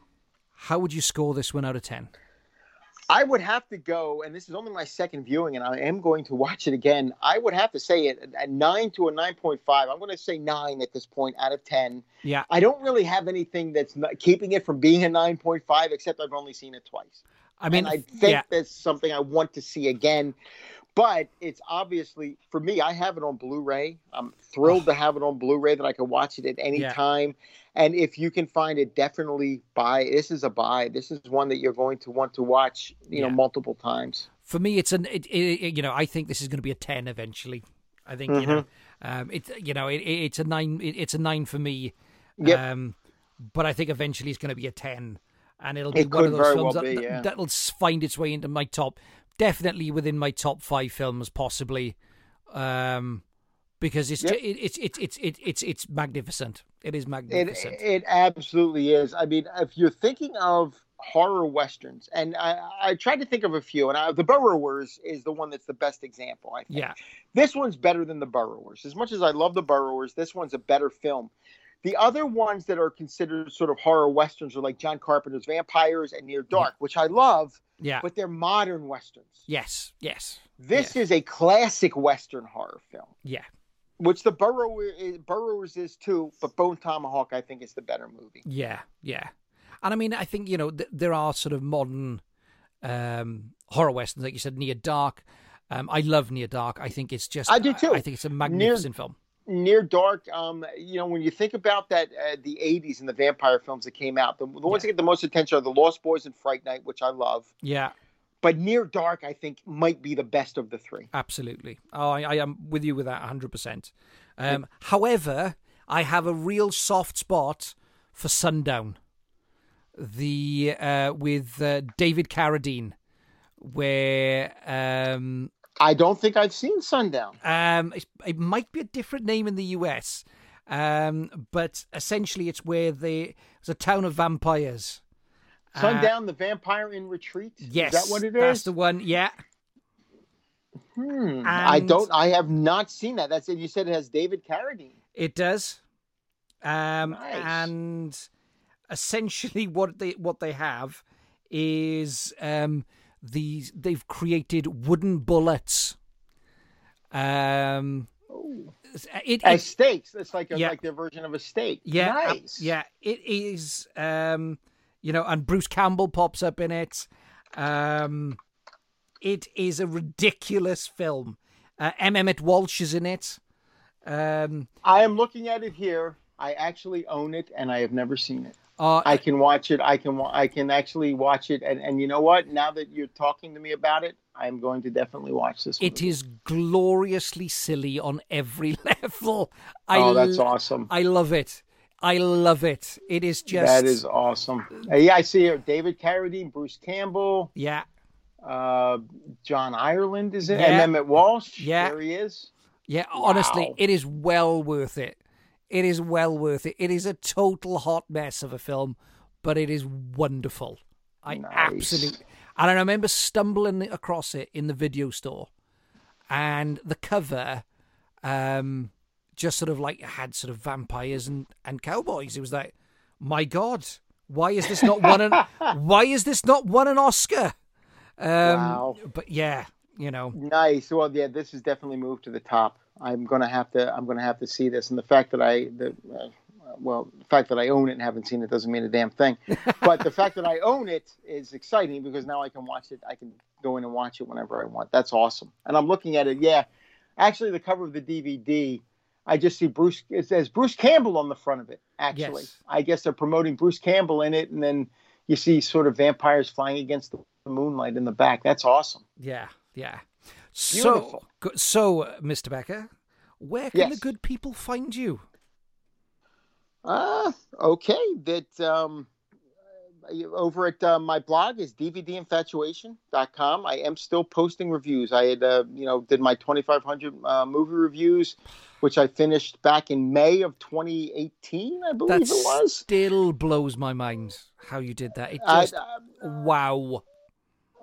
[0.53, 2.09] How would you score this one out of 10?
[3.09, 5.99] I would have to go, and this is only my second viewing, and I am
[5.99, 7.13] going to watch it again.
[7.21, 9.89] I would have to say it at nine to a nine point five.
[9.89, 12.03] I'm going to say nine at this point out of ten.
[12.23, 12.43] Yeah.
[12.49, 16.21] I don't really have anything that's keeping it from being a nine point five, except
[16.21, 17.23] I've only seen it twice.
[17.59, 18.41] I mean, and I think yeah.
[18.49, 20.33] that's something I want to see again.
[20.95, 22.79] But it's obviously for me.
[22.79, 23.97] I have it on Blu-ray.
[24.13, 26.93] I'm thrilled to have it on Blu-ray that I can watch it at any Yeah.
[26.93, 27.35] time.
[27.75, 30.03] And if you can find it, definitely buy.
[30.03, 30.89] This is a buy.
[30.89, 32.93] This is one that you're going to want to watch.
[33.09, 34.29] You know, multiple times.
[34.43, 36.71] For me, it's an, it, it, you know, I think this is going to be
[36.71, 37.63] a 10 eventually.
[38.05, 38.65] I think, you know,
[39.01, 39.21] Mm-hmm.
[39.21, 41.93] um, it, you know, it, it, it's a nine, it, it's a nine for me.
[42.37, 42.59] Yep.
[42.59, 42.95] Um,
[43.53, 45.17] but I think eventually it's going to be a 10
[45.59, 47.21] and it'll be It one of those films well that, be, yeah.
[47.21, 48.99] that'll find its way into my top,
[49.37, 51.95] definitely within my top five films, possibly.
[52.51, 53.23] Um,
[53.83, 54.33] because it's, Yep.
[54.33, 56.63] it, it's, it's, it's, it's, it's, it's magnificent.
[56.83, 57.75] It is magnificent.
[57.81, 59.13] it absolutely is.
[59.13, 63.53] I mean, if you're thinking of horror westerns, and I, I tried to think of
[63.53, 66.53] a few, and I, the Burrowers is the one that's the best example.
[66.55, 66.79] I think.
[66.79, 66.93] yeah.
[67.33, 68.85] This one's better than the Burrowers.
[68.85, 71.29] As much as I love the Burrowers, this one's a better film.
[71.83, 76.13] The other ones that are considered sort of horror westerns are like John Carpenter's Vampires
[76.13, 77.99] and Near Dark, which I love, Yeah.
[78.01, 79.43] but they're modern westerns.
[79.45, 79.91] yes.
[79.99, 80.39] Yes.
[80.57, 81.03] This yes.
[81.03, 83.43] is a classic western horror film, Yeah.
[83.97, 88.07] Which the Burrower is, Burrowers is too, but Bone Tomahawk I think is the better
[88.07, 88.41] movie.
[88.45, 89.29] Yeah, yeah.
[89.81, 92.21] And I mean, I think, you know, th- there are sort of modern
[92.81, 95.23] um, horror westerns, like you said, Near Dark.
[95.69, 96.79] Um, I love Near Dark.
[96.79, 97.51] I think it's just.
[97.51, 97.93] I do too.
[97.93, 99.15] I think it's a magnificent film.
[99.45, 103.13] Near Dark, um, you know, when you think about that, uh, the '80s and the
[103.13, 105.73] vampire films that came out, the, the ones that get the most attention are the
[105.73, 107.45] Lost Boys and Fright Night, which I love.
[107.61, 107.91] Yeah,
[108.43, 111.07] But Near Dark, I think, might be the best of the three.
[111.13, 111.79] absolutely.
[111.93, 113.91] Oh, I, I am with you with that 100%.
[114.37, 115.55] Um, However,
[115.87, 117.73] I have a real soft spot
[118.11, 118.97] for Sundown.
[119.97, 122.93] The uh, with uh, David Carradine,
[123.59, 127.37] where um, I don't think I've seen Sundown.
[127.43, 130.25] Um, it, it might be a different name in the US,
[130.67, 135.02] um, but essentially it's where they it's a town of vampires.
[135.75, 137.53] Uh, Sundown, the Vampire in Retreat.
[137.57, 138.41] yes, is that what it is?
[138.41, 138.99] That's the one.
[138.99, 139.29] Yeah,
[140.95, 141.41] Hmm.
[141.45, 142.09] I don't.
[142.11, 143.29] I have not seen that.
[143.29, 143.57] That's it.
[143.57, 144.93] You said it has David Carradine.
[145.15, 145.79] it does.
[146.61, 147.43] Um, Nice.
[147.45, 148.29] and
[148.89, 151.03] essentially what they what they have
[151.49, 152.85] is um
[153.21, 155.97] these they've created wooden bullets.
[157.11, 158.07] Um,
[159.25, 160.15] it, As it stakes.
[160.15, 160.69] It's like a, Yeah.
[160.69, 161.81] like their version of a stake.
[161.83, 162.59] Yeah, uh, Nice.
[162.61, 163.87] yeah, it is.
[163.97, 164.57] Um,
[165.03, 167.07] you know, and Bruce Campbell pops up in it.
[167.55, 168.37] Um,
[169.21, 171.37] it is a ridiculous film.
[171.77, 172.15] Uh, M.
[172.15, 173.37] Emmett Walsh is in it.
[174.05, 176.17] Um, I am looking at it here.
[176.39, 178.57] I actually own it, and I have never seen it.
[178.79, 179.79] uh, I can watch it.
[179.81, 180.19] I can.
[180.21, 181.61] I can actually watch it.
[181.61, 182.47] And and you know what?
[182.47, 185.77] Now that you're talking to me about it, I'm going to definitely watch this.
[185.79, 186.09] it movie.
[186.09, 189.51] is gloriously silly on every level.
[189.87, 190.87] I Oh, that's awesome.
[190.89, 191.62] I love it.
[192.03, 192.97] I love it.
[193.09, 194.65] It is just That is awesome.
[194.91, 195.57] Uh, yeah, I see here.
[195.57, 197.83] David Carradine, Bruce Campbell, yeah,
[198.45, 198.97] uh,
[199.43, 200.65] John Ireland is in, Yeah.
[200.65, 201.59] and Emmett Walsh.
[201.59, 201.89] Yeah.
[201.89, 202.51] there he is.
[202.87, 203.75] Yeah, honestly, Wow.
[203.77, 205.17] it is well worth it.
[205.69, 206.75] It is well worth it.
[206.77, 208.97] It is a total hot mess of a film,
[209.41, 210.79] but it is wonderful.
[211.23, 211.51] I Nice.
[211.55, 212.25] absolutely.
[212.57, 215.47] And I remember stumbling across it in the video store,
[216.29, 217.63] and the cover,
[218.23, 218.91] um,
[219.35, 222.37] just sort of like had sort of vampires and and cowboys.
[222.37, 222.73] It was like,
[223.19, 223.85] my God,
[224.27, 225.21] Why is this not one?
[225.21, 225.31] An,
[225.79, 227.53] why is this not won an Oscar?
[228.17, 228.97] Um, Wow.
[229.13, 229.65] But yeah,
[229.97, 230.91] you know, Nice.
[230.91, 232.77] Well, yeah, this has definitely moved to the top.
[233.01, 233.93] I'm gonna have to.
[233.93, 236.29] I'm gonna have to see this, and the fact that I, the, uh,
[236.79, 239.09] well, the fact that I own it and haven't seen it doesn't mean a damn
[239.09, 239.37] thing.
[239.81, 243.01] but the fact that I own it is exciting because now I can watch it.
[243.09, 243.31] I can
[243.61, 244.91] go in and watch it whenever I want.
[244.91, 245.51] That's awesome.
[245.65, 246.39] And I'm looking at it.
[246.39, 246.65] Yeah,
[247.17, 248.81] actually, the cover of the DVD,
[249.25, 250.03] I just see Bruce.
[250.09, 251.79] It says Bruce Campbell on the front of it.
[251.99, 252.57] Actually, Yes.
[252.67, 254.89] I guess they're promoting Bruce Campbell in it, and then
[255.27, 258.43] you see sort of vampires flying against the moonlight in the back.
[258.43, 259.05] That's awesome.
[259.17, 259.99] yeah, yeah.
[260.71, 261.25] Beautiful.
[261.41, 262.49] So, so, uh, Mr.
[262.49, 262.89] Becker,
[263.39, 265.21] where can the good people find you?
[266.83, 267.97] Uh, okay.
[268.23, 269.07] That um,
[270.35, 273.65] over at uh, my blog is dvdinfatuation.com.
[273.65, 275.11] I am still posting reviews.
[275.11, 278.35] I had, uh, you know, did my 2,500 uh, movie reviews,
[278.79, 282.75] which I finished back in May of 2018, I believe That it was.
[282.75, 285.33] still blows my mind how you did that.
[285.33, 285.75] It just
[286.21, 287.03] wow.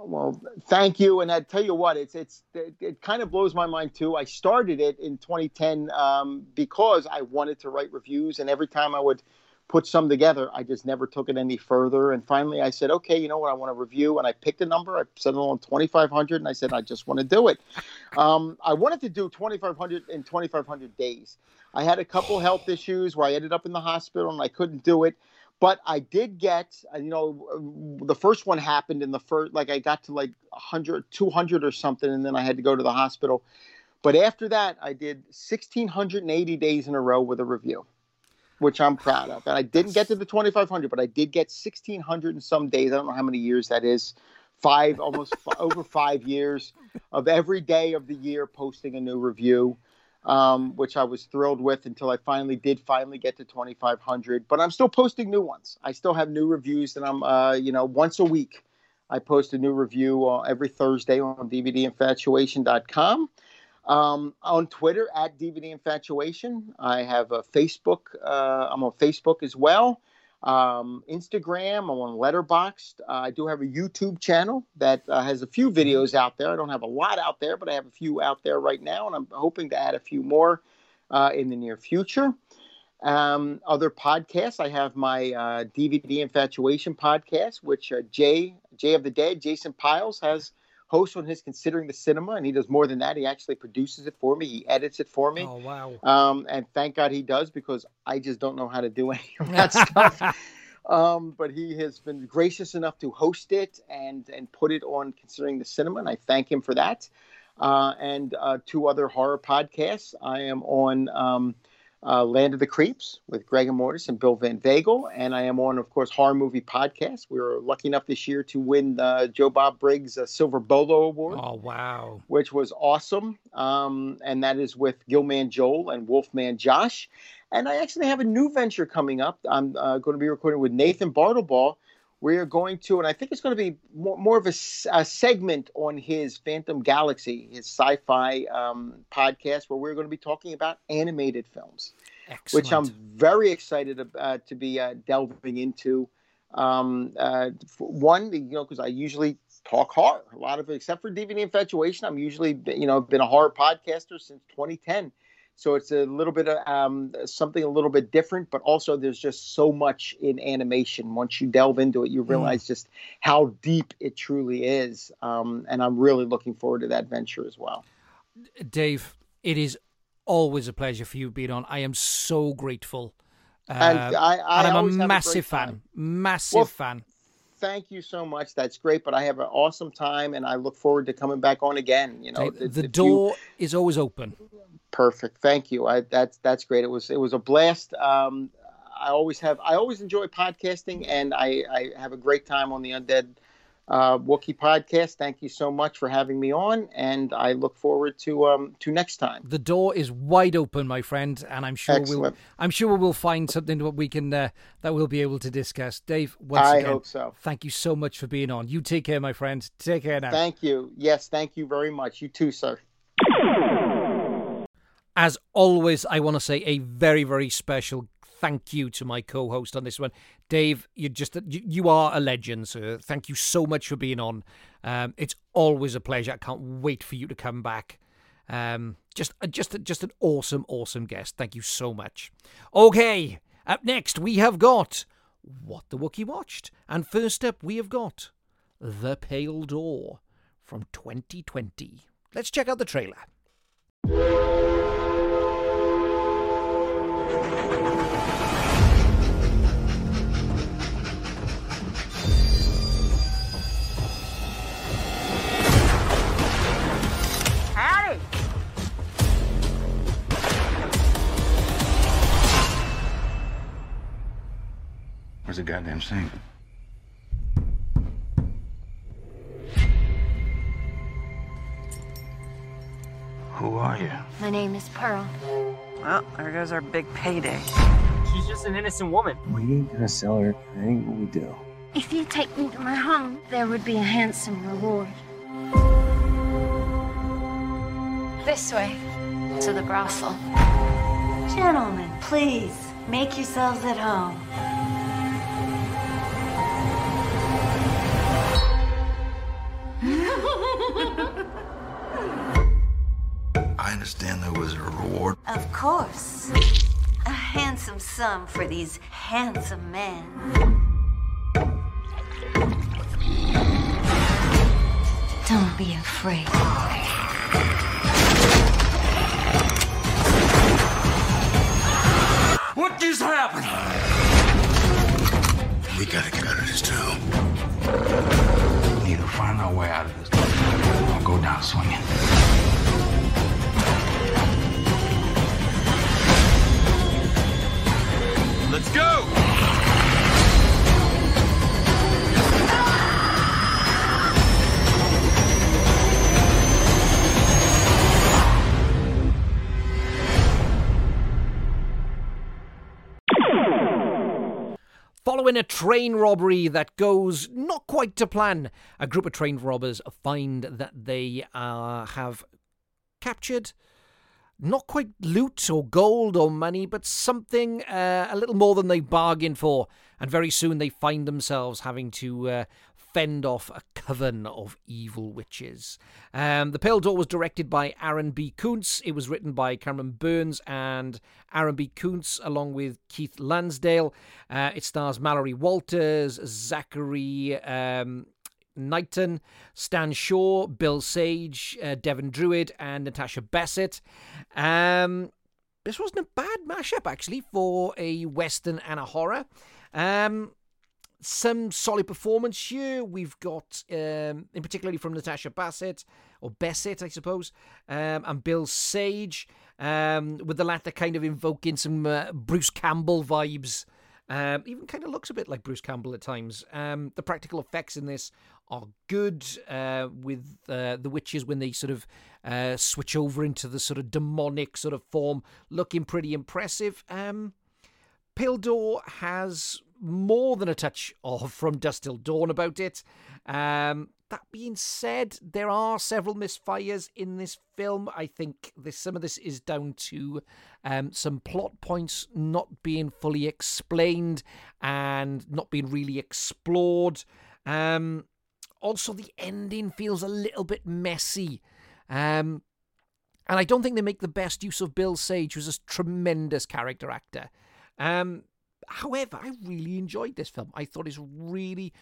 [0.02, 1.20] Well, thank you.
[1.20, 4.16] And I tell you what, it's it's it, it kind of blows my mind too.
[4.16, 8.94] I started it in 2010 um, because I wanted to write reviews, and every time
[8.94, 9.22] I would
[9.70, 12.10] put some together, I just never took it any further.
[12.10, 14.60] And finally, I said, okay, you know what, I want to review, and I picked
[14.62, 14.98] a number.
[14.98, 17.60] I set it on 2,500, and I said, I just want to do it.
[18.16, 21.38] Um, I wanted to do 2,500 in 2,500 days.
[21.72, 24.48] I had a couple health issues where I ended up in the hospital, and I
[24.48, 25.14] couldn't do it.
[25.60, 29.78] But I did get, you know, the first one happened in the first, like I
[29.78, 32.92] got to like 100, 200 or something, and then I had to go to the
[32.92, 33.44] hospital.
[34.02, 37.84] But after that, I did 1,680 days in a row with a review,
[38.60, 39.42] which I'm proud of.
[39.46, 42.92] And I didn't get to the 2,500, but I did get 1,600 and some days.
[42.92, 44.14] I don't know how many years that is.
[44.62, 46.72] Five, almost f- over five years
[47.12, 49.76] of every day of the year posting a new review
[50.24, 54.46] um, which I was thrilled with until I finally did finally get to 2,500.
[54.48, 55.78] But I'm still posting new ones.
[55.82, 58.62] I still have new reviews, and I'm, uh, you know, once a week
[59.08, 63.30] I post a new review uh, every Thursday on DVDinfatuation.com.
[63.90, 66.72] Um, on Twitter at DVD Infatuation.
[66.78, 68.02] I have a Facebook.
[68.24, 70.00] Uh, I'm on Facebook as well.
[70.44, 71.78] Um, Instagram.
[71.80, 73.00] I'm on Letterboxd.
[73.00, 76.50] Uh, I do have a YouTube channel that uh, has a few videos out there.
[76.50, 78.80] I don't have a lot out there, but I have a few out there right
[78.80, 80.62] now, and I'm hoping to add a few more
[81.10, 82.32] uh, in the near future.
[83.02, 84.60] Um, other podcasts.
[84.60, 89.72] I have my uh, DVD Infatuation podcast, which uh, Jay Jay of the Dead, Jason
[89.72, 90.52] Pyles has
[90.90, 93.16] hosts on his Considering the Cinema, and he does more than that.
[93.16, 94.46] He actually produces it for me.
[94.46, 95.46] He edits it for me.
[95.48, 95.92] Oh wow.
[96.02, 99.36] Um, and thank God he does because I just don't know how to do any
[99.38, 100.20] of that stuff.
[100.84, 105.12] Um, but he has been gracious enough to host it and and put it on
[105.12, 107.08] considering the cinema, and I thank him for that.
[107.56, 110.14] Uh, and uh, two other horror podcasts.
[110.20, 111.54] I am on um,
[112.02, 115.42] uh, Land of the Creeps with Greg and Mortis and Bill Van Vagel, and I
[115.42, 117.26] am on, of course, Horror Movie Podcast.
[117.28, 121.02] We were lucky enough this year to win uh, Joe Bob Briggs' uh, Silver Bolo
[121.02, 122.22] Award Oh wow.
[122.28, 123.38] which was awesome.
[123.52, 127.08] Um, and that is with Gillman Joel and Wolfman Josh.
[127.52, 129.38] And I actually have a new venture coming up.
[129.48, 131.76] I'm uh, going to be recording with Nathan Bartleball.
[132.20, 134.52] We are going to, and I think it's going to be more, more of a
[134.52, 140.18] segment on his Phantom Galaxy, his sci fi um, podcast, where we're going to be
[140.18, 141.94] talking about animated films
[142.28, 142.64] Excellent.
[142.64, 142.84] which I'm
[143.16, 146.08] very excited uh, to be uh, delving into.
[146.52, 150.24] Um, uh, one, you know, because I usually talk horror.
[150.34, 153.54] A lot of it, except for DVD Infatuation, I'm usually, you know, been a horror
[153.56, 155.12] podcaster since 2010.
[155.60, 159.18] So it's a little bit of um, something a little bit different, but also there's
[159.18, 161.14] just so much in animation.
[161.14, 162.88] Once you delve into it, you realize just
[163.20, 165.12] how deep it truly is.
[165.20, 167.84] Um, and I'm really looking forward to that venture as well.
[168.70, 169.76] Dave, it is
[170.24, 171.66] always a pleasure for you being on.
[171.68, 173.12] I am so grateful.
[173.68, 175.82] And Uh, I- I and I'm a have a massive fan.
[175.94, 177.04] Massive Well, fan.
[177.60, 178.54] Thank you so much.
[178.54, 179.04] That's great.
[179.04, 182.22] But I have an awesome time, and I look forward to coming back on again.
[182.22, 184.34] You know, if- the if you- door is always open.
[184.90, 185.38] perfect.
[185.38, 185.86] Thank you.
[185.86, 186.84] I, that's that's great.
[186.84, 187.94] It was it was a blast.
[187.94, 188.50] Um,
[189.00, 189.58] I always have.
[189.60, 193.28] I always enjoy podcasting, and I, I have a great time on the Undead
[193.90, 195.16] uh, Wookiee podcast.
[195.16, 198.92] Thank you so much for having me on, and I look forward to um to
[198.92, 199.42] next time.
[199.44, 203.50] The door is wide open, my friend, and I'm sure we'll I'm sure we'll find
[203.50, 204.50] something that we can uh,
[204.82, 206.00] that we'll be able to discuss.
[206.00, 207.34] Dave, once I again, hope so.
[207.40, 208.68] thank you so much for being on.
[208.68, 209.68] You take care, my friend.
[209.78, 210.30] Take care now.
[210.30, 210.92] Thank you.
[210.96, 212.22] Yes, thank you very much.
[212.22, 212.78] You too, sir.
[215.16, 218.08] As always, I want to say a very, very special
[218.40, 220.10] thank you to my co-host on this one,
[220.48, 220.88] Dave.
[220.94, 222.98] You just you, are a legend, sir.
[222.98, 224.42] Thank you so much for being on.
[224.82, 226.32] Um, it's always a pleasure.
[226.32, 227.98] I can't wait for you to come back.
[228.48, 231.36] Um, just, uh, just, just an awesome, awesome guest.
[231.36, 232.32] Thank you so much.
[232.74, 235.04] Okay, up next we have got
[235.42, 236.70] what the Wookiee watched.
[236.88, 238.30] And first up, we have got
[238.80, 240.20] The Pale Door
[240.64, 242.00] from 2020.
[242.34, 243.16] Let's check out the trailer.
[265.50, 266.30] Where's the goddamn sink?
[273.54, 274.12] Who are you?
[274.40, 275.26] My name is Pearl.
[276.02, 277.60] Well, there goes our big payday.
[278.32, 279.36] She's just an innocent woman.
[279.52, 280.52] We ain't gonna sell her.
[280.76, 281.52] That ain't what we do.
[281.96, 285.08] If you take me to my home, there would be a handsome reward.
[288.44, 288.96] This way,
[289.62, 290.38] to the brothel.
[291.56, 294.40] Gentlemen, please, make yourselves at home.
[308.20, 310.24] Handsome sum for these handsome men.
[315.48, 316.46] Don't be afraid.
[322.74, 323.64] What just happened?
[325.98, 327.18] We gotta get out of this town.
[329.02, 330.28] We need to find our way out of this.
[331.16, 332.49] Or go down swinging.
[338.70, 339.26] Let's go!
[355.24, 358.70] Following a train robbery that goes not quite to plan,
[359.00, 362.44] a group of train robbers find that they uh, have
[363.20, 363.72] captured
[364.60, 369.00] not quite loot or gold or money, but something uh, a little more than they
[369.00, 369.88] bargained for.
[370.18, 372.64] And very soon they find themselves having to uh,
[373.14, 375.98] fend off a coven of evil witches.
[376.32, 378.52] Um, the Pale Door was directed by Aaron B.
[378.56, 379.00] Koontz.
[379.04, 381.20] It was written by Cameron Burns and
[381.54, 381.90] Aaron B.
[381.96, 384.14] Koontz, along with Keith Lansdale.
[384.48, 387.60] Uh, it stars Mallory Walters, Zachary.
[387.62, 388.26] Um,
[388.88, 389.40] Knighton,
[389.74, 394.00] Stan Shaw, Bill Sage, uh, Devin Druid, and Natasha Bassett.
[394.56, 395.30] Um,
[395.84, 399.44] this wasn't a bad mashup, actually, for a Western and a horror.
[399.94, 400.52] Um,
[401.22, 403.04] some solid performance here.
[403.04, 406.04] We've got, um, in particularly from Natasha Bassett,
[406.40, 407.52] or Bassett, I suppose,
[407.88, 409.48] um, and Bill Sage,
[409.78, 413.84] um, with the latter kind of invoking some uh, Bruce Campbell vibes.
[414.28, 416.64] Um, even kind of looks a bit like Bruce Campbell at times.
[416.72, 418.30] Um, the practical effects in this
[418.70, 422.06] are good uh, with uh, the witches when they sort of
[422.44, 427.04] uh, switch over into the sort of demonic sort of form, looking pretty impressive.
[427.08, 427.52] Um,
[428.34, 433.02] Pale Door has more than a touch of From Dusk Till Dawn about it.
[433.46, 438.08] Um, that being said, there are several misfires in this film.
[438.16, 440.40] I think this some of this is down to
[440.84, 444.42] um, some plot points not being fully explained
[444.80, 447.24] and not being really explored.
[447.66, 448.24] Um,
[448.80, 451.60] also, the ending feels a little bit messy.
[452.08, 452.62] Um,
[453.46, 456.66] and I don't think they make the best use of Bill Sage, who's a tremendous
[456.66, 457.50] character actor.
[457.98, 458.44] Um,
[458.86, 460.70] however, I really enjoyed this film.
[460.74, 461.92] I thought it's really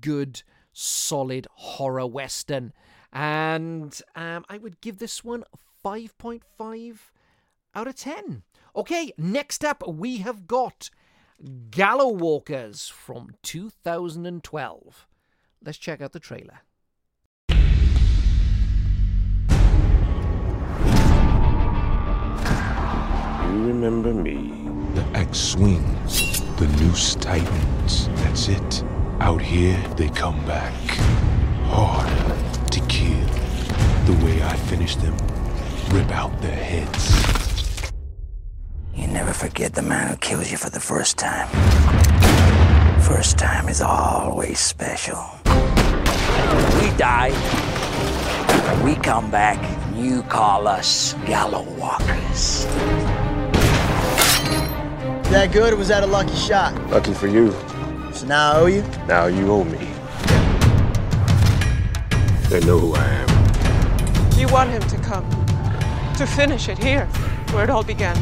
[0.00, 0.42] good,
[0.72, 2.72] solid horror western.
[3.12, 5.44] And um, I would give this one
[5.84, 6.98] 5.5
[7.74, 8.42] out of 10.
[8.76, 10.90] Okay, next up we have got
[11.70, 15.07] Gallow Walkers from 2012.
[15.64, 16.60] Let's check out the trailer.
[23.48, 24.68] You remember me.
[24.94, 25.82] The X-Wing.
[26.58, 28.08] The Noose Titans.
[28.22, 28.84] That's it.
[29.20, 30.72] Out here, they come back.
[31.64, 33.26] Harder to kill.
[34.06, 35.16] The way I finish them.
[35.90, 37.92] Rip out their heads.
[38.94, 41.48] You never forget the man who kills you for the first time.
[43.00, 45.37] First time is always special.
[46.80, 47.32] We die.
[48.84, 49.58] We come back.
[49.94, 52.64] You call us Gallow Walkers.
[55.30, 56.74] That good or was that a lucky shot?
[56.90, 57.52] Lucky for you.
[58.12, 58.82] So now I owe you?
[59.06, 59.88] Now you owe me.
[62.48, 64.38] They know who I am.
[64.38, 65.28] You want him to come.
[66.16, 67.04] To finish it here,
[67.52, 68.16] where it all began.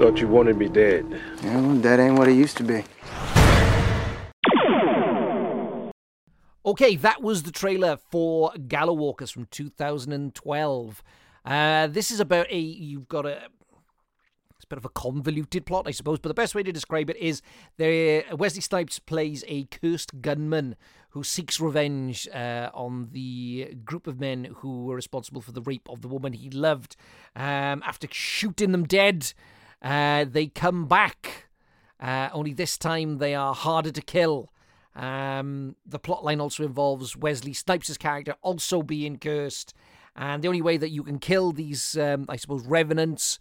[0.00, 1.04] Thought you wanted me dead.
[1.42, 2.82] Yeah, well, that ain't what it used to be.
[6.64, 11.02] Okay, that was the trailer for Gala Gallowwalkers from 2012.
[11.44, 13.42] Uh, this is about a you've got a
[14.56, 17.10] it's a bit of a convoluted plot, I suppose, but the best way to describe
[17.10, 17.42] it is
[17.76, 20.76] there Wesley Snipes plays a cursed gunman
[21.10, 25.90] who seeks revenge uh, on the group of men who were responsible for the rape
[25.90, 26.96] of the woman he loved.
[27.36, 29.34] Um, after shooting them dead,
[29.82, 31.48] uh, they come back.
[31.98, 34.52] Uh, only this time they are harder to kill.
[34.96, 39.74] Um, the plotline also involves Wesley Snipes' character also being cursed,
[40.16, 43.38] and the only way that you can kill these, um, I suppose, revenants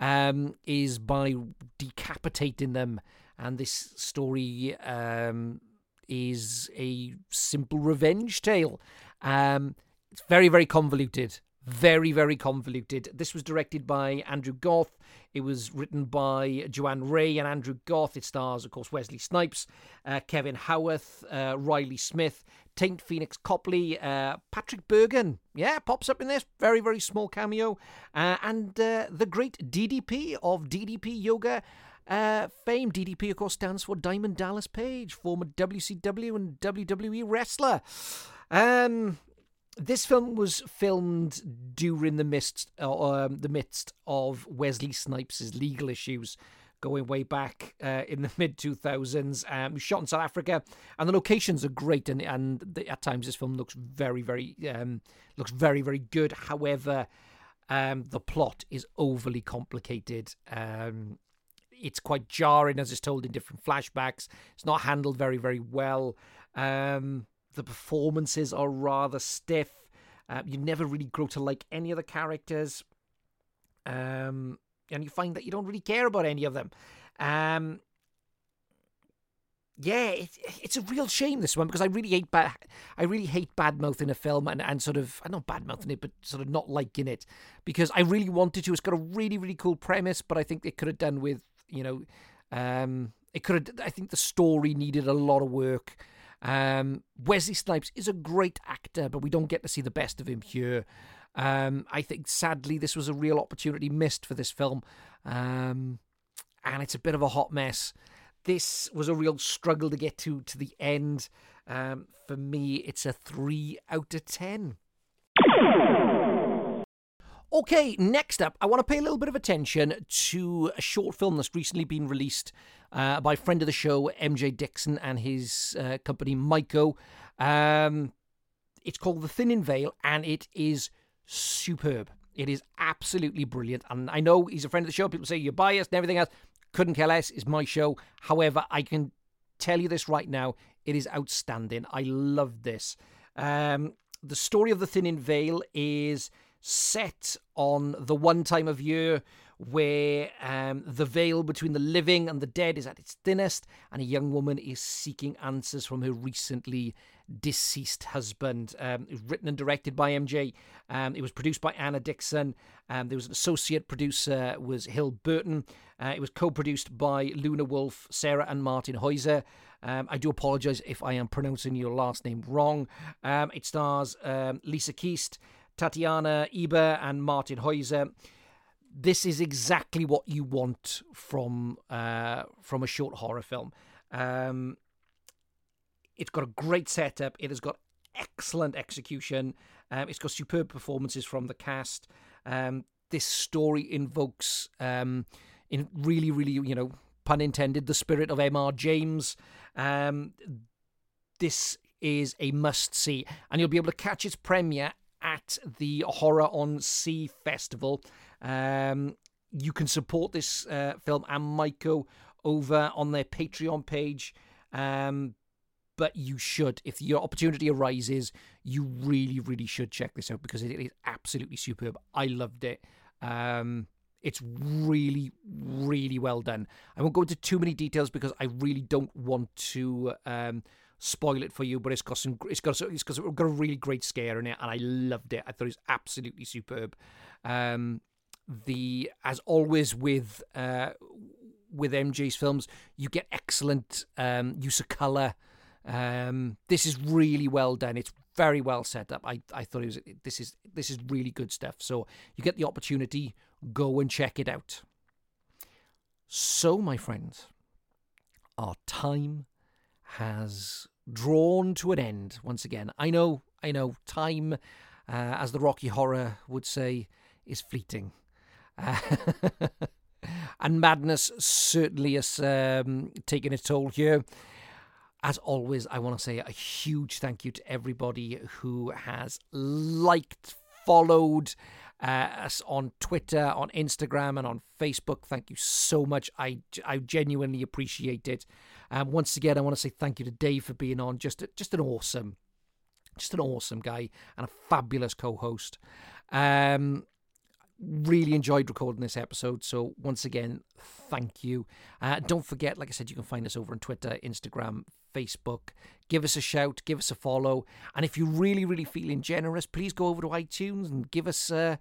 [0.00, 1.34] um, is by
[1.78, 3.00] decapitating them.
[3.38, 5.60] And this story um,
[6.08, 8.80] is a simple revenge tale.
[9.20, 9.74] Um,
[10.10, 11.40] it's very, very convoluted.
[11.66, 13.10] Very, very convoluted.
[13.12, 14.96] This was directed by Andrew Goth.
[15.36, 18.16] It was written by Joanne Reay and Andrew Goth.
[18.16, 19.66] It stars, of course, Wesley Snipes,
[20.06, 22.42] uh, Kevin Howarth, uh, Riley Smith,
[22.74, 25.36] Tanit Phoenix Copley, uh, Patrick Bergin.
[25.54, 26.46] Yeah, pops up in this.
[26.58, 27.76] Very, very small cameo.
[28.14, 31.62] Uh, and uh, the great DDP of DDP Yoga
[32.08, 32.90] uh, fame.
[32.90, 37.82] DDP, of course, stands for Diamond Dallas Page, former WCW and WWE wrestler.
[38.50, 39.18] Um,
[39.76, 45.88] this film was filmed during the midst, uh, um, the midst of Wesley Snipes' legal
[45.88, 46.36] issues,
[46.80, 49.44] going way back uh, in the mid two thousands.
[49.48, 50.62] Um, shot in South Africa,
[50.98, 54.56] and the locations are great, and and the, at times this film looks very, very
[54.74, 55.02] um,
[55.36, 56.32] looks very, very good.
[56.32, 57.06] However,
[57.68, 60.34] um, the plot is overly complicated.
[60.50, 61.18] Um,
[61.70, 64.28] it's quite jarring as it's told in different flashbacks.
[64.54, 66.16] It's not handled very, very well.
[66.54, 67.26] Um,
[67.56, 69.72] the performances are rather stiff.
[70.28, 72.84] Uh, you never really grow to like any of the characters.
[73.84, 74.58] Um,
[74.90, 76.70] and you find that you don't really care about any of them.
[77.18, 77.80] Um,
[79.78, 80.30] yeah, it,
[80.62, 82.52] it's a real shame this one because I really hate bad.
[82.96, 85.90] I really hate bad mouthing a film and, and sort of I not bad mouthing
[85.90, 87.26] it, but sort of not liking it
[87.64, 88.72] because I really wanted to.
[88.72, 91.42] It's got a really really cool premise, but I think they could have done with
[91.68, 92.02] you know,
[92.52, 93.86] um, it could have.
[93.86, 95.96] I think the story needed a lot of work.
[96.42, 100.20] Um, Wesley Snipes is a great actor, but we don't get to see the best
[100.20, 100.84] of him here.
[101.34, 104.82] Um, I think sadly this was a real opportunity missed for this film,
[105.24, 105.98] um,
[106.64, 107.92] and it's a bit of a hot mess.
[108.44, 111.28] This was a real struggle to get to to the end.
[111.66, 114.76] Um, for me, it's a three out of ten.
[117.56, 121.16] Okay, next up, I want to pay a little bit of attention to a short
[121.16, 122.52] film that's recently been released
[122.92, 126.98] uh, by friend of the show, MJ Dixon, and his uh, company, Mycho.
[127.38, 128.12] Um,
[128.84, 130.90] it's called The Thinning Veil, and it is
[131.24, 132.10] superb.
[132.34, 133.84] It is absolutely brilliant.
[133.88, 135.08] And I know he's a friend of the show.
[135.08, 136.28] People say you're biased and everything else.
[136.72, 137.30] Couldn't care less.
[137.30, 137.96] It's my show.
[138.20, 139.12] However, I can
[139.58, 140.56] tell you this right now.
[140.84, 141.86] It is outstanding.
[141.90, 142.98] I love this.
[143.34, 146.30] Um, the story of The Thinning Veil is
[146.68, 149.22] set on the one time of year
[149.58, 154.02] where um, the veil between the living and the dead is at its thinnest, and
[154.02, 156.92] a young woman is seeking answers from her recently
[157.40, 158.74] deceased husband.
[158.80, 160.52] Um, it was written and directed by MJ.
[160.90, 162.54] Um, it was produced by Anna Dixon.
[162.90, 165.64] Um, there was an associate producer was Hill Burton.
[166.02, 169.44] Uh, it was co-produced by Luna Wolf, Sarah and Martin Heuser.
[169.82, 172.88] Um, I do apologise if I am pronouncing your last name wrong.
[173.22, 174.16] Um, it stars
[174.64, 175.38] Lisa Keast,
[175.76, 178.10] Tatiana Eber, and Martin Heuser.
[178.98, 183.72] This is exactly what you want from uh, from a short horror film.
[184.10, 184.76] Um,
[186.16, 187.36] it's got a great setup.
[187.38, 187.76] It has got
[188.14, 189.54] excellent execution.
[189.90, 192.08] Um, it's got superb performances from the cast.
[192.44, 195.26] Um, this story invokes, um,
[195.70, 196.90] in really, really, you know,
[197.24, 198.72] pun intended, the spirit of M.R.
[198.72, 199.36] James.
[199.76, 200.32] Um,
[201.38, 206.04] this is a must see, and you'll be able to catch its premiere at the
[206.06, 208.00] Horror on Sea Festival.
[208.42, 209.16] Um,
[209.50, 212.06] you can support this uh, film and Mycho
[212.44, 214.34] over on their Patreon page.
[214.72, 215.34] Um,
[215.96, 218.32] but you should, if your opportunity arises,
[218.62, 221.96] you really, really should check this out because it is absolutely superb.
[222.14, 222.84] I loved it.
[223.22, 223.86] Um,
[224.22, 226.66] it's really, really well done.
[226.96, 230.62] I won't go into too many details because I really don't want to um,
[230.98, 231.80] spoil it for you.
[231.80, 234.46] But it's got some, it's got, it's got, it's got a really great scare in
[234.46, 235.42] it, and I loved it.
[235.46, 236.96] I thought it was absolutely superb.
[237.44, 238.00] Um,
[238.64, 240.90] the as always with uh,
[241.72, 245.34] with MJ's films, you get excellent um, use of color.
[245.84, 247.96] Um, this is really well done.
[247.96, 249.22] It's very well set up.
[249.24, 251.76] I, I thought it was this is this is really good stuff.
[251.78, 252.06] So
[252.36, 253.34] you get the opportunity,
[253.72, 254.82] go and check it out.
[256.28, 257.46] So, my friends,
[258.58, 259.46] our time
[260.14, 262.90] has drawn to an end once again.
[262.98, 264.56] I know, I know, time, uh,
[265.08, 267.08] as the Rocky Horror would say,
[267.44, 268.12] is fleeting.
[268.78, 268.98] Uh,
[270.60, 274.24] and madness certainly has um, taken its toll here.
[275.22, 280.54] As always, I want to say a huge thank you to everybody who has liked,
[280.84, 281.54] followed
[282.00, 285.22] uh, us on Twitter, on Instagram, and on Facebook.
[285.26, 286.30] Thank you so much.
[286.38, 288.46] I, I genuinely appreciate it.
[288.90, 291.18] Um, once again, I want to say thank you to Dave for being on.
[291.18, 292.36] Just just an awesome,
[293.18, 295.78] just an awesome guy and a fabulous co-host.
[296.32, 297.04] Um,
[297.78, 299.62] really enjoyed recording this episode.
[299.62, 301.66] So once again, thank you.
[302.00, 304.84] Uh, don't forget, like I said, you can find us over on Twitter, Instagram,
[305.14, 305.70] Facebook.
[306.08, 309.66] Give us a shout, give us a follow, and if you're really, really feeling generous,
[309.66, 311.76] please go over to iTunes and give us uh,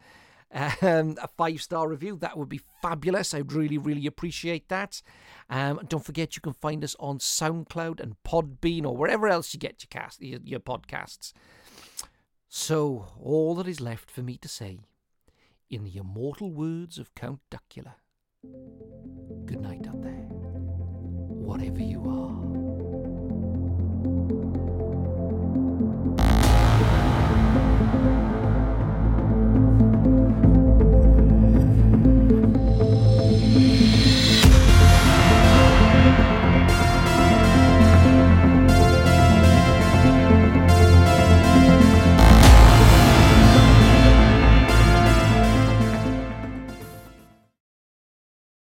[0.55, 2.17] um, a five star review.
[2.17, 3.33] That would be fabulous.
[3.33, 5.01] I'd really, really appreciate that.
[5.49, 9.59] Um, don't forget, you can find us on SoundCloud and Podbean or wherever else you
[9.59, 11.33] get your cast, your, your podcasts.
[12.47, 14.79] So all that is left for me to say,
[15.69, 17.95] in the immortal words of Count Duckula,
[19.45, 20.25] good night out there,
[21.41, 22.65] whatever you are.